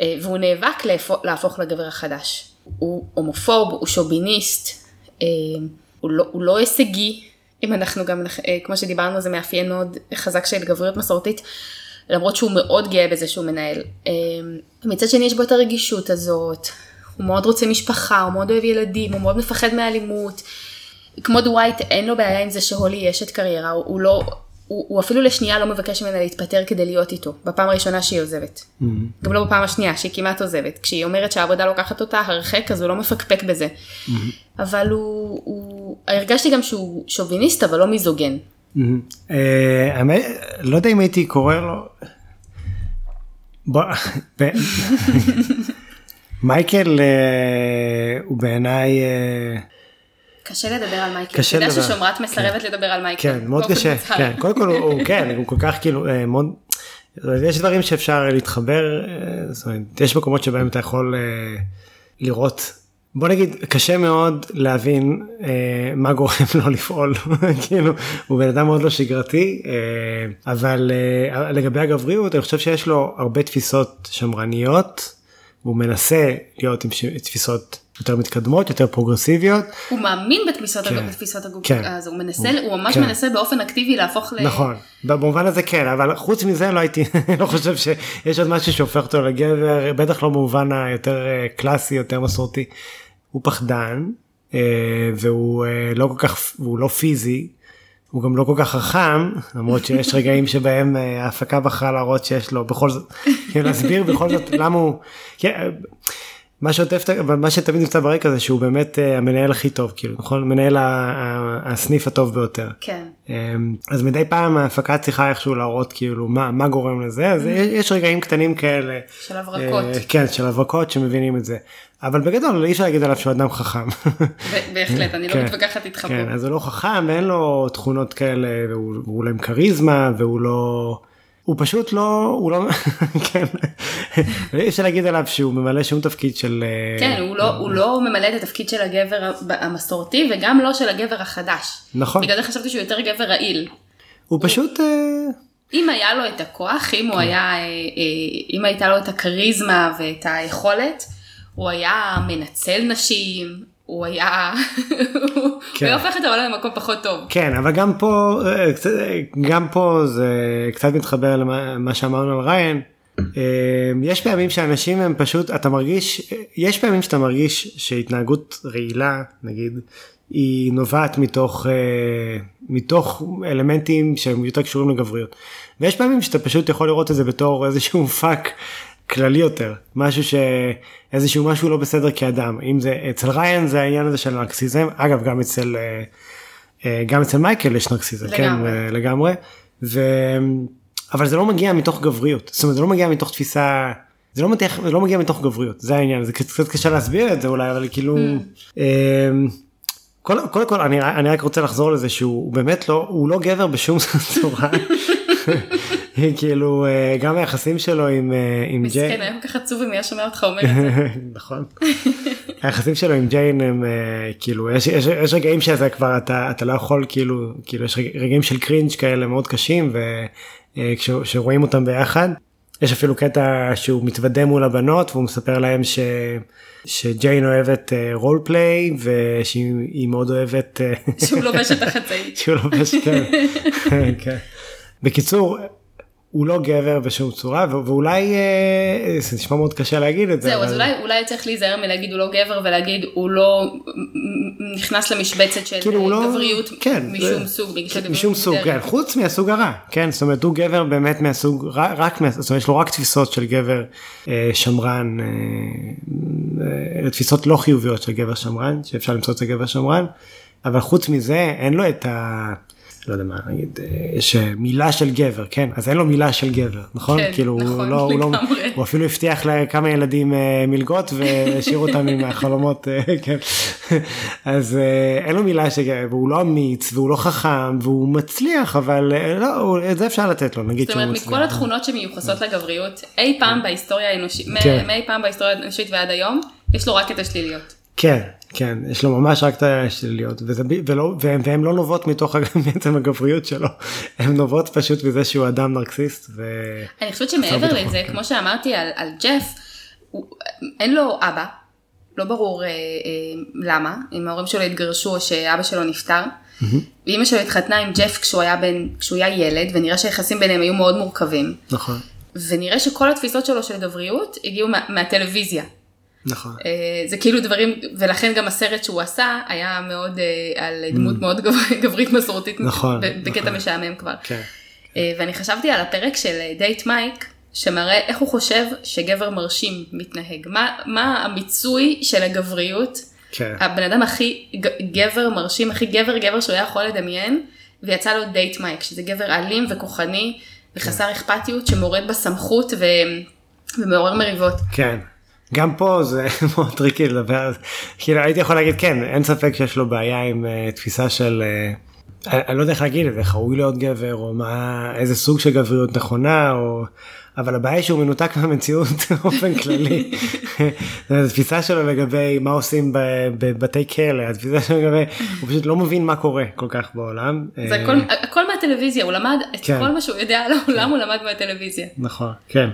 אה, 0.00 0.14
והוא 0.22 0.38
נאבק 0.38 0.84
להפוך, 0.84 1.24
להפוך 1.24 1.58
לגבר 1.58 1.86
החדש. 1.86 2.48
הוא 2.78 3.06
הומופוב, 3.14 3.72
הוא 3.72 3.86
שוביניסט, 3.86 4.84
אה, 5.22 5.26
הוא 6.00 6.10
לא, 6.10 6.24
הוא 6.32 6.42
לא 6.42 6.56
הישגי, 6.56 7.24
אם 7.64 7.72
אנחנו 7.72 8.04
גם, 8.04 8.26
אה, 8.48 8.58
כמו 8.64 8.76
שדיברנו, 8.76 9.20
זה 9.20 9.30
מאפיין 9.30 9.68
מאוד 9.68 9.96
חזק 10.14 10.46
של 10.46 10.64
גבריות 10.64 10.96
מסורתית, 10.96 11.42
למרות 12.10 12.36
שהוא 12.36 12.50
מאוד 12.50 12.90
גאה 12.90 13.08
בזה 13.08 13.28
שהוא 13.28 13.44
מנהל. 13.44 13.82
אה, 14.06 14.12
מצד 14.84 15.08
שני 15.08 15.24
יש 15.24 15.34
בו 15.34 15.42
את 15.42 15.52
הרגישות 15.52 16.10
הזאת, 16.10 16.68
הוא 17.16 17.26
מאוד 17.26 17.46
רוצה 17.46 17.66
משפחה, 17.66 18.22
הוא 18.22 18.32
מאוד 18.32 18.50
אוהב 18.50 18.64
ילדים, 18.64 19.12
הוא 19.12 19.20
מאוד 19.20 19.36
מפחד 19.36 19.74
מאלימות. 19.74 20.42
כמו 21.24 21.40
דווייט, 21.40 21.80
אין 21.80 22.06
לו 22.06 22.16
בעיה 22.16 22.42
עם 22.42 22.50
זה 22.50 22.60
שהולי 22.60 22.96
יש 22.96 23.22
את 23.22 23.30
קריירה, 23.30 23.70
הוא 23.70 24.00
לא... 24.00 24.22
הוא, 24.68 24.86
הוא 24.88 25.00
אפילו 25.00 25.22
לשנייה 25.22 25.58
לא 25.58 25.66
מבקש 25.66 26.02
ממנה 26.02 26.18
להתפטר 26.18 26.64
כדי 26.66 26.84
להיות 26.84 27.12
איתו, 27.12 27.34
בפעם 27.44 27.68
הראשונה 27.68 28.02
שהיא 28.02 28.20
עוזבת. 28.20 28.64
גם 29.24 29.32
לא 29.32 29.44
בפעם 29.44 29.62
השנייה, 29.62 29.96
שהיא 29.96 30.12
כמעט 30.14 30.42
עוזבת. 30.42 30.78
כשהיא 30.78 31.04
אומרת 31.04 31.32
שהעבודה 31.32 31.66
לוקחת 31.66 32.00
אותה 32.00 32.20
הרחק, 32.20 32.70
אז 32.70 32.82
הוא 32.82 32.88
לא 32.88 32.96
מפקפק 32.96 33.42
בזה. 33.42 33.68
אבל 34.58 34.88
הוא, 34.90 35.40
הוא... 35.44 35.96
הרגשתי 36.08 36.50
גם 36.50 36.62
שהוא 36.62 37.04
שוביניסט, 37.06 37.62
אבל 37.62 37.78
לא 37.78 37.86
מיזוגן. 37.86 38.36
מהמם. 38.74 39.00
אה, 39.30 40.02
לא 40.60 40.76
יודע 40.76 40.90
אם 40.90 41.00
הייתי 41.00 41.26
קורא 41.26 41.54
לו. 41.54 41.88
בוא, 43.66 43.82
מייקל 46.42 47.00
אה, 47.00 48.18
הוא 48.24 48.38
בעיניי 48.38 49.00
אה, 49.00 49.60
קשה 50.48 50.76
לדבר 50.78 50.96
על 50.96 51.12
מייקל. 51.14 51.38
קשה 51.38 51.56
אתה 51.56 51.66
יודע 51.66 51.74
לדבר. 51.78 51.88
ששומרת 51.88 52.20
מסרבת 52.20 52.62
לדבר 52.64 52.86
על 52.86 53.02
מייקל. 53.02 53.22
כן 53.22 53.46
מאוד 53.46 53.66
קשה. 53.66 53.96
כן 53.98 54.32
קודם 54.38 54.54
כל 54.54 54.68
הוא- 54.68 55.00
כן 55.04 55.34
הוא 55.36 55.46
כל 55.46 55.56
כך 55.60 55.74
כאילו 55.80 56.08
אה, 56.08 56.26
מאוד 56.26 56.46
יש 57.46 57.58
דברים 57.58 57.82
שאפשר 57.82 58.24
להתחבר 58.24 58.82
אה, 59.04 59.08
זאת 59.54 59.66
אומרת, 59.66 60.00
יש 60.00 60.16
מקומות 60.16 60.44
שבהם 60.44 60.68
אתה 60.68 60.78
יכול 60.78 61.14
אה, 61.14 61.20
לראות 62.20 62.72
בוא 63.14 63.28
נגיד 63.28 63.56
קשה 63.68 63.96
מאוד 63.98 64.46
להבין 64.54 65.26
אה, 65.42 65.48
מה 65.96 66.12
גורם 66.12 66.32
לו 66.54 66.70
לפעול 66.70 67.14
כאילו 67.68 67.92
הוא 68.26 68.38
בן 68.38 68.48
אדם 68.48 68.66
מאוד 68.66 68.82
לא 68.82 68.90
שגרתי 68.90 69.62
אה, 69.66 69.72
אבל 70.52 70.90
אה, 71.34 71.52
לגבי 71.52 71.80
הגבריות 71.80 72.34
אני 72.34 72.42
חושב 72.42 72.58
שיש 72.58 72.86
לו 72.86 73.14
הרבה 73.18 73.42
תפיסות 73.42 74.08
שמרניות 74.10 75.14
הוא 75.62 75.76
מנסה 75.76 76.34
להיות 76.58 76.84
עם 76.84 76.90
ש- 76.90 77.04
תפיסות 77.04 77.78
יותר 78.00 78.16
מתקדמות 78.16 78.70
יותר 78.70 78.86
פרוגרסיביות 78.86 79.64
הוא 79.88 80.00
מאמין 80.00 80.40
בתפיסות 80.48 80.86
כן. 80.86 81.06
בתפיסות 81.06 81.44
הגוף, 81.44 81.66
כן. 81.66 81.84
אז 81.84 82.06
הוא 82.06 82.18
מנסה, 82.18 82.50
הוא 82.62 82.76
ממש 82.76 82.94
כן. 82.94 83.00
מנסה 83.00 83.28
באופן 83.30 83.60
אקטיבי 83.60 83.96
להפוך 83.96 84.32
ל... 84.32 84.42
נכון 84.42 84.74
במובן 85.04 85.46
הזה 85.46 85.62
כן 85.62 85.86
אבל 85.86 86.16
חוץ 86.16 86.44
מזה 86.44 86.70
לא 86.70 86.80
הייתי 86.80 87.04
לא 87.40 87.46
חושב 87.46 87.76
שיש 87.76 88.38
עוד 88.38 88.48
משהו 88.48 88.72
שהופך 88.72 89.02
אותו 89.02 89.22
לגבר 89.22 89.92
בטח 89.96 90.22
לא 90.22 90.28
במובן 90.28 90.72
היותר 90.72 91.26
אה, 91.26 91.46
קלאסי 91.56 91.94
יותר 91.94 92.20
מסורתי. 92.20 92.64
הוא 93.30 93.42
פחדן 93.44 94.06
אה, 94.54 94.60
והוא 95.16 95.66
אה, 95.66 95.92
לא 95.94 96.06
כל 96.06 96.28
כך 96.28 96.38
הוא 96.56 96.78
לא 96.78 96.88
פיזי. 96.88 97.48
הוא 98.10 98.22
גם 98.22 98.36
לא 98.36 98.44
כל 98.44 98.54
כך 98.58 98.70
חכם 98.70 99.30
למרות 99.54 99.84
שיש 99.84 100.14
רגעים 100.14 100.46
שבהם 100.46 100.96
ההפקה 100.96 101.60
בחרה 101.60 101.92
להראות 101.92 102.24
שיש 102.24 102.52
לו 102.52 102.64
בכל 102.64 102.90
זאת 102.90 103.12
כאילו 103.52 103.66
להסביר 103.66 104.02
בכל 104.02 104.28
זאת 104.28 104.50
למה 104.50 104.78
הוא. 104.78 104.98
כן, 106.60 106.66
מה 106.66 106.72
שעוטף, 106.72 107.04
מה 107.38 107.50
שתמיד 107.50 107.80
נמצא 107.80 108.00
ברקע 108.00 108.30
זה 108.30 108.40
שהוא 108.40 108.60
באמת 108.60 108.98
אה, 108.98 109.18
המנהל 109.18 109.50
הכי 109.50 109.70
טוב 109.70 109.92
כאילו 109.96 110.14
נכון 110.18 110.48
מנהל 110.48 110.76
הסניף 111.64 112.06
הטוב 112.06 112.34
ביותר. 112.34 112.68
כן. 112.80 113.02
אמ, 113.28 113.74
אז 113.90 114.02
מדי 114.02 114.24
פעם 114.28 114.56
ההפקה 114.56 114.98
צריכה 114.98 115.28
איכשהו 115.28 115.54
להראות 115.54 115.92
כאילו 115.92 116.28
מה 116.28 116.50
מה 116.50 116.68
גורם 116.68 117.00
לזה 117.06 117.32
אז 117.32 117.46
יש- 117.46 117.66
יש 117.72 117.92
רגעים 117.92 118.20
קטנים 118.20 118.54
כאלה 118.54 118.98
של 119.20 119.36
הברקות. 119.36 119.84
אה, 119.84 120.00
כן 120.08 120.24
של 120.28 120.46
הברקות 120.46 120.90
שמבינים 120.90 121.36
את 121.36 121.44
זה 121.44 121.56
אבל 122.02 122.20
בגדול 122.20 122.64
אי 122.64 122.72
אפשר 122.72 122.84
להגיד 122.84 123.02
עליו 123.02 123.16
שהוא 123.16 123.30
אדם 123.32 123.48
חכם. 123.50 123.88
בהחלט, 124.74 125.14
אני 125.14 125.28
לא 125.28 125.32
כן, 125.32 125.44
מתווכחת 125.44 125.84
איתך 125.86 126.00
פה. 126.02 126.08
כן 126.08 126.26
אז 126.32 126.44
הוא 126.44 126.52
לא 126.52 126.58
חכם 126.58 127.04
ואין 127.08 127.24
לו 127.24 127.68
תכונות 127.68 128.14
כאלה 128.14 128.48
והוא 128.70 128.94
והוא 129.04 129.24
לא 129.24 129.30
עם 129.30 129.38
כריזמה 129.38 130.10
והוא 130.18 130.40
לא. 130.40 131.00
הוא 131.48 131.56
פשוט 131.58 131.92
לא 131.92 132.36
הוא 132.38 132.50
לא 132.50 132.58
כן 133.32 133.44
אי 134.54 134.68
אפשר 134.68 134.82
להגיד 134.82 135.06
עליו 135.06 135.22
שהוא 135.26 135.54
ממלא 135.54 135.82
שום 135.82 136.00
תפקיד 136.00 136.36
של 136.36 136.64
אה, 136.66 136.98
כן, 137.00 137.20
הוא 137.20 137.36
לא, 137.36 137.56
הוא 137.56 137.70
לא 137.70 138.00
ממלא 138.00 138.28
את 138.28 138.42
התפקיד 138.42 138.68
של 138.68 138.80
הגבר 138.80 139.32
המסורתי 139.48 140.30
וגם 140.32 140.60
לא 140.60 140.74
של 140.74 140.88
הגבר 140.88 141.16
החדש. 141.16 141.66
נכון 141.94 142.22
בגלל 142.22 142.36
זה 142.36 142.42
חשבתי 142.42 142.70
שהוא 142.70 142.80
יותר 142.80 143.00
גבר 143.00 143.24
רעיל. 143.24 143.68
הוא 144.28 144.38
פשוט 144.42 144.80
אה, 144.80 144.86
אם 145.72 145.88
היה 145.88 146.14
לו 146.14 146.26
את 146.26 146.40
הכוח, 146.40 146.94
אם 146.94 146.98
כן. 146.98 147.08
הוא 147.12 147.20
היה, 147.20 147.40
אה, 147.40 147.58
אה, 147.58 147.66
אם 148.52 148.64
הייתה 148.64 148.88
לו 148.88 148.98
את 148.98 149.08
הכריזמה 149.08 149.92
ואת 149.98 150.26
היכולת, 150.26 151.04
הוא 151.54 151.68
היה 151.68 152.16
מנצל 152.26 152.82
נשים, 152.82 153.64
הוא 153.88 154.06
היה, 154.06 154.54
הוא 155.34 155.60
כן. 155.74 155.86
היה 155.86 155.94
הופך 155.94 156.16
את 156.16 156.24
העולם 156.24 156.52
למקום 156.52 156.70
פחות 156.74 157.02
טוב. 157.02 157.20
כן 157.28 157.56
אבל 157.56 157.72
גם 157.72 157.92
פה 157.98 158.40
אה, 158.46 159.20
גם 159.40 159.68
פה 159.72 160.02
זה 160.06 160.30
קצת 160.74 160.92
מתחבר 160.94 161.36
למה 161.36 161.78
מה 161.78 161.94
שאמרנו 161.94 162.32
על 162.32 162.48
ריין. 162.48 162.80
אה, 163.18 163.92
יש 164.02 164.20
פעמים 164.20 164.50
שאנשים 164.50 165.00
הם 165.00 165.14
פשוט 165.18 165.50
אתה 165.50 165.68
מרגיש 165.68 166.32
יש 166.56 166.78
פעמים 166.78 167.02
שאתה 167.02 167.18
מרגיש 167.18 167.74
שהתנהגות 167.76 168.60
רעילה 168.64 169.22
נגיד 169.42 169.72
היא 170.30 170.72
נובעת 170.72 171.18
מתוך 171.18 171.66
אה, 171.66 172.38
מתוך 172.68 173.22
אלמנטים 173.44 174.16
שהם 174.16 174.44
יותר 174.44 174.62
קשורים 174.62 174.90
לגבריות 174.90 175.36
ויש 175.80 175.96
פעמים 175.96 176.22
שאתה 176.22 176.38
פשוט 176.38 176.68
יכול 176.68 176.88
לראות 176.88 177.10
את 177.10 177.16
זה 177.16 177.24
בתור 177.24 177.66
איזשהו 177.66 178.06
פאק 178.20 178.50
כללי 179.10 179.38
יותר 179.38 179.74
משהו 179.96 180.22
שאיזשהו 180.24 181.44
משהו 181.44 181.68
לא 181.68 181.76
בסדר 181.76 182.10
כאדם 182.10 182.58
אם 182.62 182.80
זה 182.80 182.98
אצל 183.10 183.30
ריין 183.30 183.66
זה 183.66 183.80
העניין 183.80 184.06
הזה 184.06 184.16
של 184.16 184.30
נרקסיזם 184.30 184.88
אגב 184.96 185.24
גם 185.24 185.40
אצל 185.40 185.76
אה, 185.76 186.02
אה, 186.86 187.04
גם 187.06 187.22
אצל 187.22 187.38
מייקל 187.38 187.76
יש 187.76 187.90
נרקסיזם 187.90 188.28
כן 188.28 188.42
לגמרי. 188.42 188.70
אה, 188.70 188.90
לגמרי 188.90 189.32
ו, 189.82 190.00
אבל 191.14 191.26
זה 191.26 191.36
לא 191.36 191.46
מגיע 191.46 191.72
מתוך 191.72 192.00
גבריות 192.00 192.50
זאת 192.54 192.62
אומרת 192.62 192.76
זה 192.76 192.82
לא 192.82 192.88
מגיע 192.88 193.08
מתוך 193.08 193.32
תפיסה 193.32 193.92
זה 194.34 194.42
לא, 194.42 194.48
מתח, 194.48 194.80
זה 194.84 194.90
לא 194.90 195.00
מגיע 195.00 195.18
מתוך 195.18 195.42
גבריות 195.42 195.80
זה 195.80 195.96
העניין 195.96 196.24
זה 196.24 196.32
קצת 196.32 196.68
קשה 196.68 196.90
להסביר 196.90 197.32
את 197.32 197.42
זה 197.42 197.48
אולי 197.48 197.70
אבל 197.70 197.88
כאילו. 197.90 198.16
Mm. 198.76 198.80
קודם 200.22 200.48
כל, 200.48 200.64
כל 200.64 200.80
אני, 200.80 201.00
אני 201.00 201.28
רק 201.28 201.40
רוצה 201.40 201.60
לחזור 201.60 201.92
לזה 201.92 202.08
שהוא 202.08 202.52
באמת 202.52 202.88
לא 202.88 203.06
הוא 203.08 203.28
לא 203.28 203.38
גבר 203.38 203.66
בשום 203.66 203.98
צורה. 204.40 204.68
כאילו 206.38 206.86
אה, 206.86 207.16
גם 207.20 207.36
היחסים 207.36 207.78
שלו 207.78 208.08
עם 208.08 208.32
אה, 208.32 208.64
עם 208.68 208.86
ג'יין. 208.86 209.06
מסכן 209.06 209.20
היה 209.20 209.32
כל 209.42 209.48
כך 209.48 209.56
עצוב 209.56 209.82
אם 209.82 209.92
היה 209.92 210.02
שומע 210.02 210.24
אותך 210.24 210.44
אומר 210.44 210.62
את 210.62 210.68
זה. 210.68 211.06
נכון. 211.38 211.64
היחסים 212.62 212.94
שלו 212.94 213.14
עם 213.14 213.26
ג'יין 213.26 213.60
הם 213.60 213.84
אה, 213.84 213.90
כאילו 214.40 214.70
יש, 214.70 214.86
יש, 214.86 215.06
יש 215.06 215.34
רגעים 215.34 215.60
שזה 215.60 215.90
כבר 215.90 216.16
אתה 216.16 216.50
אתה 216.50 216.64
לא 216.64 216.72
יכול 216.72 217.04
כאילו 217.08 217.52
כאילו 217.66 217.84
יש 217.84 217.98
רגעים 217.98 218.42
של 218.42 218.58
קרינג' 218.58 218.94
כאלה 218.94 219.26
מאוד 219.26 219.46
קשים 219.46 219.92
וכשרואים 220.76 221.62
אותם 221.62 221.84
ביחד. 221.84 222.28
יש 222.82 222.92
אפילו 222.92 223.14
קטע 223.14 223.72
שהוא 223.74 224.04
מתוודה 224.04 224.44
מול 224.44 224.64
הבנות 224.64 225.10
והוא 225.10 225.24
מספר 225.24 225.58
להם 225.58 225.84
ש... 225.84 225.98
שג'יין 226.84 227.44
אוהבת 227.44 227.92
רול 228.14 228.40
פליי 228.44 228.90
ושהיא 229.02 230.08
מאוד 230.08 230.30
אוהבת 230.30 230.80
שהוא 231.18 231.42
לובש 231.42 231.72
את 231.72 231.82
החצאית. 231.82 232.36
שהוא 232.40 232.54
לובש 232.54 232.94
כן. 232.94 233.24
כן. 234.18 234.36
בקיצור 235.02 235.58
הוא 236.30 236.46
לא 236.46 236.58
גבר 236.62 237.00
בשום 237.00 237.30
צורה 237.30 237.66
ואולי 237.70 238.34
אה, 238.34 239.16
זה 239.20 239.36
נשמע 239.36 239.56
מאוד 239.56 239.74
קשה 239.74 240.00
להגיד 240.00 240.30
את 240.30 240.42
זה. 240.42 240.48
זהו 240.48 240.58
אבל... 240.58 240.66
אז 240.66 240.72
אולי 240.72 240.92
אולי 241.02 241.24
צריך 241.24 241.46
להיזהר 241.46 241.76
מלהגיד 241.76 242.10
הוא 242.10 242.18
לא 242.18 242.30
גבר 242.30 242.60
ולהגיד 242.64 243.04
הוא 243.14 243.30
לא 243.30 243.74
נכנס 244.76 245.12
למשבצת 245.12 245.66
של 245.66 245.80
כאילו 245.80 246.10
לא- 246.10 246.28
גבריות 246.30 246.70
כן, 246.80 247.06
משום 247.12 247.44
זה, 247.44 247.48
סוג. 247.48 247.78
משום 248.10 248.34
סוג 248.34 248.56
כן 248.64 248.78
חוץ 248.80 249.16
מהסוג 249.16 249.50
הרע 249.50 249.72
כן 249.90 250.10
זאת 250.10 250.22
אומרת 250.22 250.44
הוא 250.44 250.54
גבר 250.54 250.84
באמת 250.84 251.20
מהסוג 251.20 251.68
רק 251.74 252.18
זאת 252.28 252.50
אומרת 252.50 252.62
יש 252.62 252.68
לו 252.68 252.76
רק 252.76 252.90
תפיסות 252.90 253.32
של 253.32 253.44
גבר 253.44 253.82
אה, 254.28 254.50
שמרן 254.54 255.16
אה, 255.20 255.26
אה, 257.04 257.10
תפיסות 257.10 257.46
לא 257.46 257.56
חיוביות 257.56 258.02
של 258.02 258.12
גבר 258.12 258.34
שמרן 258.34 258.80
שאפשר 258.84 259.14
למצוא 259.14 259.32
את 259.32 259.38
זה 259.38 259.46
גבר 259.46 259.66
שמרן 259.66 260.06
אבל 260.64 260.80
חוץ 260.80 261.08
מזה 261.08 261.54
אין 261.58 261.74
לו 261.74 261.88
את 261.88 262.06
ה... 262.06 262.52
לא 263.08 263.14
יודע 263.14 263.24
מה 263.24 263.36
נגיד 263.46 263.78
יש 264.12 264.36
מילה 264.36 264.92
של 264.92 265.10
גבר 265.10 265.44
כן 265.50 265.68
אז 265.76 265.88
אין 265.88 265.96
לו 265.96 266.04
מילה 266.04 266.32
של 266.32 266.50
גבר 266.50 266.80
נכון? 266.94 267.18
כן, 267.18 267.30
כאילו 267.34 267.56
נכון, 267.56 267.78
הוא, 267.78 267.86
לא, 267.86 268.00
הוא, 268.00 268.18
לא, 268.18 268.30
הוא 268.74 268.84
אפילו 268.84 269.04
הבטיח 269.04 269.46
לכמה 269.46 269.90
ילדים 269.90 270.34
אה, 270.34 270.64
מלגות 270.68 271.10
והשאיר 271.12 271.78
אותם 271.78 272.08
עם 272.08 272.24
החלומות 272.24 272.88
אה, 272.88 273.00
כן. 273.22 273.36
אז 274.44 274.76
אה, 274.76 275.26
אין 275.26 275.36
לו 275.36 275.42
מילה 275.42 275.70
של 275.70 275.82
גבר 275.82 276.06
והוא 276.10 276.28
לא 276.28 276.40
אמיץ 276.40 276.92
והוא 276.92 277.10
לא 277.10 277.16
חכם 277.16 277.78
והוא 277.82 278.08
מצליח 278.08 278.76
אבל 278.76 279.12
לא 279.40 279.78
את 279.90 279.98
זה 279.98 280.06
אפשר 280.06 280.30
לתת 280.30 280.56
לו 280.56 280.62
נגיד 280.62 280.88
זאת 280.88 280.96
אומרת 280.96 281.26
מכל 281.26 281.42
התכונות 281.42 281.84
שמיוחסות 281.84 282.40
לגבריות 282.40 283.04
אי 283.18 283.36
פעם 283.40 283.62
בהיסטוריה 283.62 284.10
האנושית 284.10 284.46
כן. 284.62 284.86
מאי 284.86 285.02
פעם 285.06 285.22
בהיסטוריה 285.22 285.58
האנושית 285.58 285.90
ועד 285.90 286.10
היום 286.10 286.40
יש 286.74 286.88
לו 286.88 286.94
רק 286.94 287.10
את 287.10 287.18
השליליות. 287.18 287.74
כן 287.96 288.20
כן 288.54 288.78
יש 288.88 289.04
לו 289.04 289.20
ממש 289.20 289.42
רק 289.42 289.54
את 289.54 289.62
השליליות 289.62 290.42
וזה 290.46 290.62
ולא 290.86 291.14
והם, 291.20 291.40
והם 291.44 291.64
לא 291.64 291.74
נובעות 291.74 292.06
מתוך 292.06 292.36
בעצם 292.64 292.96
הגבריות 292.96 293.46
שלו 293.46 293.68
הם 294.18 294.36
נובעות 294.36 294.68
פשוט 294.68 295.04
מזה 295.04 295.24
שהוא 295.24 295.48
אדם 295.48 295.72
נרקסיסט. 295.72 296.30
ו... 296.36 296.42
אני 297.02 297.12
חושבת 297.12 297.30
שמעבר 297.30 297.68
לזה 297.72 298.02
כן. 298.06 298.12
כמו 298.12 298.24
שאמרתי 298.24 298.74
על, 298.74 298.88
על 298.94 299.08
ג'ף 299.20 299.44
הוא, 300.10 300.26
אין 300.80 300.94
לו 300.94 301.18
אבא 301.20 301.44
לא 302.18 302.24
ברור 302.24 302.64
אה, 302.64 302.68
אה, 302.68 302.72
למה 303.54 303.96
אם 304.12 304.28
ההורים 304.28 304.46
שלו 304.46 304.60
התגרשו 304.60 305.14
או 305.14 305.20
שאבא 305.20 305.62
שלו 305.62 305.84
נפטר. 305.84 306.22
Mm-hmm. 306.22 306.76
ואימא 307.06 307.24
שלו 307.24 307.38
התחתנה 307.38 307.76
עם 307.76 307.92
ג'ף 307.92 308.18
כשהוא 308.18 308.42
היה 308.42 308.56
בן 308.56 308.88
כשהוא 309.00 309.16
היה 309.16 309.46
ילד 309.46 309.70
ונראה 309.74 309.98
שהיחסים 309.98 310.40
ביניהם 310.40 310.60
היו 310.60 310.74
מאוד 310.74 310.96
מורכבים. 310.96 311.54
נכון. 311.70 312.00
ונראה 312.48 312.78
שכל 312.78 313.10
התפיסות 313.10 313.46
שלו 313.46 313.62
של 313.62 313.78
גבריות 313.78 314.36
הגיעו 314.44 314.68
מה, 314.68 314.80
מהטלוויזיה. 314.88 315.64
נכון. 316.26 316.56
אה, 316.66 317.04
זה 317.06 317.16
כאילו 317.16 317.40
דברים, 317.40 317.80
ולכן 317.98 318.32
גם 318.36 318.46
הסרט 318.46 318.84
שהוא 318.84 319.00
עשה 319.00 319.40
היה 319.48 319.80
מאוד 319.88 320.18
אה, 320.18 320.66
על 320.66 320.84
דמות 320.92 321.16
mm. 321.16 321.20
מאוד 321.20 321.40
גברית 321.82 322.12
מסורתית, 322.12 322.60
נכון, 322.60 323.00
בקטע 323.22 323.40
נכון. 323.40 323.56
משעמם 323.56 323.94
כבר. 323.94 324.14
כן. 324.22 324.40
אה, 324.96 325.12
ואני 325.18 325.34
חשבתי 325.34 325.70
על 325.70 325.80
הפרק 325.80 326.16
של 326.16 326.38
דייט 326.58 326.86
מייק, 326.86 327.26
שמראה 327.52 327.98
איך 327.98 328.18
הוא 328.18 328.28
חושב 328.28 328.64
שגבר 328.82 329.30
מרשים 329.30 329.84
מתנהג, 329.92 330.48
מה, 330.48 330.76
מה 330.86 331.24
המיצוי 331.24 331.98
של 332.02 332.22
הגבריות, 332.22 332.98
כן. 333.32 333.54
הבן 333.60 333.82
אדם 333.82 334.02
הכי 334.02 334.46
גבר 334.92 335.28
מרשים, 335.28 335.70
הכי 335.70 335.86
גבר 335.86 336.18
גבר 336.18 336.40
שהוא 336.40 336.54
היה 336.54 336.62
יכול 336.62 336.84
לדמיין, 336.84 337.42
ויצא 337.82 338.14
לו 338.14 338.24
דייט 338.32 338.60
מייק, 338.60 338.82
שזה 338.82 339.02
גבר 339.02 339.24
אלים 339.24 339.66
וכוחני 339.70 340.38
וחסר 340.76 341.04
כן. 341.04 341.10
אכפתיות 341.10 341.66
שמורד 341.66 342.08
בסמכות 342.08 342.72
ו... 342.78 342.84
ומעורר 343.78 344.14
מריבות. 344.14 344.54
כן. 344.72 344.98
גם 345.54 345.74
פה 345.74 346.02
זה 346.02 346.26
מאוד 346.56 346.76
טריקי 346.76 347.08
לדבר 347.08 347.36
על 347.36 347.52
זה, 347.52 347.58
כאילו 347.98 348.20
הייתי 348.20 348.40
יכול 348.40 348.56
להגיד 348.56 348.74
כן, 348.78 349.04
אין 349.04 349.22
ספק 349.22 349.54
שיש 349.54 349.76
לו 349.76 349.88
בעיה 349.88 350.22
עם 350.22 350.44
אה, 350.44 350.76
תפיסה 350.76 351.08
של, 351.08 351.42
אה, 352.26 352.28
אני 352.30 352.56
לא 352.56 352.62
יודע 352.62 352.72
איך 352.72 352.82
להגיד 352.82 353.06
את 353.06 353.14
זה, 353.14 353.20
ראוי 353.34 353.56
להיות 353.56 353.78
גבר, 353.78 354.14
או 354.14 354.34
מה, 354.34 354.92
איזה 354.94 355.14
סוג 355.14 355.40
של 355.40 355.50
גבריות 355.50 355.96
נכונה, 355.96 356.52
או... 356.52 356.84
אבל 357.38 357.54
הבעיה 357.54 357.76
היא 357.76 357.82
שהוא 357.82 357.98
מנותק 357.98 358.36
מהמציאות 358.36 358.88
באופן 359.22 359.54
כללי. 359.54 360.10
התפיסה 361.10 361.62
שלו 361.62 361.86
לגבי 361.86 362.38
מה 362.38 362.50
עושים 362.50 362.92
בבתי 363.38 363.86
כלא, 363.86 364.22
התפיסה 364.22 364.60
שלו 364.60 364.78
לגבי, 364.78 365.04
הוא 365.40 365.48
פשוט 365.48 365.66
לא 365.66 365.76
מבין 365.76 366.06
מה 366.06 366.16
קורה 366.16 366.44
כל 366.54 366.66
כך 366.68 366.90
בעולם. 366.94 367.48
זה 367.68 367.74
הכל, 367.74 367.96
הכל 368.22 368.40
מהטלוויזיה, 368.46 369.04
הוא 369.04 369.12
למד 369.12 369.38
את 369.54 369.60
כן. 369.62 369.78
כל 369.78 369.88
מה 369.88 370.00
שהוא 370.00 370.18
יודע 370.18 370.38
על 370.40 370.52
העולם, 370.52 370.90
הוא 370.90 370.98
למד 370.98 371.18
מהטלוויזיה. 371.24 371.86
נכון, 371.98 372.32
כן. 372.48 372.70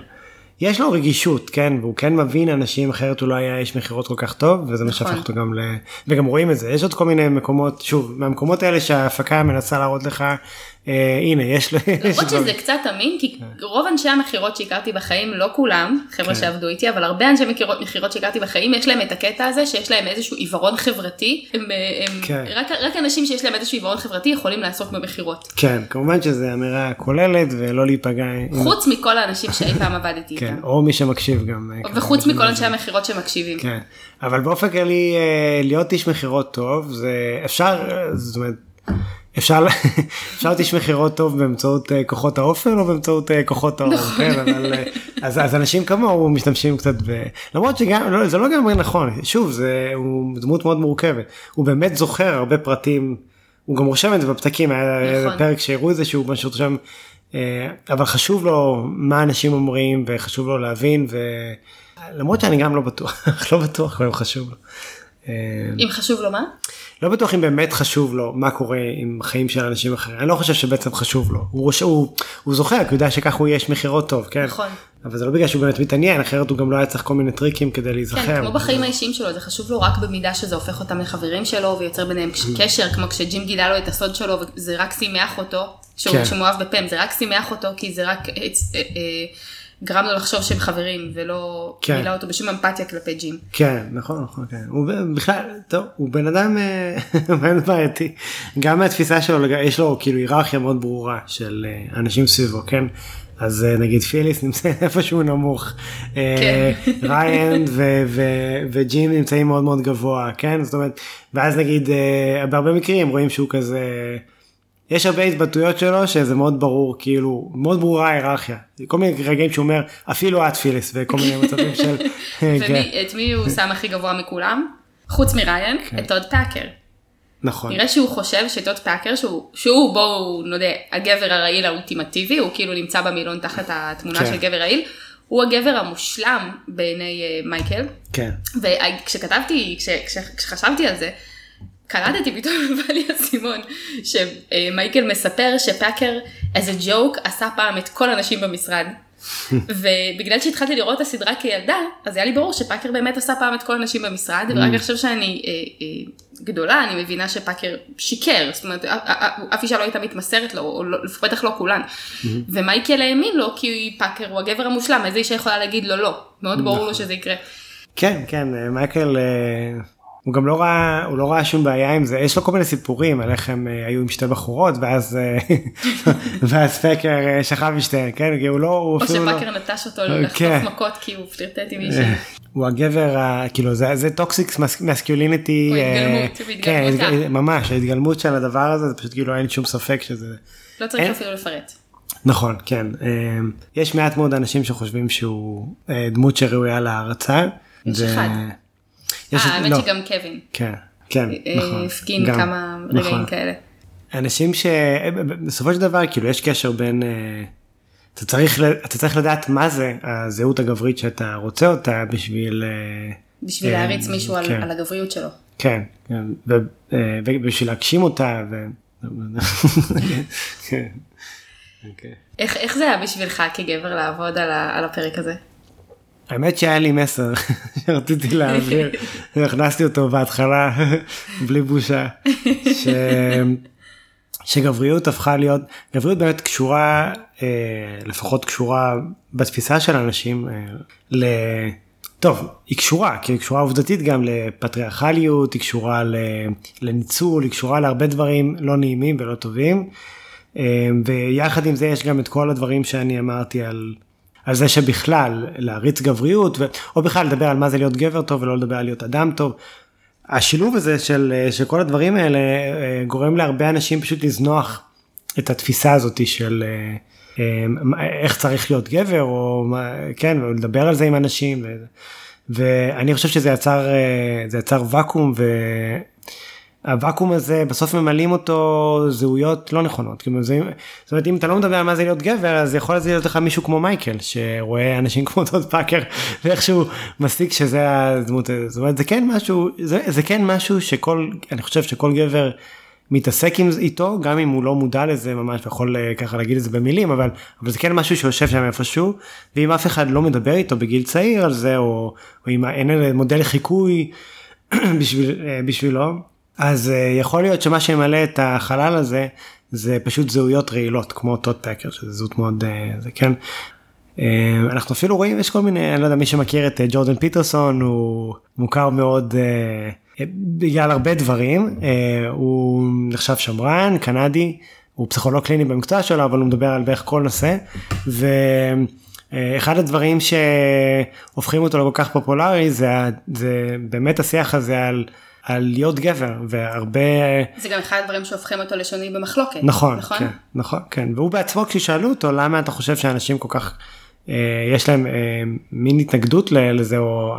יש 0.61 0.79
לו 0.81 0.91
רגישות 0.91 1.49
כן 1.49 1.73
והוא 1.81 1.95
כן 1.95 2.15
מבין 2.15 2.49
אנשים 2.49 2.89
אחרת 2.89 3.21
הוא 3.21 3.29
לא 3.29 3.35
היה 3.35 3.57
איש 3.57 3.77
מכירות 3.77 4.07
כל 4.07 4.13
כך 4.17 4.33
טוב 4.33 4.69
וזה 4.69 4.83
מה 4.83 4.89
נכון. 4.89 5.07
שהפך 5.07 5.17
אותו 5.17 5.33
גם 5.33 5.53
ל... 5.53 5.59
וגם 6.07 6.25
רואים 6.25 6.51
את 6.51 6.57
זה 6.59 6.69
יש 6.69 6.83
עוד 6.83 6.93
כל 6.93 7.05
מיני 7.05 7.29
מקומות 7.29 7.81
שוב 7.81 8.13
מהמקומות 8.17 8.63
האלה 8.63 8.79
שההפקה 8.79 9.43
מנסה 9.43 9.79
להראות 9.79 10.03
לך 10.03 10.23
אה, 10.87 11.19
הנה 11.21 11.43
יש 11.43 11.73
לו. 11.73 11.79
למרות 12.03 12.29
שזה 12.29 12.53
קצת 12.53 12.79
אמין 12.89 13.17
כי 13.19 13.37
כן. 13.39 13.65
רוב 13.65 13.87
אנשי 13.87 14.09
המכירות 14.09 14.57
שהכרתי 14.57 14.91
בחיים 14.91 15.33
לא 15.33 15.47
כולם 15.55 16.05
חבר'ה 16.11 16.33
כן. 16.33 16.39
שעבדו 16.41 16.67
איתי 16.67 16.89
אבל 16.89 17.03
הרבה 17.03 17.29
אנשי 17.29 17.43
מכירות 17.81 18.11
שהכרתי 18.11 18.39
בחיים 18.39 18.73
יש 18.73 18.87
להם 18.87 19.01
את 19.01 19.11
הקטע 19.11 19.45
הזה 19.45 19.65
שיש 19.65 19.91
להם 19.91 20.07
איזשהו 20.07 20.37
עיוורון 20.37 20.77
חברתי 20.77 21.45
הם, 21.53 21.61
הם 22.07 22.21
כן. 22.21 22.45
רק, 22.55 22.67
רק 22.81 22.95
אנשים 22.95 23.25
שיש 23.25 23.45
להם 23.45 23.55
איזשהו 23.55 23.75
עיוורון 23.75 23.97
חברתי 23.97 24.29
יכולים 24.29 24.59
לעסוק 24.59 24.91
במכירות. 24.91 25.53
כן 25.55 25.81
כמובן 25.89 26.21
שזה 26.21 26.53
אמירה 26.53 26.93
כוללת 26.93 27.47
ולא 27.51 27.85
להיפגע. 27.85 28.25
חוץ 28.63 28.87
עם... 28.87 28.93
מכל 28.93 29.17
האנשים 29.17 29.51
שאי 29.51 29.73
פעם 29.73 29.95
עבדתי 29.95 30.37
כן, 30.37 30.55
או 30.63 30.81
מי 30.81 30.93
שמקשיב 30.93 31.45
גם. 31.45 31.71
אה, 31.75 31.91
וחוץ 31.95 32.27
מכל 32.27 32.43
אנשי 32.43 32.65
המכירות 32.65 33.05
שמקשיבים. 33.05 33.59
כן 33.59 33.79
אבל 34.21 34.41
באופן 34.41 34.69
כללי 34.69 35.15
אה, 35.15 35.61
להיות 35.63 35.93
איש 35.93 36.07
מכירות 36.07 36.53
טוב 36.53 36.91
זה 36.91 37.41
אפשר 37.45 37.77
זאת 38.13 38.35
אומרת. 38.35 38.55
אפשר 39.37 39.67
אפשר 40.35 40.49
להיות 40.49 40.59
איש 40.59 40.73
מכירות 40.73 41.17
טוב 41.17 41.39
באמצעות 41.39 41.91
uh, 41.91 41.93
כוחות 42.05 42.37
האופן 42.37 42.79
או 42.79 42.85
באמצעות 42.85 43.31
uh, 43.31 43.33
כוחות 43.45 43.81
האור, 43.81 43.93
נכון. 43.93 44.17
כן, 44.17 44.39
אבל 44.39 44.73
uh, 44.73 44.77
אז, 45.21 45.39
אז 45.39 45.55
אנשים 45.55 45.85
כמוהו 45.85 46.29
משתמשים 46.29 46.77
קצת 46.77 46.95
ב... 47.05 47.23
למרות 47.55 47.77
שגם 47.77 48.11
לא, 48.11 48.27
זה 48.27 48.37
לא 48.37 48.47
גם 48.49 48.69
נכון 48.69 49.23
שוב 49.23 49.51
זה 49.51 49.91
הוא 49.95 50.39
דמות 50.41 50.65
מאוד 50.65 50.79
מורכבת 50.79 51.25
הוא 51.53 51.65
באמת 51.65 51.95
זוכר 51.95 52.33
הרבה 52.33 52.57
פרטים 52.57 53.15
הוא 53.65 53.77
גם 53.77 53.85
רושם 53.85 54.13
את 54.13 54.21
זה 54.21 54.27
בפתקים 54.27 54.71
היה 54.71 55.25
נכון. 55.25 55.37
פרק 55.37 55.59
שהראו 55.59 55.91
את 55.91 55.95
זה 55.95 56.05
שהוא 56.05 56.27
משהו 56.27 56.53
שם 56.53 56.75
אבל 57.89 58.05
חשוב 58.05 58.45
לו 58.45 58.85
מה 58.87 59.23
אנשים 59.23 59.53
אומרים 59.53 60.05
וחשוב 60.07 60.47
לו 60.47 60.57
להבין 60.57 61.07
ולמרות 62.13 62.41
שאני 62.41 62.57
גם 62.57 62.75
לא 62.75 62.81
בטוח 62.81 63.25
לא 63.51 63.57
בטוח 63.57 64.01
אם 64.01 64.13
חשוב 64.13 64.49
לו. 64.49 64.55
אם 65.79 65.87
חשוב 65.89 66.21
לו 66.21 66.31
מה? 66.31 66.43
לא 67.01 67.09
בטוח 67.09 67.33
אם 67.33 67.41
באמת 67.41 67.73
חשוב 67.73 68.15
לו 68.15 68.33
מה 68.33 68.51
קורה 68.51 68.79
עם 68.97 69.19
חיים 69.23 69.49
של 69.49 69.59
אנשים 69.59 69.93
אחרים 69.93 70.19
אני 70.19 70.27
לא 70.27 70.35
חושב 70.35 70.53
שבעצם 70.53 70.93
חשוב 70.93 71.33
לו 71.33 71.39
הוא, 71.51 71.71
הוא, 71.81 72.15
הוא 72.43 72.55
זוכר 72.55 72.77
כי 72.77 72.83
הוא 72.83 72.93
יודע 72.93 73.11
שככה 73.11 73.37
הוא 73.37 73.47
יש 73.47 73.69
מכירות 73.69 74.09
טוב 74.09 74.27
כן 74.31 74.45
נכון 74.45 74.67
אבל 75.05 75.17
זה 75.17 75.25
לא 75.25 75.31
בגלל 75.31 75.47
שהוא 75.47 75.61
באמת 75.61 75.79
מתעניין 75.79 76.21
אחרת 76.21 76.49
הוא 76.49 76.57
גם 76.57 76.71
לא 76.71 76.77
היה 76.77 76.85
צריך 76.85 77.03
כל 77.03 77.13
מיני 77.13 77.31
טריקים 77.31 77.71
כדי 77.71 77.93
להיזכר. 77.93 78.21
כן 78.25 78.41
כמו 78.41 78.51
בחיים 78.51 78.83
האישיים 78.83 79.13
שלו 79.13 79.33
זה 79.33 79.39
חשוב 79.39 79.71
לו 79.71 79.81
רק 79.81 79.97
במידה 79.97 80.33
שזה 80.33 80.55
הופך 80.55 80.79
אותם 80.79 80.99
לחברים 80.99 81.45
שלו 81.45 81.79
ויוצר 81.79 82.05
ביניהם 82.05 82.31
mm. 82.33 82.61
קשר 82.61 82.93
כמו 82.93 83.07
כשג'ים 83.07 83.45
גילה 83.45 83.69
לו 83.69 83.77
את 83.77 83.87
הסוד 83.87 84.15
שלו 84.15 84.39
וזה 84.55 84.75
רק 84.77 84.93
שימח 84.99 85.37
אותו 85.37 85.65
שהוא 85.95 86.17
כן. 86.29 86.37
מאוהב 86.37 86.63
בפם 86.63 86.87
זה 86.87 87.01
רק 87.03 87.11
שימח 87.17 87.51
אותו 87.51 87.67
כי 87.77 87.93
זה 87.93 88.07
רק. 88.07 88.19
גרם 89.83 90.05
לו 90.05 90.13
לחשוב 90.13 90.41
שהם 90.41 90.59
חברים 90.59 91.11
ולא 91.13 91.73
כן. 91.81 91.97
מילא 91.97 92.13
אותו 92.13 92.27
בשום 92.27 92.49
אמפתיה 92.49 92.85
כלפי 92.85 93.13
ג'ים. 93.13 93.37
כן 93.51 93.83
נכון 93.91 94.23
נכון 94.23 94.45
כן 94.49 94.63
הוא 94.69 94.87
בכלל 95.15 95.49
טוב 95.67 95.85
הוא 95.95 96.09
בן 96.09 96.27
אדם 96.27 96.57
אה, 96.57 96.97
בעייתי 97.67 98.15
גם 98.59 98.79
מהתפיסה 98.79 99.21
שלו 99.21 99.45
יש 99.45 99.79
לו 99.79 99.97
כאילו 99.99 100.17
היררכיה 100.17 100.59
מאוד 100.59 100.81
ברורה 100.81 101.19
של 101.27 101.65
אה, 101.69 101.99
אנשים 101.99 102.27
סביבו 102.27 102.61
כן 102.67 102.83
אז 103.39 103.63
אה, 103.63 103.77
נגיד 103.77 104.01
פיליס 104.01 104.43
נמצא 104.43 104.71
איפשהו 104.81 105.23
נמוך 105.23 105.71
כן. 106.13 106.71
ריין 107.03 107.65
וג'ים 108.71 109.11
נמצאים 109.11 109.47
מאוד 109.47 109.63
מאוד 109.63 109.81
גבוה 109.81 110.31
כן 110.37 110.63
זאת 110.63 110.73
אומרת 110.73 110.99
ואז 111.33 111.57
נגיד 111.57 111.89
בהרבה 112.49 112.73
מקרים 112.73 113.09
רואים 113.09 113.29
שהוא 113.29 113.47
כזה. 113.49 113.79
יש 114.89 115.05
הרבה 115.05 115.23
התבטאויות 115.23 115.79
שלו 115.79 116.07
שזה 116.07 116.35
מאוד 116.35 116.59
ברור 116.59 116.95
כאילו 116.99 117.51
מאוד 117.53 117.79
ברורה 117.79 118.09
ההיררכיה 118.09 118.57
כל 118.87 118.97
מיני 118.97 119.23
רגעים 119.23 119.53
שהוא 119.53 119.63
אומר 119.63 119.81
אפילו 120.11 120.47
את 120.47 120.55
פיליס 120.55 120.91
וכל 120.95 121.17
מיני 121.17 121.35
מצבים 121.35 121.75
של 121.75 121.97
כן, 122.39 122.57
ואת 122.59 123.13
מי 123.13 123.31
הוא 123.31 123.49
שם 123.49 123.71
הכי 123.71 123.87
גבוה 123.87 124.13
מכולם? 124.13 124.67
חוץ 125.09 125.33
מריין, 125.33 125.77
כן. 125.89 125.99
את 125.99 126.07
טוד 126.07 126.23
פאקר. 126.29 126.67
נכון 127.43 127.71
נראה 127.73 127.87
שהוא 127.87 128.09
חושב 128.09 128.49
שטוד 128.49 128.79
פאקר 128.79 129.15
שהוא, 129.15 129.49
שהוא 129.53 129.93
בואו 129.93 130.41
נודה 130.45 130.65
הגבר 130.91 131.33
הרעיל 131.33 131.65
האולטימטיבי 131.65 132.37
הוא 132.37 132.49
כאילו 132.53 132.73
נמצא 132.73 133.01
במילון 133.01 133.39
תחת 133.39 133.65
התמונה 133.69 134.19
כן. 134.19 134.25
של 134.25 134.37
גבר 134.37 134.59
רעיל. 134.59 134.85
הוא 135.27 135.43
הגבר 135.43 135.69
המושלם 135.69 136.51
בעיני 136.67 137.21
אה, 137.21 137.49
מייקל 137.49 137.85
כן 138.13 138.29
וכשכתבתי 138.61 139.75
כש, 139.79 139.89
כש, 139.89 140.17
כשחשבתי 140.37 140.87
על 140.87 140.95
זה 140.95 141.09
קלטתי 141.87 142.31
פתאום 142.31 142.53
בא 142.87 142.93
לי 142.93 143.05
האסימון 143.09 143.59
שמייקל 144.03 145.07
מספר 145.07 145.55
שפאקר 145.57 146.17
as 146.53 146.57
a 146.57 146.87
joke 146.87 147.19
עשה 147.23 147.49
פעם 147.55 147.77
את 147.77 147.89
כל 147.89 148.09
הנשים 148.09 148.41
במשרד. 148.41 148.85
ובגלל 149.53 150.39
שהתחלתי 150.39 150.75
לראות 150.75 150.95
את 150.95 151.01
הסדרה 151.01 151.35
כילדה 151.35 151.75
אז 152.05 152.15
היה 152.15 152.25
לי 152.25 152.31
ברור 152.31 152.53
שפאקר 152.53 152.91
באמת 152.91 153.17
עשה 153.17 153.33
פעם 153.39 153.53
את 153.53 153.63
כל 153.63 153.75
הנשים 153.75 154.01
במשרד 154.01 154.45
ורק 154.55 154.73
עכשיו 154.73 154.97
שאני 154.97 155.41
אה, 155.47 155.51
אה, 155.51 156.11
גדולה 156.43 156.83
אני 156.83 157.03
מבינה 157.03 157.29
שפאקר 157.29 157.75
שיקר. 157.97 158.49
זאת 158.53 158.63
אומרת 158.63 158.85
אף- 158.85 159.63
אישה 159.63 159.77
לא 159.77 159.83
הייתה 159.83 159.99
מתמסרת 159.99 160.53
לו 160.53 160.61
או 160.61 160.83
לא, 160.83 160.97
בטח 161.21 161.43
לא 161.43 161.51
כולן. 161.57 161.81
ומייקל 162.49 163.01
האמין 163.01 163.35
לו 163.37 163.55
כי 163.55 163.95
פאקר 163.99 164.31
הוא 164.31 164.39
הגבר 164.39 164.63
המושלם 164.65 165.01
איזה 165.05 165.17
אישה 165.17 165.35
יכולה 165.35 165.57
להגיד 165.57 165.85
לו 165.85 165.95
לא? 165.95 166.19
מאוד 166.41 166.63
ברור 166.63 166.85
לו 166.85 166.95
שזה 166.95 167.13
יקרה. 167.13 167.35
כן 167.95 168.21
כן 168.27 168.47
אה, 168.55 168.69
מייקל 168.69 169.17
אה, 169.17 169.81
הוא 170.25 170.33
גם 170.33 170.45
לא 170.45 170.61
ראה 170.61 171.05
הוא 171.05 171.17
לא 171.17 171.31
ראה 171.31 171.45
שום 171.45 171.63
בעיה 171.63 171.93
עם 171.93 172.05
זה 172.05 172.19
יש 172.19 172.35
לו 172.35 172.41
כל 172.43 172.51
מיני 172.51 172.65
סיפורים 172.65 173.21
על 173.21 173.31
איך 173.31 173.49
הם 173.49 173.67
אה, 173.67 173.87
היו 173.87 174.01
עם 174.01 174.07
שתי 174.09 174.27
בחורות 174.27 174.75
ואז 174.81 175.17
אה, 175.17 175.37
ואז 176.49 176.77
פקר 176.85 177.09
אה, 177.09 177.43
שכב 177.43 177.65
עם 177.73 177.79
שתיהן 177.79 178.11
כן 178.15 178.31
כי 178.39 178.47
הוא 178.47 178.59
לא 178.59 178.67
הוא 178.67 178.99
או 178.99 179.03
אפילו 179.03 179.25
לא 179.25 179.31
שפאקר 179.31 179.51
נטש 179.57 179.85
אותו 179.85 180.01
אה, 180.01 180.07
לחטוף 180.19 180.37
כן. 180.37 180.61
מכות 180.65 180.93
כי 181.01 181.15
הוא 181.15 181.25
פלירטט 181.25 181.59
עם 181.71 181.79
מישהי. 181.81 182.05
הוא 182.53 182.65
הגבר 182.67 183.15
כאילו 183.53 183.75
זה 183.75 183.95
זה 183.95 184.09
toxic 184.09 184.51
masculinity 184.81 185.69
הוא 185.69 185.77
התגלמות, 185.77 186.39
הוא 186.39 186.63
כן 186.63 186.83
בהתגלמותה. 186.91 187.25
התג- 187.25 187.27
ממש 187.31 187.71
ההתגלמות 187.71 188.19
של 188.19 188.35
הדבר 188.35 188.71
הזה 188.71 188.87
זה 188.89 188.95
פשוט 188.95 189.13
כאילו 189.13 189.35
אין 189.35 189.49
שום 189.49 189.65
ספק 189.65 190.01
שזה 190.01 190.35
לא 190.81 190.87
צריך 190.87 191.03
אין- 191.03 191.11
אפילו 191.11 191.31
לפרט. 191.33 191.71
נכון 192.25 192.55
כן 192.65 192.87
יש 193.75 193.95
מעט 193.95 194.17
מאוד 194.17 194.33
אנשים 194.33 194.63
שחושבים 194.63 195.09
שהוא 195.09 195.67
דמות 196.11 196.37
שראויה 196.37 196.79
להערצה. 196.79 197.47
יש 197.85 198.01
ו- 198.01 198.05
אחד. 198.13 198.27
אה, 199.33 199.39
האמת 199.39 199.71
לא, 199.71 199.81
שגם 199.81 200.01
קווין 200.07 200.39
כן 200.53 200.73
כן 201.09 201.29
אה, 201.45 201.55
נכון 201.57 201.85
הפגין 201.85 202.25
גם, 202.25 202.35
כמה 202.35 202.77
נכון. 202.89 202.97
רגעים 202.97 203.25
כאלה. 203.25 203.53
אנשים 204.13 204.51
שבסופו 204.53 205.73
של 205.73 205.79
דבר 205.79 206.01
כאילו 206.11 206.27
יש 206.27 206.41
קשר 206.41 206.71
בין 206.71 207.03
אה, 207.03 207.43
אתה 208.13 208.25
צריך 208.25 208.59
אתה 208.85 208.97
צריך 208.97 209.17
לדעת 209.17 209.49
מה 209.49 209.69
זה 209.69 209.93
הזהות 210.03 210.59
הגברית 210.59 210.97
שאתה 210.97 211.35
רוצה 211.35 211.67
אותה 211.67 212.05
בשביל 212.11 212.63
אה, 212.63 213.13
בשביל 213.43 213.73
אה, 213.73 213.79
להריץ 213.87 214.07
מישהו 214.07 214.35
על- 214.35 214.47
כן. 214.47 214.63
על 214.63 214.71
הגבריות 214.71 215.11
שלו. 215.11 215.27
כן, 215.57 215.81
כן, 216.07 216.23
ו- 216.47 216.53
אה, 216.93 216.97
ובשביל 217.25 217.69
להגשים 217.69 218.03
אותה. 218.03 218.43
ו... 218.51 218.65
כן. 220.69 220.85
אוקיי. 221.89 222.13
איך 222.39 222.57
איך 222.57 222.77
זה 222.77 222.83
היה 222.83 222.97
בשבילך 223.03 223.43
כגבר 223.53 223.95
לעבוד 223.95 224.37
על 224.37 224.51
ה- 224.51 224.77
על 224.77 224.83
הפרק 224.83 225.17
הזה? 225.17 225.33
האמת 226.29 226.57
שהיה 226.57 226.79
לי 226.79 226.91
מסר 226.91 227.33
שרציתי 227.85 228.27
להעביר, 228.29 228.91
הכנסתי 229.45 229.83
אותו 229.83 230.09
בהתחלה 230.09 230.71
בלי 231.47 231.61
בושה, 231.61 232.07
ש... 232.73 232.87
שגבריות 234.45 235.07
הפכה 235.07 235.37
להיות, 235.37 235.61
גבריות 235.95 236.17
באמת 236.17 236.41
קשורה, 236.41 237.13
אה, 237.43 237.47
לפחות 238.05 238.45
קשורה 238.45 238.93
בתפיסה 239.33 239.79
של 239.79 239.95
אנשים, 239.95 240.49
אה, 240.49 240.53
ל... 241.11 241.25
טוב, 242.19 242.47
היא 242.67 242.77
קשורה, 242.77 243.17
כי 243.21 243.31
היא 243.31 243.39
קשורה 243.39 243.61
עובדתית 243.61 244.01
גם 244.01 244.23
לפטריארכליות, 244.23 245.53
היא 245.53 245.61
קשורה. 245.61 246.03
לניצול, 246.81 247.43
היא 247.43 247.51
קשורה 247.51 247.79
להרבה 247.79 248.07
דברים 248.07 248.55
לא 248.59 248.77
נעימים 248.77 249.17
ולא 249.19 249.35
טובים, 249.35 249.89
אה, 250.57 250.89
ויחד 251.05 251.65
עם 251.65 251.75
זה 251.75 251.87
יש 251.87 252.05
גם 252.05 252.19
את 252.19 252.27
כל 252.27 252.49
הדברים 252.49 252.83
שאני 252.83 253.19
אמרתי 253.19 253.63
על 253.63 253.95
על 254.45 254.55
זה 254.55 254.67
שבכלל 254.67 255.47
להריץ 255.57 256.01
גבריות 256.01 256.59
ו... 256.59 256.65
או 256.95 257.01
בכלל 257.01 257.27
לדבר 257.27 257.47
על 257.47 257.57
מה 257.57 257.69
זה 257.69 257.77
להיות 257.77 257.97
גבר 257.97 258.21
טוב 258.21 258.41
ולא 258.41 258.57
לדבר 258.57 258.75
על 258.75 258.85
להיות 258.85 259.03
אדם 259.03 259.31
טוב. 259.35 259.55
השילוב 260.29 260.75
הזה 260.75 260.99
של, 260.99 261.47
של 261.51 261.65
כל 261.65 261.81
הדברים 261.81 262.15
האלה 262.15 262.37
אה, 262.37 263.03
גורם 263.07 263.37
להרבה 263.37 263.69
אנשים 263.69 264.01
פשוט 264.01 264.23
לזנוח 264.23 264.81
את 265.39 265.49
התפיסה 265.49 265.93
הזאת 265.93 266.27
של 266.27 266.63
אה, 266.67 266.95
אה, 267.39 268.21
איך 268.21 268.37
צריך 268.37 268.71
להיות 268.71 268.89
גבר 268.89 269.21
או 269.21 269.63
מה, 269.67 269.91
כן 270.17 270.37
ולדבר 270.41 270.87
על 270.87 270.95
זה 270.95 271.05
עם 271.05 271.15
אנשים 271.15 271.61
ו... 271.63 271.75
ואני 272.49 273.13
חושב 273.13 273.27
שזה 273.27 273.49
יצר 273.49 273.87
זה 274.47 274.57
יצר 274.57 274.83
ואקום 274.89 275.33
והוואקום 276.85 277.31
הזה 277.31 277.63
בסוף 277.67 277.95
ממלאים 277.95 278.31
אותו 278.31 279.05
זהויות 279.09 279.73
לא 279.73 279.81
נכונות. 279.81 280.21
כאילו, 280.21 280.43
זה, 280.43 280.59
זאת 281.03 281.11
אומרת 281.11 281.27
אם 281.27 281.35
אתה 281.35 281.47
לא 281.47 281.55
מדבר 281.55 281.75
על 281.75 281.83
מה 281.83 281.95
זה 281.95 282.03
להיות 282.03 282.21
גבר 282.21 282.55
אז 282.55 282.75
יכול 282.75 282.95
להיות 283.05 283.25
לך 283.25 283.37
מישהו 283.37 283.63
כמו 283.63 283.79
מייקל 283.79 284.17
שרואה 284.19 284.99
אנשים 284.99 285.25
כמו 285.25 285.45
טוד 285.45 285.65
פאקר 285.65 285.99
ואיכשהו 286.45 286.85
מסיק 287.19 287.53
שזה 287.53 287.85
הדמות 287.89 288.49
הזאת. 288.49 288.71
זאת 288.71 288.81
אומרת 288.81 288.97
זה 288.97 289.03
כן 289.03 289.27
משהו 289.27 289.69
זה, 289.81 289.99
זה 290.07 290.23
כן 290.23 290.45
משהו 290.45 290.81
שכל 290.81 291.29
אני 291.51 291.61
חושב 291.61 291.83
שכל 291.83 292.13
גבר 292.15 292.51
מתעסק 293.11 293.59
עם, 293.59 293.69
איתו 293.79 294.19
גם 294.19 294.39
אם 294.39 294.49
הוא 294.49 294.63
לא 294.63 294.75
מודע 294.75 295.05
לזה 295.05 295.35
ממש 295.35 295.61
ויכול 295.65 295.97
אה, 295.97 296.15
ככה 296.15 296.37
להגיד 296.37 296.57
את 296.57 296.63
זה 296.63 296.69
במילים 296.69 297.11
אבל 297.11 297.29
אבל 297.61 297.71
זה 297.71 297.79
כן 297.79 297.93
משהו 297.93 298.17
שיושב 298.17 298.47
שם 298.47 298.63
איפשהו 298.63 299.13
ואם 299.55 299.71
אף 299.71 299.85
אחד 299.85 300.09
לא 300.09 300.21
מדבר 300.21 300.53
איתו 300.53 300.75
בגיל 300.75 301.03
צעיר 301.03 301.45
על 301.45 301.53
זה 301.53 301.77
או, 301.77 302.13
או 302.45 302.51
אם 302.51 302.65
אין 302.65 303.15
מודל 303.15 303.43
חיקוי 303.43 304.11
בשביל, 304.99 305.41
אה, 305.47 305.59
בשבילו 305.65 306.34
אז 306.57 306.89
אה, 306.89 306.95
יכול 307.19 307.41
להיות 307.41 307.61
שמה 307.61 307.79
שימלא 307.79 308.23
את 308.23 308.39
החלל 308.41 308.95
הזה 308.95 309.27
זה 309.71 309.97
פשוט 310.03 310.29
זהויות 310.29 310.73
רעילות 310.73 311.11
כמו 311.11 311.37
טוד 311.37 311.55
פקר 311.55 311.89
שזה 311.89 312.11
זהות 312.11 312.37
מאוד 312.39 312.63
אה, 312.63 312.91
זה 312.99 313.11
כן. 313.11 313.31
אה, 314.19 314.59
אנחנו 314.71 314.93
אפילו 314.93 315.17
רואים 315.17 315.39
יש 315.39 315.49
כל 315.49 315.61
מיני 315.61 315.93
אני 315.93 316.01
לא 316.01 316.05
יודע 316.05 316.15
מי 316.15 316.25
שמכיר 316.25 316.67
את 316.67 316.81
ג'ורדן 316.89 317.15
פיטרסון 317.15 317.81
הוא 317.81 318.35
מוכר 318.57 318.89
מאוד 318.89 319.33
בגלל 320.57 320.91
הרבה 320.91 321.13
דברים 321.13 321.79
הוא 322.31 322.83
נחשב 323.09 323.35
שמרן 323.35 323.97
קנדי 323.97 324.57
הוא 324.95 325.07
פסיכולוג 325.09 325.43
קליני 325.43 325.65
במקצוע 325.65 326.03
שלו 326.03 326.25
אבל 326.25 326.39
הוא 326.39 326.47
מדבר 326.47 326.67
על 326.67 326.83
בערך 326.83 327.01
כל 327.05 327.21
נושא. 327.21 327.57
ו... 328.07 328.27
אחד 329.57 329.77
הדברים 329.77 330.17
שהופכים 330.19 331.61
אותו 331.61 331.77
לכל 331.77 331.91
כך 331.93 332.11
פופולרי 332.11 332.71
זה, 332.71 332.87
זה 333.33 333.75
באמת 333.89 334.19
השיח 334.19 334.55
הזה 334.55 334.87
על, 334.87 335.05
על 335.45 335.63
להיות 335.73 335.99
גבר 335.99 336.33
והרבה 336.47 336.99
זה 337.57 337.69
גם 337.69 337.79
אחד 337.79 337.99
הדברים 338.03 338.25
שהופכים 338.25 338.59
אותו 338.59 338.75
לשונוי 338.75 339.09
במחלוקת. 339.09 339.59
נכון 339.63 339.97
נכון? 339.97 340.17
כן, 340.17 340.27
נכון 340.55 340.79
כן 340.91 341.09
והוא 341.15 341.31
בעצמו 341.31 341.65
כששאלו 341.65 342.09
אותו 342.09 342.31
למה 342.31 342.59
אתה 342.59 342.71
חושב 342.71 342.95
שאנשים 342.95 343.37
כל 343.37 343.47
כך 343.51 343.77
אה, 344.29 344.35
יש 344.73 344.89
להם 344.89 345.07
אה, 345.07 345.11
מין 345.71 345.99
התנגדות 345.99 346.51
לזה 346.51 346.97
או 346.97 347.35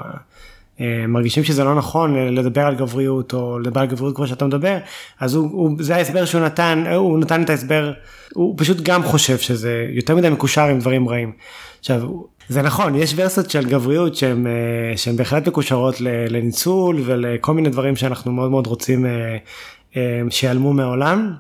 מרגישים 1.09 1.45
שזה 1.45 1.65
לא 1.65 1.75
נכון 1.75 2.17
לדבר 2.17 2.61
על 2.61 2.75
גבריות 2.75 3.35
או 3.35 3.59
לדבר 3.59 3.81
על 3.81 3.87
גבריות 3.87 4.17
כמו 4.17 4.27
שאתה 4.27 4.47
מדבר 4.47 4.79
אז 5.21 5.35
הוא, 5.35 5.51
הוא 5.53 5.77
זה 5.81 5.97
ההסבר 5.97 6.25
שהוא 6.25 6.41
נתן 6.41 6.85
אה, 6.87 6.95
הוא 6.95 7.19
נתן 7.19 7.43
את 7.43 7.51
ההסבר 7.51 7.93
הוא 8.35 8.55
פשוט 8.59 8.81
גם 8.83 9.03
חושב 9.03 9.39
שזה 9.39 9.87
יותר 9.91 10.17
מדי 10.17 10.31
מקושר 10.31 10.65
עם 10.65 10.79
דברים 10.79 11.09
רעים. 11.09 11.33
עכשיו 11.79 12.03
זה 12.49 12.63
נכון 12.63 12.95
יש 12.95 13.13
ורסיות 13.17 13.51
של 13.51 13.65
גבריות 13.65 14.17
שהן 14.17 14.47
אה, 14.47 14.53
שהן 14.97 15.17
בהחלט 15.17 15.49
מקושרות 15.49 16.01
לניצול 16.01 17.03
ולכל 17.05 17.55
מיני 17.55 17.69
דברים 17.69 17.97
שאנחנו 17.97 18.33
מאוד 18.33 18.51
מאוד 18.51 18.67
רוצים 18.67 19.07
אה, 19.07 19.37
אה, 19.97 20.23
שיעלמו 20.31 20.73
מהעולם. 20.73 21.33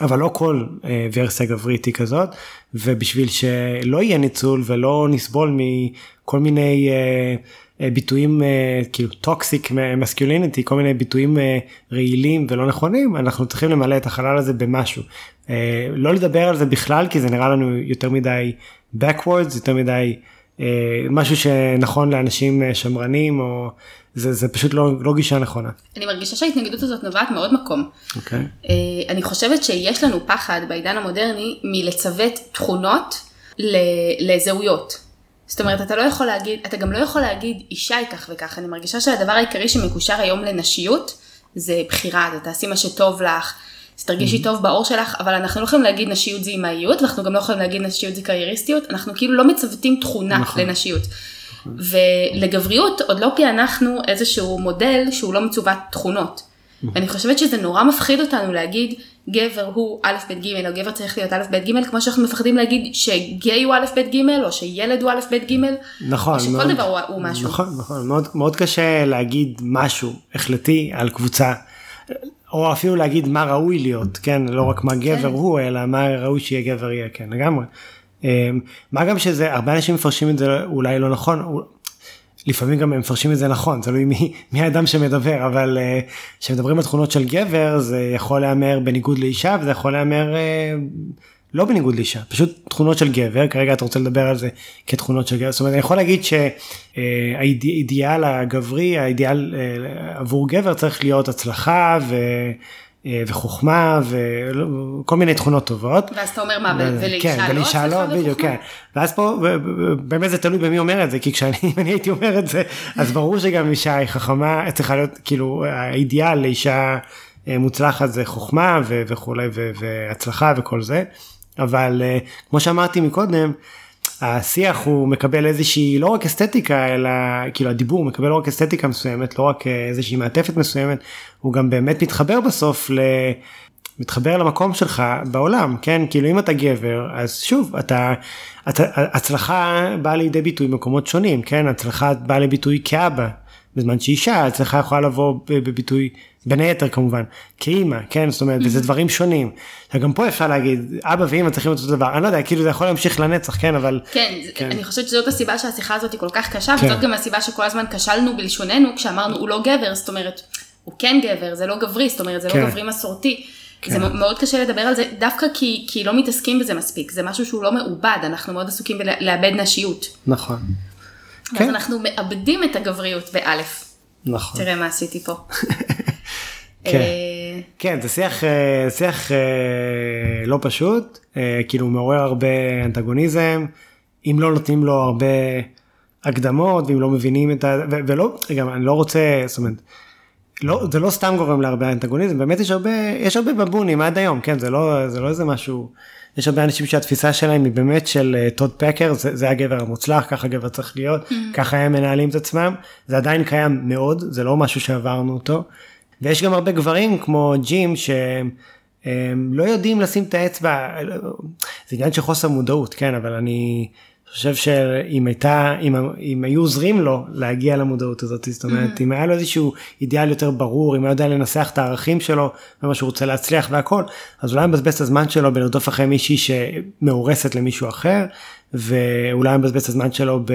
אבל 0.00 0.18
לא 0.18 0.30
כל 0.32 0.64
אה, 0.84 1.08
ורסיה 1.12 1.46
גברית 1.46 1.84
היא 1.84 1.94
כזאת 1.94 2.28
ובשביל 2.74 3.28
שלא 3.28 4.02
יהיה 4.02 4.18
ניצול 4.18 4.62
ולא 4.66 5.06
נסבול 5.10 5.56
מכל 5.56 6.38
מיני 6.38 6.88
אה, 6.90 6.94
אה, 6.94 7.36
ביטויים 7.80 8.42
אה, 8.42 8.80
כאילו 8.92 9.08
toxic 9.08 9.70
masculinity 9.96 10.64
כל 10.64 10.76
מיני 10.76 10.94
ביטויים 10.94 11.38
אה, 11.38 11.58
רעילים 11.92 12.46
ולא 12.50 12.66
נכונים 12.66 13.16
אנחנו 13.16 13.46
צריכים 13.46 13.70
למלא 13.70 13.96
את 13.96 14.06
החלל 14.06 14.38
הזה 14.38 14.52
במשהו. 14.52 15.02
אה, 15.50 15.88
לא 15.94 16.14
לדבר 16.14 16.48
על 16.48 16.56
זה 16.56 16.66
בכלל 16.66 17.06
כי 17.10 17.20
זה 17.20 17.30
נראה 17.30 17.48
לנו 17.48 17.76
יותר 17.76 18.10
מדי 18.10 18.52
backwards 19.00 19.54
יותר 19.54 19.74
מדי 19.74 20.16
אה, 20.60 20.66
משהו 21.10 21.36
שנכון 21.36 22.10
לאנשים 22.10 22.62
אה, 22.62 22.74
שמרנים 22.74 23.40
או 23.40 23.70
זה, 24.14 24.32
זה 24.32 24.48
פשוט 24.48 24.74
לא, 24.74 24.92
לא 25.00 25.14
גישה 25.14 25.38
נכונה. 25.38 25.70
אני 25.96 26.06
מרגישה 26.06 26.36
שההתנגדות 26.36 26.82
הזאת 26.82 27.04
נובעת 27.04 27.30
מעוד 27.30 27.54
מקום. 27.54 27.88
אוקיי. 28.16 28.38
אה, 28.68 28.74
אני 29.08 29.22
חושבת 29.22 29.64
שיש 29.64 30.04
לנו 30.04 30.26
פחד 30.26 30.60
בעידן 30.68 30.96
המודרני 30.96 31.58
מלצוות 31.64 32.32
תכונות 32.52 33.14
לזהויות. 34.20 35.07
זאת 35.48 35.60
אומרת, 35.60 35.80
אתה 35.80 35.96
לא 35.96 36.02
יכול 36.02 36.26
להגיד, 36.26 36.60
אתה 36.66 36.76
גם 36.76 36.92
לא 36.92 36.98
יכול 36.98 37.20
להגיד 37.20 37.62
אישה 37.70 37.96
היא 37.96 38.06
כך 38.06 38.30
וכך. 38.32 38.58
אני 38.58 38.66
מרגישה 38.68 39.00
שהדבר 39.00 39.32
העיקרי 39.32 39.68
שמקושר 39.68 40.14
היום 40.14 40.44
לנשיות 40.44 41.18
זה 41.54 41.82
בחירה, 41.88 42.30
זה 42.34 42.40
תעשי 42.40 42.66
מה 42.66 42.76
שטוב 42.76 43.22
לך. 43.22 43.54
אז 43.98 44.04
תרגישי 44.04 44.42
טוב 44.42 44.62
בעור 44.62 44.84
שלך, 44.84 45.16
אבל 45.20 45.34
אנחנו 45.34 45.60
לא 45.60 45.66
יכולים 45.66 45.82
להגיד 45.82 46.08
נשיות 46.08 46.44
זה 46.44 46.50
אימהיות, 46.50 47.02
ואנחנו 47.02 47.22
גם 47.22 47.32
לא 47.32 47.38
יכולים 47.38 47.60
להגיד 47.60 47.82
נשיות 47.82 48.14
זה 48.14 48.22
קרייריסטיות, 48.22 48.90
אנחנו 48.90 49.12
כאילו 49.16 49.34
לא 49.34 49.44
מצוותים 49.44 49.98
תכונה 50.00 50.38
נכון. 50.38 50.62
לנשיות. 50.62 51.02
ולגבריות 51.66 53.00
עוד 53.00 53.20
לא 53.20 53.28
פענחנו 53.36 53.98
איזשהו 54.08 54.58
מודל 54.58 55.04
שהוא 55.10 55.34
לא 55.34 55.40
מצוות 55.40 55.78
תכונות. 55.92 56.42
ואני 56.94 57.08
חושבת 57.08 57.38
שזה 57.38 57.56
נורא 57.56 57.84
מפחיד 57.84 58.20
אותנו 58.20 58.52
להגיד 58.52 58.94
גבר 59.30 59.70
הוא 59.74 60.00
א' 60.04 60.16
ב' 60.30 60.32
ג' 60.32 60.66
או 60.66 60.72
גבר 60.74 60.90
צריך 60.90 61.18
להיות 61.18 61.32
א' 61.32 61.42
ב' 61.50 61.56
ג' 61.56 61.84
כמו 61.90 62.00
שאנחנו 62.00 62.24
מפחדים 62.24 62.56
להגיד 62.56 62.94
שגיי 62.94 63.62
הוא 63.62 63.74
א' 63.74 63.84
ב' 63.96 64.00
ג' 64.16 64.44
או 64.44 64.52
שילד 64.52 65.02
הוא 65.02 65.10
א' 65.10 65.20
ב' 65.30 65.52
ג' 65.52 65.56
נכון, 66.08 66.34
או 66.34 66.40
שכל 66.40 66.50
מאוד- 66.52 66.70
דבר 66.70 66.82
הוא, 66.82 66.98
הוא 67.14 67.22
משהו. 67.22 67.48
נכון, 67.48 67.66
נכון, 67.78 68.06
מאוד, 68.08 68.28
מאוד 68.34 68.56
קשה 68.56 69.04
להגיד 69.04 69.60
משהו 69.62 70.12
החלטי 70.34 70.90
על 70.94 71.08
קבוצה, 71.08 71.52
או 72.52 72.72
אפילו 72.72 72.96
להגיד 72.96 73.28
מה 73.28 73.44
ראוי 73.44 73.78
להיות, 73.78 74.18
כן, 74.22 74.42
לא 74.48 74.62
רק 74.62 74.84
מה 74.84 74.94
גבר 74.94 75.16
כן. 75.22 75.24
הוא, 75.24 75.60
אלא 75.60 75.86
מה 75.86 76.08
ראוי 76.08 76.40
שיהיה 76.40 76.74
גבר 76.76 76.92
יהיה, 76.92 77.08
כן, 77.14 77.28
לגמרי. 77.30 77.64
אמ, 78.24 78.60
מה 78.92 79.04
גם 79.04 79.18
שזה, 79.18 79.54
הרבה 79.54 79.74
אנשים 79.74 79.94
מפרשים 79.94 80.30
את 80.30 80.38
זה 80.38 80.62
אולי 80.64 80.98
לא 80.98 81.08
נכון, 81.10 81.62
לפעמים 82.46 82.78
גם 82.78 82.92
הם 82.92 82.98
מפרשים 82.98 83.32
את 83.32 83.38
זה 83.38 83.48
נכון, 83.48 83.80
תלוי 83.80 84.04
מי, 84.04 84.32
מי 84.52 84.60
האדם 84.60 84.86
שמדבר, 84.86 85.46
אבל 85.46 85.78
אה, 85.78 86.00
כשמדברים 86.40 86.76
על 86.78 86.84
תכונות 86.84 87.10
של 87.10 87.24
גבר 87.24 87.78
זה 87.78 88.12
יכול 88.14 88.40
להיאמר 88.40 88.80
בניגוד 88.84 89.18
לאישה 89.18 89.56
וזה 89.60 89.70
יכול 89.70 89.92
להיאמר 89.92 90.34
אה, 90.36 90.74
לא 91.54 91.64
בניגוד 91.64 91.94
לאישה, 91.94 92.20
פשוט 92.28 92.68
תכונות 92.70 92.98
של 92.98 93.12
גבר, 93.12 93.48
כרגע 93.48 93.72
אתה 93.72 93.84
רוצה 93.84 93.98
לדבר 93.98 94.26
על 94.26 94.36
זה 94.36 94.48
כתכונות 94.86 95.28
של 95.28 95.36
גבר, 95.38 95.52
זאת 95.52 95.60
אומרת 95.60 95.72
אני 95.72 95.80
יכול 95.80 95.96
להגיד 95.96 96.20
שהאידיאל 96.94 98.24
הגברי, 98.24 98.98
האידיאל 98.98 99.54
אה, 99.58 100.18
עבור 100.20 100.48
גבר 100.48 100.74
צריך 100.74 101.04
להיות 101.04 101.28
הצלחה 101.28 101.98
ו... 102.08 102.16
אה, 103.08 103.22
וחוכמה 103.26 104.00
וכל 105.00 105.16
מיני 105.16 105.34
תכונות 105.34 105.66
טובות. 105.66 106.10
ואז 106.16 106.28
אתה 106.28 106.40
אומר 106.40 106.58
מה, 106.58 106.76
ולאישה 106.78 107.36
כן, 107.36 107.44
לא 107.44 107.50
ולאישה 107.50 107.86
לא, 107.86 108.06
בדיוק? 108.06 108.40
כן. 108.40 108.56
ואז 108.96 109.12
פה 109.12 109.38
באמת 109.98 110.30
זה 110.30 110.38
תלוי 110.38 110.58
במי 110.58 110.78
אומר 110.78 111.04
את 111.04 111.10
זה, 111.10 111.18
כי 111.18 111.32
כשאני 111.32 111.58
הייתי 111.76 112.10
אומר 112.10 112.38
את 112.38 112.48
זה, 112.48 112.62
אז 112.96 113.12
ברור 113.12 113.38
שגם 113.38 113.70
אישה 113.70 113.96
היא 113.96 114.06
חכמה, 114.06 114.70
צריכה 114.74 114.96
להיות, 114.96 115.18
כאילו, 115.24 115.64
האידיאל 115.68 116.38
לאישה 116.38 116.98
אה, 117.48 117.58
מוצלחת 117.58 118.12
זה 118.12 118.24
חוכמה 118.24 118.80
וכולי, 118.86 119.48
והצלחה 119.52 120.54
וכל 120.56 120.82
זה, 120.82 121.04
אבל 121.58 122.02
אה, 122.04 122.18
כמו 122.50 122.60
שאמרתי 122.60 123.00
מקודם, 123.00 123.52
השיח 124.20 124.84
הוא 124.84 125.08
מקבל 125.08 125.46
איזושהי 125.46 125.98
לא 125.98 126.06
רק 126.06 126.26
אסתטיקה 126.26 126.94
אלא 126.94 127.10
כאילו 127.54 127.70
הדיבור 127.70 128.04
מקבל 128.04 128.28
לא 128.28 128.38
רק 128.38 128.48
אסתטיקה 128.48 128.88
מסוימת 128.88 129.38
לא 129.38 129.44
רק 129.44 129.66
אה, 129.66 129.88
איזושהי 129.88 130.16
מעטפת 130.16 130.56
מסוימת 130.56 130.98
הוא 131.40 131.52
גם 131.52 131.70
באמת 131.70 132.02
מתחבר 132.02 132.40
בסוף 132.40 132.90
ל... 132.90 133.00
מתחבר 133.98 134.36
למקום 134.36 134.74
שלך 134.74 135.02
בעולם 135.30 135.76
כן? 135.82 136.02
כאילו 136.10 136.28
אם 136.28 136.38
אתה 136.38 136.52
גבר 136.52 137.08
אז 137.14 137.40
שוב 137.40 137.76
אתה, 137.76 138.14
אתה 138.68 138.84
הצלחה 138.96 139.88
באה 140.02 140.16
לידי 140.16 140.42
ביטוי 140.42 140.66
במקומות 140.66 141.06
שונים 141.06 141.42
כן? 141.42 141.66
הצלחה 141.66 142.14
באה 142.14 142.38
לידי 142.38 142.50
ביטוי 142.50 142.80
כאבא 142.84 143.28
בזמן 143.78 144.00
שאישה 144.00 144.46
הצלחה 144.46 144.78
יכולה 144.78 145.00
לבוא 145.00 145.34
בביטוי 145.46 146.08
בין 146.46 146.60
היתר 146.60 146.88
כמובן 146.88 147.22
כאימא 147.58 147.96
כן 148.10 148.30
זאת 148.30 148.40
אומרת 148.40 148.60
וזה 148.64 148.80
דברים 148.80 149.08
שונים 149.08 149.50
גם 150.00 150.12
פה 150.12 150.28
אפשר 150.28 150.48
להגיד 150.48 150.80
אבא 151.04 151.26
ואימא 151.28 151.50
צריכים 151.50 151.72
אותו 151.72 151.86
דבר 151.86 152.12
אני 152.14 152.22
לא 152.22 152.26
יודע 152.26 152.42
כאילו 152.42 152.62
זה 152.62 152.68
יכול 152.68 152.86
להמשיך 152.86 153.20
לנצח 153.20 153.56
כן 153.60 153.74
אבל 153.74 154.00
כן, 154.12 154.34
כן. 154.44 154.50
כן, 154.54 154.70
אני 154.70 154.84
חושבת 154.84 155.08
שזאת 155.08 155.28
הסיבה 155.28 155.58
שהשיחה 155.58 155.94
הזאת 155.94 156.12
היא 156.12 156.20
כל 156.20 156.28
כך 156.32 156.56
קשה, 156.56 156.74
כן. 156.80 156.86
וזאת 156.86 157.00
גם 157.00 157.12
הסיבה 157.12 157.40
שכל 157.40 157.62
הזמן 157.62 157.84
כשלנו 157.90 158.36
בלשוננו 158.36 158.88
כשאמרנו 158.96 159.36
הוא 159.36 159.48
לא 159.48 159.62
גבר, 159.62 159.94
זאת 159.94 160.08
אומרת, 160.08 160.40
הוא 160.84 160.94
כן 160.98 161.20
גבר, 161.22 161.54
זה 161.54 161.66
לא 161.66 161.78
גברי, 161.78 162.08
זאת 162.08 162.20
אומרת, 162.20 162.42
זה 162.42 162.50
כן. 162.50 162.60
לא 162.60 162.66
גברי 162.66 162.82
מסורתי. 162.82 163.46
כן. 163.82 163.92
זה 163.92 163.98
מאוד 163.98 164.38
קשה 164.38 164.64
לדבר 164.64 164.80
על 164.80 164.94
זה, 164.94 165.04
דווקא 165.18 165.46
כי, 165.54 165.86
כי 165.90 166.04
לא 166.04 166.18
מתעסקים 166.18 166.58
בזה 166.58 166.74
מספיק, 166.74 167.10
זה 167.10 167.22
משהו 167.22 167.46
שהוא 167.46 167.62
לא 167.62 167.72
מעובד, 167.72 168.18
אנחנו 168.22 168.52
מאוד 168.52 168.68
עסוקים 168.68 168.98
בלאבד 168.98 169.52
נשיות. 169.54 170.06
נכון 170.26 170.58
כן. 171.56 171.68
אנחנו 171.68 171.98
מאבדים 171.98 172.64
את 172.64 172.76
הגבריות 172.76 173.32
באלף. 173.32 173.84
נכון 174.24 174.60
תראה 174.60 174.76
מה 174.76 174.86
עשיתי 174.86 175.20
פה. 175.20 175.32
כן. 176.84 177.00
אה, 177.00 177.60
כן 177.78 178.00
זה 178.00 178.08
שיח 178.08 178.44
אה, 178.44 178.90
שיח 178.90 179.32
אה, 179.32 179.36
לא 180.46 180.58
פשוט 180.62 181.18
כאילו 181.68 181.86
מעורר 181.86 182.18
הרבה 182.20 182.46
אנטגוניזם 182.84 183.66
אם 184.26 184.36
לא 184.40 184.52
נותנים 184.52 184.84
לו 184.84 184.92
הרבה 184.92 185.26
הקדמות 186.24 186.86
ואם 186.86 187.00
לא 187.00 187.10
מבינים 187.10 187.50
את 187.50 187.64
ה... 187.64 187.78
ולא 188.06 188.38
גם 188.56 188.68
אני 188.68 188.84
לא 188.84 188.92
רוצה 188.92 189.42
זאת 189.46 189.58
אומרת. 189.58 189.82
לא, 190.62 190.86
זה 190.92 191.00
לא 191.00 191.10
סתם 191.10 191.34
גורם 191.38 191.60
להרבה 191.60 191.92
אנטגוניזם, 191.92 192.38
באמת 192.38 192.60
יש 192.60 192.70
הרבה, 192.70 192.90
יש 193.18 193.36
הרבה 193.36 193.52
בבונים 193.52 194.00
עד 194.00 194.18
היום, 194.18 194.40
כן, 194.40 194.58
זה 194.58 194.70
לא, 194.70 195.08
זה 195.08 195.20
לא 195.20 195.28
איזה 195.28 195.44
משהו, 195.44 195.90
יש 196.36 196.48
הרבה 196.48 196.64
אנשים 196.64 196.86
שהתפיסה 196.86 197.32
שלהם 197.32 197.64
היא 197.64 197.72
באמת 197.72 198.06
של 198.06 198.36
אה, 198.38 198.50
טוד 198.50 198.70
פקר, 198.76 199.12
זה, 199.12 199.36
זה 199.36 199.50
הגבר 199.50 199.80
המוצלח, 199.80 200.26
ככה 200.28 200.48
גבר 200.48 200.68
צריך 200.68 200.96
להיות, 200.96 201.28
ככה 201.54 201.76
הם 201.76 201.92
מנהלים 201.92 202.28
את 202.28 202.34
עצמם, 202.34 202.74
זה 203.06 203.16
עדיין 203.16 203.44
קיים 203.44 203.80
מאוד, 203.84 204.24
זה 204.30 204.44
לא 204.44 204.56
משהו 204.56 204.80
שעברנו 204.80 205.32
אותו, 205.32 205.64
ויש 206.22 206.42
גם 206.42 206.52
הרבה 206.52 206.72
גברים 206.72 207.18
כמו 207.18 207.54
ג'ים 207.60 207.96
שהם 207.96 208.50
הם 209.04 209.50
לא 209.54 209.64
יודעים 209.64 210.00
לשים 210.00 210.24
את 210.24 210.34
האצבע, 210.34 210.88
זה 211.88 211.96
עניין 211.96 212.12
של 212.12 212.22
חוסר 212.22 212.48
מודעות, 212.48 212.94
כן, 212.94 213.14
אבל 213.14 213.32
אני 213.32 213.88
חושב 214.32 214.54
שאם 214.54 215.26
הייתה, 215.26 215.74
אם, 215.80 215.96
אם 216.20 216.44
היו 216.44 216.60
עוזרים 216.60 217.00
לו 217.00 217.26
להגיע 217.32 217.76
למודעות 217.76 218.22
הזאת, 218.22 218.48
זאת 218.50 218.64
אומרת, 218.64 219.00
אם 219.00 219.12
היה 219.12 219.26
לו 219.26 219.34
איזשהו 219.34 219.72
אידיאל 220.00 220.28
יותר 220.28 220.50
ברור, 220.50 220.96
אם 220.96 221.04
היה 221.04 221.12
יודע 221.12 221.28
לנסח 221.28 221.70
את 221.72 221.78
הערכים 221.78 222.20
שלו, 222.20 222.52
ומה 222.82 222.94
שהוא 222.94 223.06
רוצה 223.06 223.26
להצליח 223.26 223.68
והכל, 223.70 224.02
אז 224.42 224.52
אולי 224.52 224.66
מבזבז 224.66 224.94
את 224.94 225.00
הזמן 225.00 225.28
שלו 225.28 225.52
בלרדוף 225.52 225.88
אחרי 225.88 226.06
מישהי 226.06 226.36
שמאורסת 226.36 227.54
למישהו 227.54 227.88
אחר, 227.88 228.24
ואולי 228.74 229.56
מבזבז 229.56 229.82
את 229.82 229.88
הזמן 229.88 230.12
שלו 230.12 230.40
ב... 230.44 230.52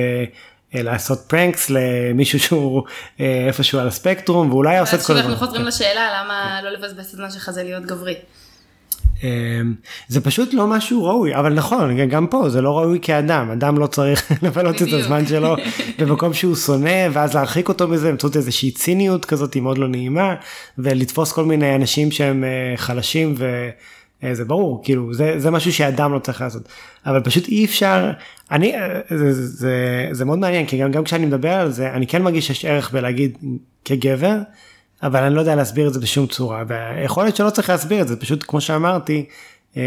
אה, 0.76 0.84
לעשות 0.84 1.20
פרנקס 1.28 1.70
למישהו 1.70 2.40
שהוא 2.40 2.84
אה, 3.20 3.46
איפשהו 3.48 3.80
על 3.80 3.88
הספקטרום 3.88 4.52
ואולי 4.52 4.80
עושה 4.80 4.96
את 4.96 5.02
כל 5.02 5.08
שוב 5.08 5.18
אנחנו. 5.18 5.36
חוזרים 5.36 5.66
לשאלה 5.66 6.22
למה 6.22 6.62
לא 6.64 6.70
לבזבז 6.70 7.06
את 7.08 7.14
הזמן 7.14 7.32
שלך 7.32 7.52
זה 7.52 7.64
להיות 7.64 7.86
גברי. 7.86 8.16
אמ, 9.24 9.74
זה 10.08 10.22
פשוט 10.22 10.54
לא 10.54 10.68
משהו 10.68 11.06
ראוי 11.06 11.36
אבל 11.36 11.54
נכון 11.54 12.08
גם 12.08 12.28
פה 12.28 12.50
זה 12.50 12.62
לא 12.62 12.78
ראוי 12.78 13.00
כאדם 13.02 13.50
אדם 13.52 13.78
לא 13.78 13.88
צריך 13.88 14.32
לבלות 14.44 14.82
את. 14.82 14.94
הזמן 14.94 15.26
שלו 15.28 15.56
במקום 16.00 16.34
שהוא 16.34 16.56
שונא 16.56 17.08
ואז 17.12 17.36
להרחיק 17.36 17.70
אותו 17.70 17.88
מזה 17.88 18.08
באמצעות 18.08 18.36
איזושהי 18.36 18.72
ציניות 18.72 19.26
כזאת 19.26 19.56
מאוד 19.56 19.78
לא 19.78 19.88
נעימה 19.88 20.36
ולתפוס 20.78 21.32
כל 21.32 21.46
מיני 21.46 21.76
אנשים 21.76 22.12
שהם 22.12 22.44
אה, 22.44 22.78
חלשים 22.78 23.36
וזה 24.24 24.46
ברור 24.46 24.82
כאילו 24.84 25.14
זה 25.14 25.34
זה 25.38 25.52
משהו 25.52 25.74
שאדם 25.74 26.14
לא 26.14 26.20
צריך 26.20 26.42
לעשות 26.42 26.68
אבל 27.06 27.22
פשוט 27.24 27.48
אי 27.48 27.66
אפשר 27.66 28.12
אני 28.52 28.76
אה, 28.76 29.00
זה, 29.10 29.34
זה, 29.34 29.48
זה, 29.48 30.08
זה 30.12 30.26
מאוד 30.26 30.40
מעניין 30.40 30.66
כי 30.66 30.78
גם, 30.78 30.92
גם 30.92 31.04
כשאני 31.04 31.26
מדבר 31.26 31.54
על 31.54 31.72
זה 31.72 31.92
אני 31.92 32.08
כן 32.08 32.22
מרגיש 32.22 32.48
שיש 32.48 32.66
ערך 32.66 32.92
בלהגיד 32.92 33.38
כגבר. 33.86 34.38
אבל 35.04 35.24
אני 35.24 35.36
לא 35.36 35.40
יודע 35.40 35.56
להסביר 35.56 35.88
את 35.88 35.94
זה 35.94 36.00
בשום 36.00 36.28
צורה 36.28 36.64
ויכול 36.68 37.24
להיות 37.24 37.36
שלא 37.36 37.50
צריך 37.50 37.70
להסביר 37.70 38.02
את 38.02 38.08
זה 38.08 38.16
פשוט 38.16 38.44
כמו 38.48 38.62
שאמרתי. 38.62 39.26
אה, 39.78 39.82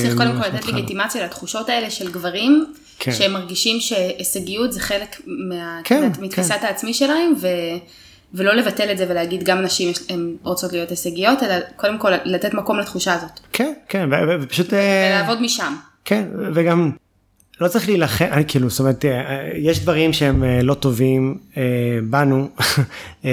צריך 0.00 0.16
קודם 0.16 0.30
כל 0.32 0.36
ממש 0.38 0.46
לתת. 0.46 0.66
לגיטימציה 0.66 1.24
לתחושות 1.24 1.68
האלה 1.68 1.90
של 1.90 2.12
גברים, 2.12 2.72
כן. 2.98 3.12
שהם 3.12 3.32
מרגישים 3.32 3.80
שהישגיות 3.80 4.72
זה 4.72 4.80
חלק 4.80 5.16
מה- 5.26 5.80
כן, 5.84 6.10
מתפיסת 6.20 6.58
העצמי 6.62 6.94
שלהם, 6.94 7.32
ו... 7.40 7.46
ולא 8.34 8.54
לבטל 8.54 8.92
את 8.92 8.98
זה 8.98 9.06
ולהגיד 9.08 9.44
גם 9.44 9.62
נשים 9.62 9.92
הן 10.08 10.34
רוצות 10.42 10.72
להיות 10.72 10.90
הישגיות, 10.90 11.42
אלא 11.42 11.54
קודם 11.76 11.98
כל 11.98 12.12
לתת 12.24 12.54
מקום 12.54 12.78
לתחושה 12.78 13.14
הזאת, 13.14 13.30
כן 13.52 13.72
כן 13.88 14.08
ופשוט 14.42 14.74
אה, 14.74 15.06
ולעבוד 15.16 15.42
משם. 15.42 15.74
כן 16.04 16.24
וגם 16.54 16.90
לא 17.60 17.68
צריך 17.68 17.88
להילחם 17.88 18.24
אני 18.30 18.44
כאילו 18.48 18.70
זאת 18.70 18.80
אומרת 18.80 19.04
אה, 19.04 19.20
יש 19.54 19.82
דברים 19.82 20.12
שהם 20.12 20.44
אה, 20.44 20.62
לא 20.62 20.74
טובים 20.74 21.38
אה, 21.56 21.62
בנו 22.10 22.48
אה, 23.24 23.30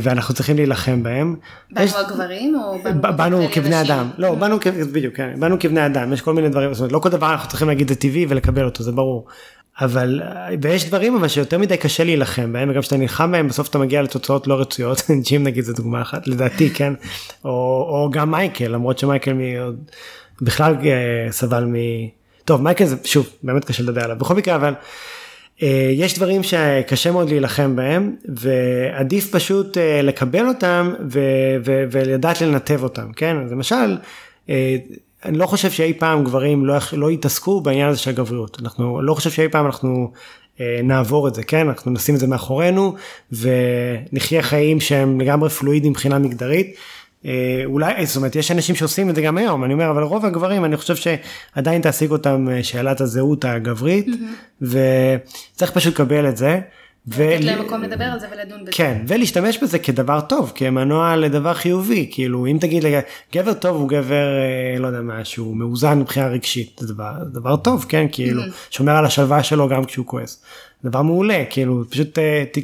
ואנחנו 0.00 0.34
צריכים 0.34 0.56
להילחם 0.56 1.02
בהם. 1.02 1.36
יש- 1.80 1.92
בנו 1.92 2.00
הגברים 2.00 2.54
או 2.54 2.78
בנו 2.84 2.98
ב- 2.98 3.02
באופן 3.02 3.16
באנו 3.16 3.36
כללי 3.38 3.52
כבני 3.52 3.74
הנשים? 3.74 3.94
אדם 3.94 4.10
לא 4.18 4.34
באנו 4.34 4.56
כ- 4.60 4.66
בדיוק 4.92 5.16
כן 5.16 5.34
באנו 5.40 5.56
כבני 5.60 5.86
אדם 5.86 6.12
יש 6.12 6.20
כל 6.20 6.34
מיני 6.34 6.48
דברים 6.48 6.74
זאת 6.74 6.80
אומרת 6.80 6.92
לא 6.92 6.98
כל 6.98 7.08
דבר 7.08 7.30
אנחנו 7.32 7.48
צריכים 7.48 7.68
להגיד 7.68 7.88
זה 7.88 7.94
טבעי 7.94 8.26
ולקבל 8.28 8.64
אותו 8.64 8.82
זה 8.84 8.92
ברור. 8.92 9.26
אבל 9.80 10.20
אה, 10.24 10.48
ויש 10.62 10.88
דברים 10.88 11.16
אבל 11.16 11.28
שיותר 11.28 11.58
מדי 11.58 11.76
קשה 11.76 12.04
להילחם 12.04 12.52
בהם 12.52 12.70
וגם 12.70 12.80
כשאתה 12.80 12.96
נלחם 12.96 13.32
בהם 13.32 13.48
בסוף 13.48 13.68
אתה 13.68 13.78
מגיע 13.78 14.02
לתוצאות 14.02 14.46
לא 14.46 14.60
רצויות 14.60 15.02
ג'ים 15.28 15.44
נגיד 15.44 15.64
זה 15.64 15.72
דוגמה 15.72 16.02
אחת 16.02 16.26
לדעתי 16.26 16.70
כן 16.70 16.92
או, 17.44 17.50
או 17.50 18.08
גם 18.12 18.30
מייקל 18.30 18.68
למרות 18.68 18.98
שמייקל 18.98 19.32
מי 19.32 19.54
בכלל 20.42 20.74
אה, 20.84 21.32
סבל 21.32 21.64
מ... 21.64 21.74
טוב 22.48 22.62
מייקל 22.62 22.84
זה 22.84 22.96
שוב 23.04 23.28
באמת 23.42 23.64
קשה 23.64 23.82
לדבר 23.82 24.04
עליו 24.04 24.16
בכל 24.16 24.34
מקרה 24.34 24.54
אבל 24.54 24.74
אה, 25.62 25.90
יש 25.94 26.14
דברים 26.14 26.42
שקשה 26.42 27.12
מאוד 27.12 27.28
להילחם 27.28 27.76
בהם 27.76 28.16
ועדיף 28.28 29.30
פשוט 29.30 29.78
אה, 29.78 30.02
לקבל 30.02 30.48
אותם 30.48 30.94
ו- 31.12 31.56
ו- 31.64 31.84
ולדעת 31.90 32.40
לנתב 32.40 32.82
אותם 32.82 33.12
כן? 33.12 33.36
אז 33.44 33.52
למשל 33.52 33.98
אה, 34.48 34.76
אני 35.24 35.38
לא 35.38 35.46
חושב 35.46 35.70
שאי 35.70 35.92
פעם 35.92 36.24
גברים 36.24 36.66
לא, 36.66 36.74
לא 36.92 37.10
יתעסקו 37.10 37.60
בעניין 37.60 37.88
הזה 37.88 37.98
של 37.98 38.10
הגבריות. 38.10 38.58
אנחנו 38.62 39.02
לא 39.02 39.14
חושב 39.14 39.30
שאי 39.30 39.48
פעם 39.48 39.66
אנחנו 39.66 40.12
אה, 40.60 40.80
נעבור 40.82 41.28
את 41.28 41.34
זה 41.34 41.42
כן? 41.42 41.68
אנחנו 41.68 41.90
נשים 41.90 42.14
את 42.14 42.20
זה 42.20 42.26
מאחורינו 42.26 42.94
ונחיה 43.32 44.42
חיים 44.42 44.80
שהם 44.80 45.20
לגמרי 45.20 45.50
פלואידים 45.50 45.90
מבחינה 45.90 46.18
מגדרית 46.18 46.76
אולי, 47.64 48.06
זאת 48.06 48.16
אומרת, 48.16 48.36
יש 48.36 48.50
אנשים 48.50 48.74
שעושים 48.74 49.10
את 49.10 49.14
זה 49.14 49.22
גם 49.22 49.38
היום, 49.38 49.64
אני 49.64 49.72
אומר, 49.72 49.90
אבל 49.90 50.02
רוב 50.02 50.26
הגברים, 50.26 50.64
אני 50.64 50.76
חושב 50.76 50.96
שעדיין 50.96 51.82
תעסיק 51.82 52.10
אותם 52.10 52.48
אה, 52.50 52.62
שאלת 52.62 53.00
הזהות 53.00 53.44
הגברית, 53.44 54.06
וצריך 54.62 55.70
פשוט 55.70 55.94
לקבל 55.94 56.28
את 56.28 56.36
זה. 56.36 56.60
לתת 57.06 57.44
להם 57.44 57.64
מקום 57.64 57.82
לדבר 57.82 58.04
על 58.04 58.20
זה 58.20 58.26
ולדון 58.32 58.62
בזה. 58.62 58.72
כן, 58.72 59.02
ולהשתמש 59.08 59.58
בזה 59.62 59.78
כדבר 59.78 60.20
טוב, 60.20 60.52
כמנוע 60.54 61.16
לדבר 61.16 61.54
חיובי, 61.54 62.08
כאילו 62.10 62.46
אם 62.46 62.58
תגיד 62.60 62.84
גבר 63.34 63.54
טוב 63.54 63.76
הוא 63.76 63.88
גבר, 63.88 64.26
אה, 64.38 64.78
לא 64.78 64.86
יודע 64.86 65.00
מה, 65.00 65.24
שהוא 65.24 65.56
מאוזן 65.56 65.98
מבחינה 65.98 66.28
רגשית, 66.28 66.80
זה 66.80 66.94
דבר, 66.94 67.12
דבר 67.32 67.56
טוב, 67.56 67.86
כן, 67.88 68.06
כאילו, 68.12 68.42
שומר 68.70 68.96
על 68.96 69.06
השלווה 69.06 69.42
שלו 69.42 69.68
גם 69.68 69.84
כשהוא 69.84 70.06
כועס. 70.06 70.42
דבר 70.84 71.02
מעולה, 71.02 71.44
כאילו, 71.50 71.84
פשוט, 71.90 72.18
אה, 72.18 72.44
ת, 72.52 72.58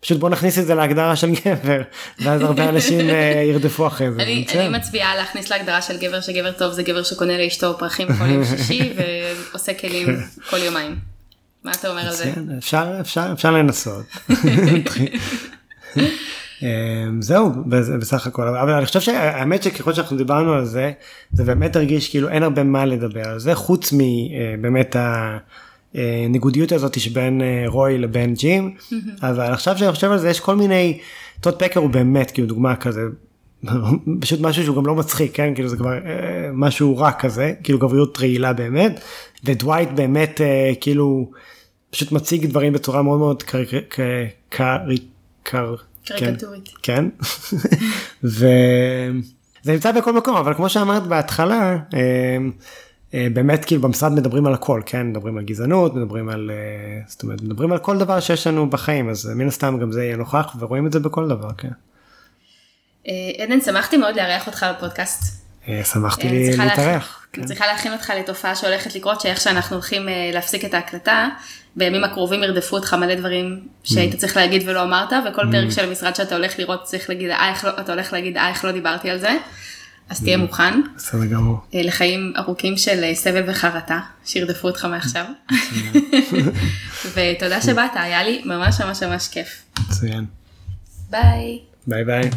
פשוט 0.00 0.18
בוא 0.18 0.28
נכניס 0.28 0.58
את 0.58 0.66
זה 0.66 0.74
להגדרה 0.74 1.16
של 1.16 1.30
גבר, 1.30 1.82
ואז 2.20 2.42
הרבה 2.42 2.68
אנשים 2.68 3.10
אה, 3.10 3.42
ירדפו 3.50 3.86
אחרי 3.86 4.12
זה. 4.12 4.22
אני, 4.22 4.46
אני 4.54 4.68
מצביעה 4.68 5.16
להכניס 5.16 5.50
להגדרה 5.50 5.82
של 5.82 5.98
גבר 5.98 6.20
שגבר 6.20 6.52
טוב 6.52 6.72
זה 6.72 6.82
גבר 6.82 7.02
שקונה 7.02 7.38
לאשתו 7.38 7.78
פרחים 7.78 8.08
כל 8.18 8.26
יום 8.26 8.44
שישי 8.56 8.92
ועושה 9.52 9.74
כלים 9.74 10.06
כל 10.50 10.56
יומיים. 10.56 10.96
מה 11.64 11.72
אתה 11.80 11.88
אומר 11.88 12.00
על 12.00 12.12
זה? 12.12 12.32
אפשר, 12.58 12.96
אפשר, 13.00 13.28
אפשר 13.32 13.50
לנסות. 13.50 14.04
אמ, 16.62 17.22
זהו 17.22 17.50
בסך 17.98 18.26
הכל 18.26 18.48
אבל 18.48 18.72
אני 18.72 18.86
חושב 18.86 19.00
שהאמת 19.00 19.62
שככל 19.62 19.92
שאנחנו 19.92 20.16
דיברנו 20.16 20.52
על 20.52 20.64
זה 20.64 20.92
זה 21.32 21.44
באמת 21.44 21.76
הרגיש 21.76 22.10
כאילו 22.10 22.28
אין 22.28 22.42
הרבה 22.42 22.62
מה 22.64 22.84
לדבר 22.84 23.28
על 23.28 23.38
זה 23.38 23.54
חוץ 23.54 23.92
מבאמת 23.92 24.96
הניגודיות 25.94 26.72
הזאת 26.72 27.00
שבין 27.00 27.42
אה, 27.42 27.64
רוי 27.66 27.98
לבין 27.98 28.34
ג'ים 28.34 28.74
אבל 29.22 29.52
עכשיו 29.52 29.78
שאני 29.78 29.92
חושב 29.92 30.10
על 30.10 30.18
זה 30.18 30.30
יש 30.30 30.40
כל 30.40 30.56
מיני 30.56 30.98
טוד 31.40 31.58
פקר 31.58 31.80
הוא 31.80 31.90
באמת 31.90 32.30
כאילו 32.30 32.48
דוגמה 32.48 32.76
כזה 32.76 33.00
פשוט 34.20 34.40
משהו 34.40 34.64
שהוא 34.64 34.76
גם 34.76 34.86
לא 34.86 34.94
מצחיק 34.94 35.36
כן 35.36 35.54
כאילו 35.54 35.68
זה 35.68 35.76
כבר 35.76 35.92
אה, 35.92 36.50
משהו 36.52 36.96
רע 36.96 37.12
כזה 37.12 37.52
כאילו 37.62 37.78
גבריות 37.78 38.18
רעילה 38.18 38.52
באמת 38.52 39.00
ודווייט 39.44 39.88
באמת 39.94 40.40
אה, 40.40 40.72
כאילו 40.80 41.30
פשוט 41.90 42.12
מציג 42.12 42.46
דברים 42.46 42.72
בצורה 42.72 43.02
מאוד 43.02 43.18
מאוד 43.18 43.42
קריקטורית. 43.42 45.08
כן. 46.82 47.08
וזה 48.24 48.52
נמצא 49.66 49.92
בכל 49.92 50.12
מקום 50.12 50.36
אבל 50.36 50.54
כמו 50.54 50.68
שאמרת 50.68 51.06
בהתחלה 51.06 51.76
אה, 51.94 51.94
אה, 51.94 52.38
באמת 53.12 53.64
כאילו 53.64 53.82
במשרד 53.82 54.12
מדברים 54.12 54.46
על 54.46 54.54
הכל 54.54 54.82
כן 54.86 55.06
מדברים 55.06 55.38
על 55.38 55.44
גזענות 55.44 55.94
מדברים 55.94 56.28
על 56.28 56.50
אה, 56.54 57.00
זאת 57.06 57.22
אומרת 57.22 57.42
מדברים 57.42 57.72
על 57.72 57.78
כל 57.78 57.98
דבר 57.98 58.20
שיש 58.20 58.46
לנו 58.46 58.70
בחיים 58.70 59.08
אז 59.08 59.26
מן 59.36 59.48
הסתם 59.48 59.78
גם 59.80 59.92
זה 59.92 60.04
יהיה 60.04 60.16
נוכח 60.16 60.56
ורואים 60.58 60.86
את 60.86 60.92
זה 60.92 61.00
בכל 61.00 61.28
דבר 61.28 61.50
כן. 61.58 61.68
עדן 63.38 63.60
שמחתי 63.60 63.96
מאוד 63.96 64.16
לארח 64.16 64.46
אותך 64.46 64.66
בפודקאסט. 64.76 65.48
שמחתי 65.84 66.28
להתארח. 66.58 67.26
אני 67.38 67.46
צריכה 67.46 67.66
להכין 67.66 67.92
אותך 67.92 68.12
לתופעה 68.18 68.54
שהולכת 68.54 68.94
לקרות 68.94 69.20
שאיך 69.20 69.40
שאנחנו 69.40 69.76
הולכים 69.76 70.08
להפסיק 70.32 70.64
את 70.64 70.74
ההקלטה 70.74 71.28
בימים 71.78 72.04
הקרובים 72.04 72.42
ירדפו 72.42 72.76
אותך 72.76 72.94
מלא 72.94 73.14
דברים 73.14 73.60
שהיית 73.84 74.16
צריך 74.16 74.36
להגיד 74.36 74.62
ולא 74.66 74.82
אמרת, 74.82 75.12
וכל 75.28 75.42
פרק 75.52 75.70
של 75.70 75.84
המשרד 75.84 76.14
שאתה 76.14 76.36
הולך 76.36 76.58
לראות 76.58 76.82
צריך 76.82 77.10
להגיד, 77.10 77.30
אה, 77.30 77.50
איך 77.50 77.64
לא, 77.64 77.70
אתה 77.80 77.92
הולך 77.92 78.12
להגיד, 78.12 78.36
אה, 78.36 78.48
איך 78.48 78.64
לא 78.64 78.72
דיברתי 78.72 79.10
על 79.10 79.18
זה. 79.18 79.36
אז 80.08 80.20
תהיה 80.22 80.36
מוכן. 80.36 80.80
בסדר 80.96 81.24
גמור. 81.24 81.60
אה, 81.74 81.82
לחיים 81.82 82.32
ארוכים 82.36 82.76
של 82.76 83.04
אה, 83.04 83.14
סבל 83.14 83.50
וחרטה, 83.50 84.00
שירדפו 84.24 84.68
אותך 84.68 84.84
מעכשיו. 84.84 85.24
ותודה 87.14 87.60
שבאת, 87.60 87.90
היה 87.94 88.22
לי 88.22 88.42
ממש 88.44 88.80
ממש 88.80 89.02
ממש 89.02 89.28
כיף. 89.28 89.62
מצוין. 89.88 90.24
ביי. 91.10 91.58
ביי 91.86 92.04
ביי. 92.04 92.30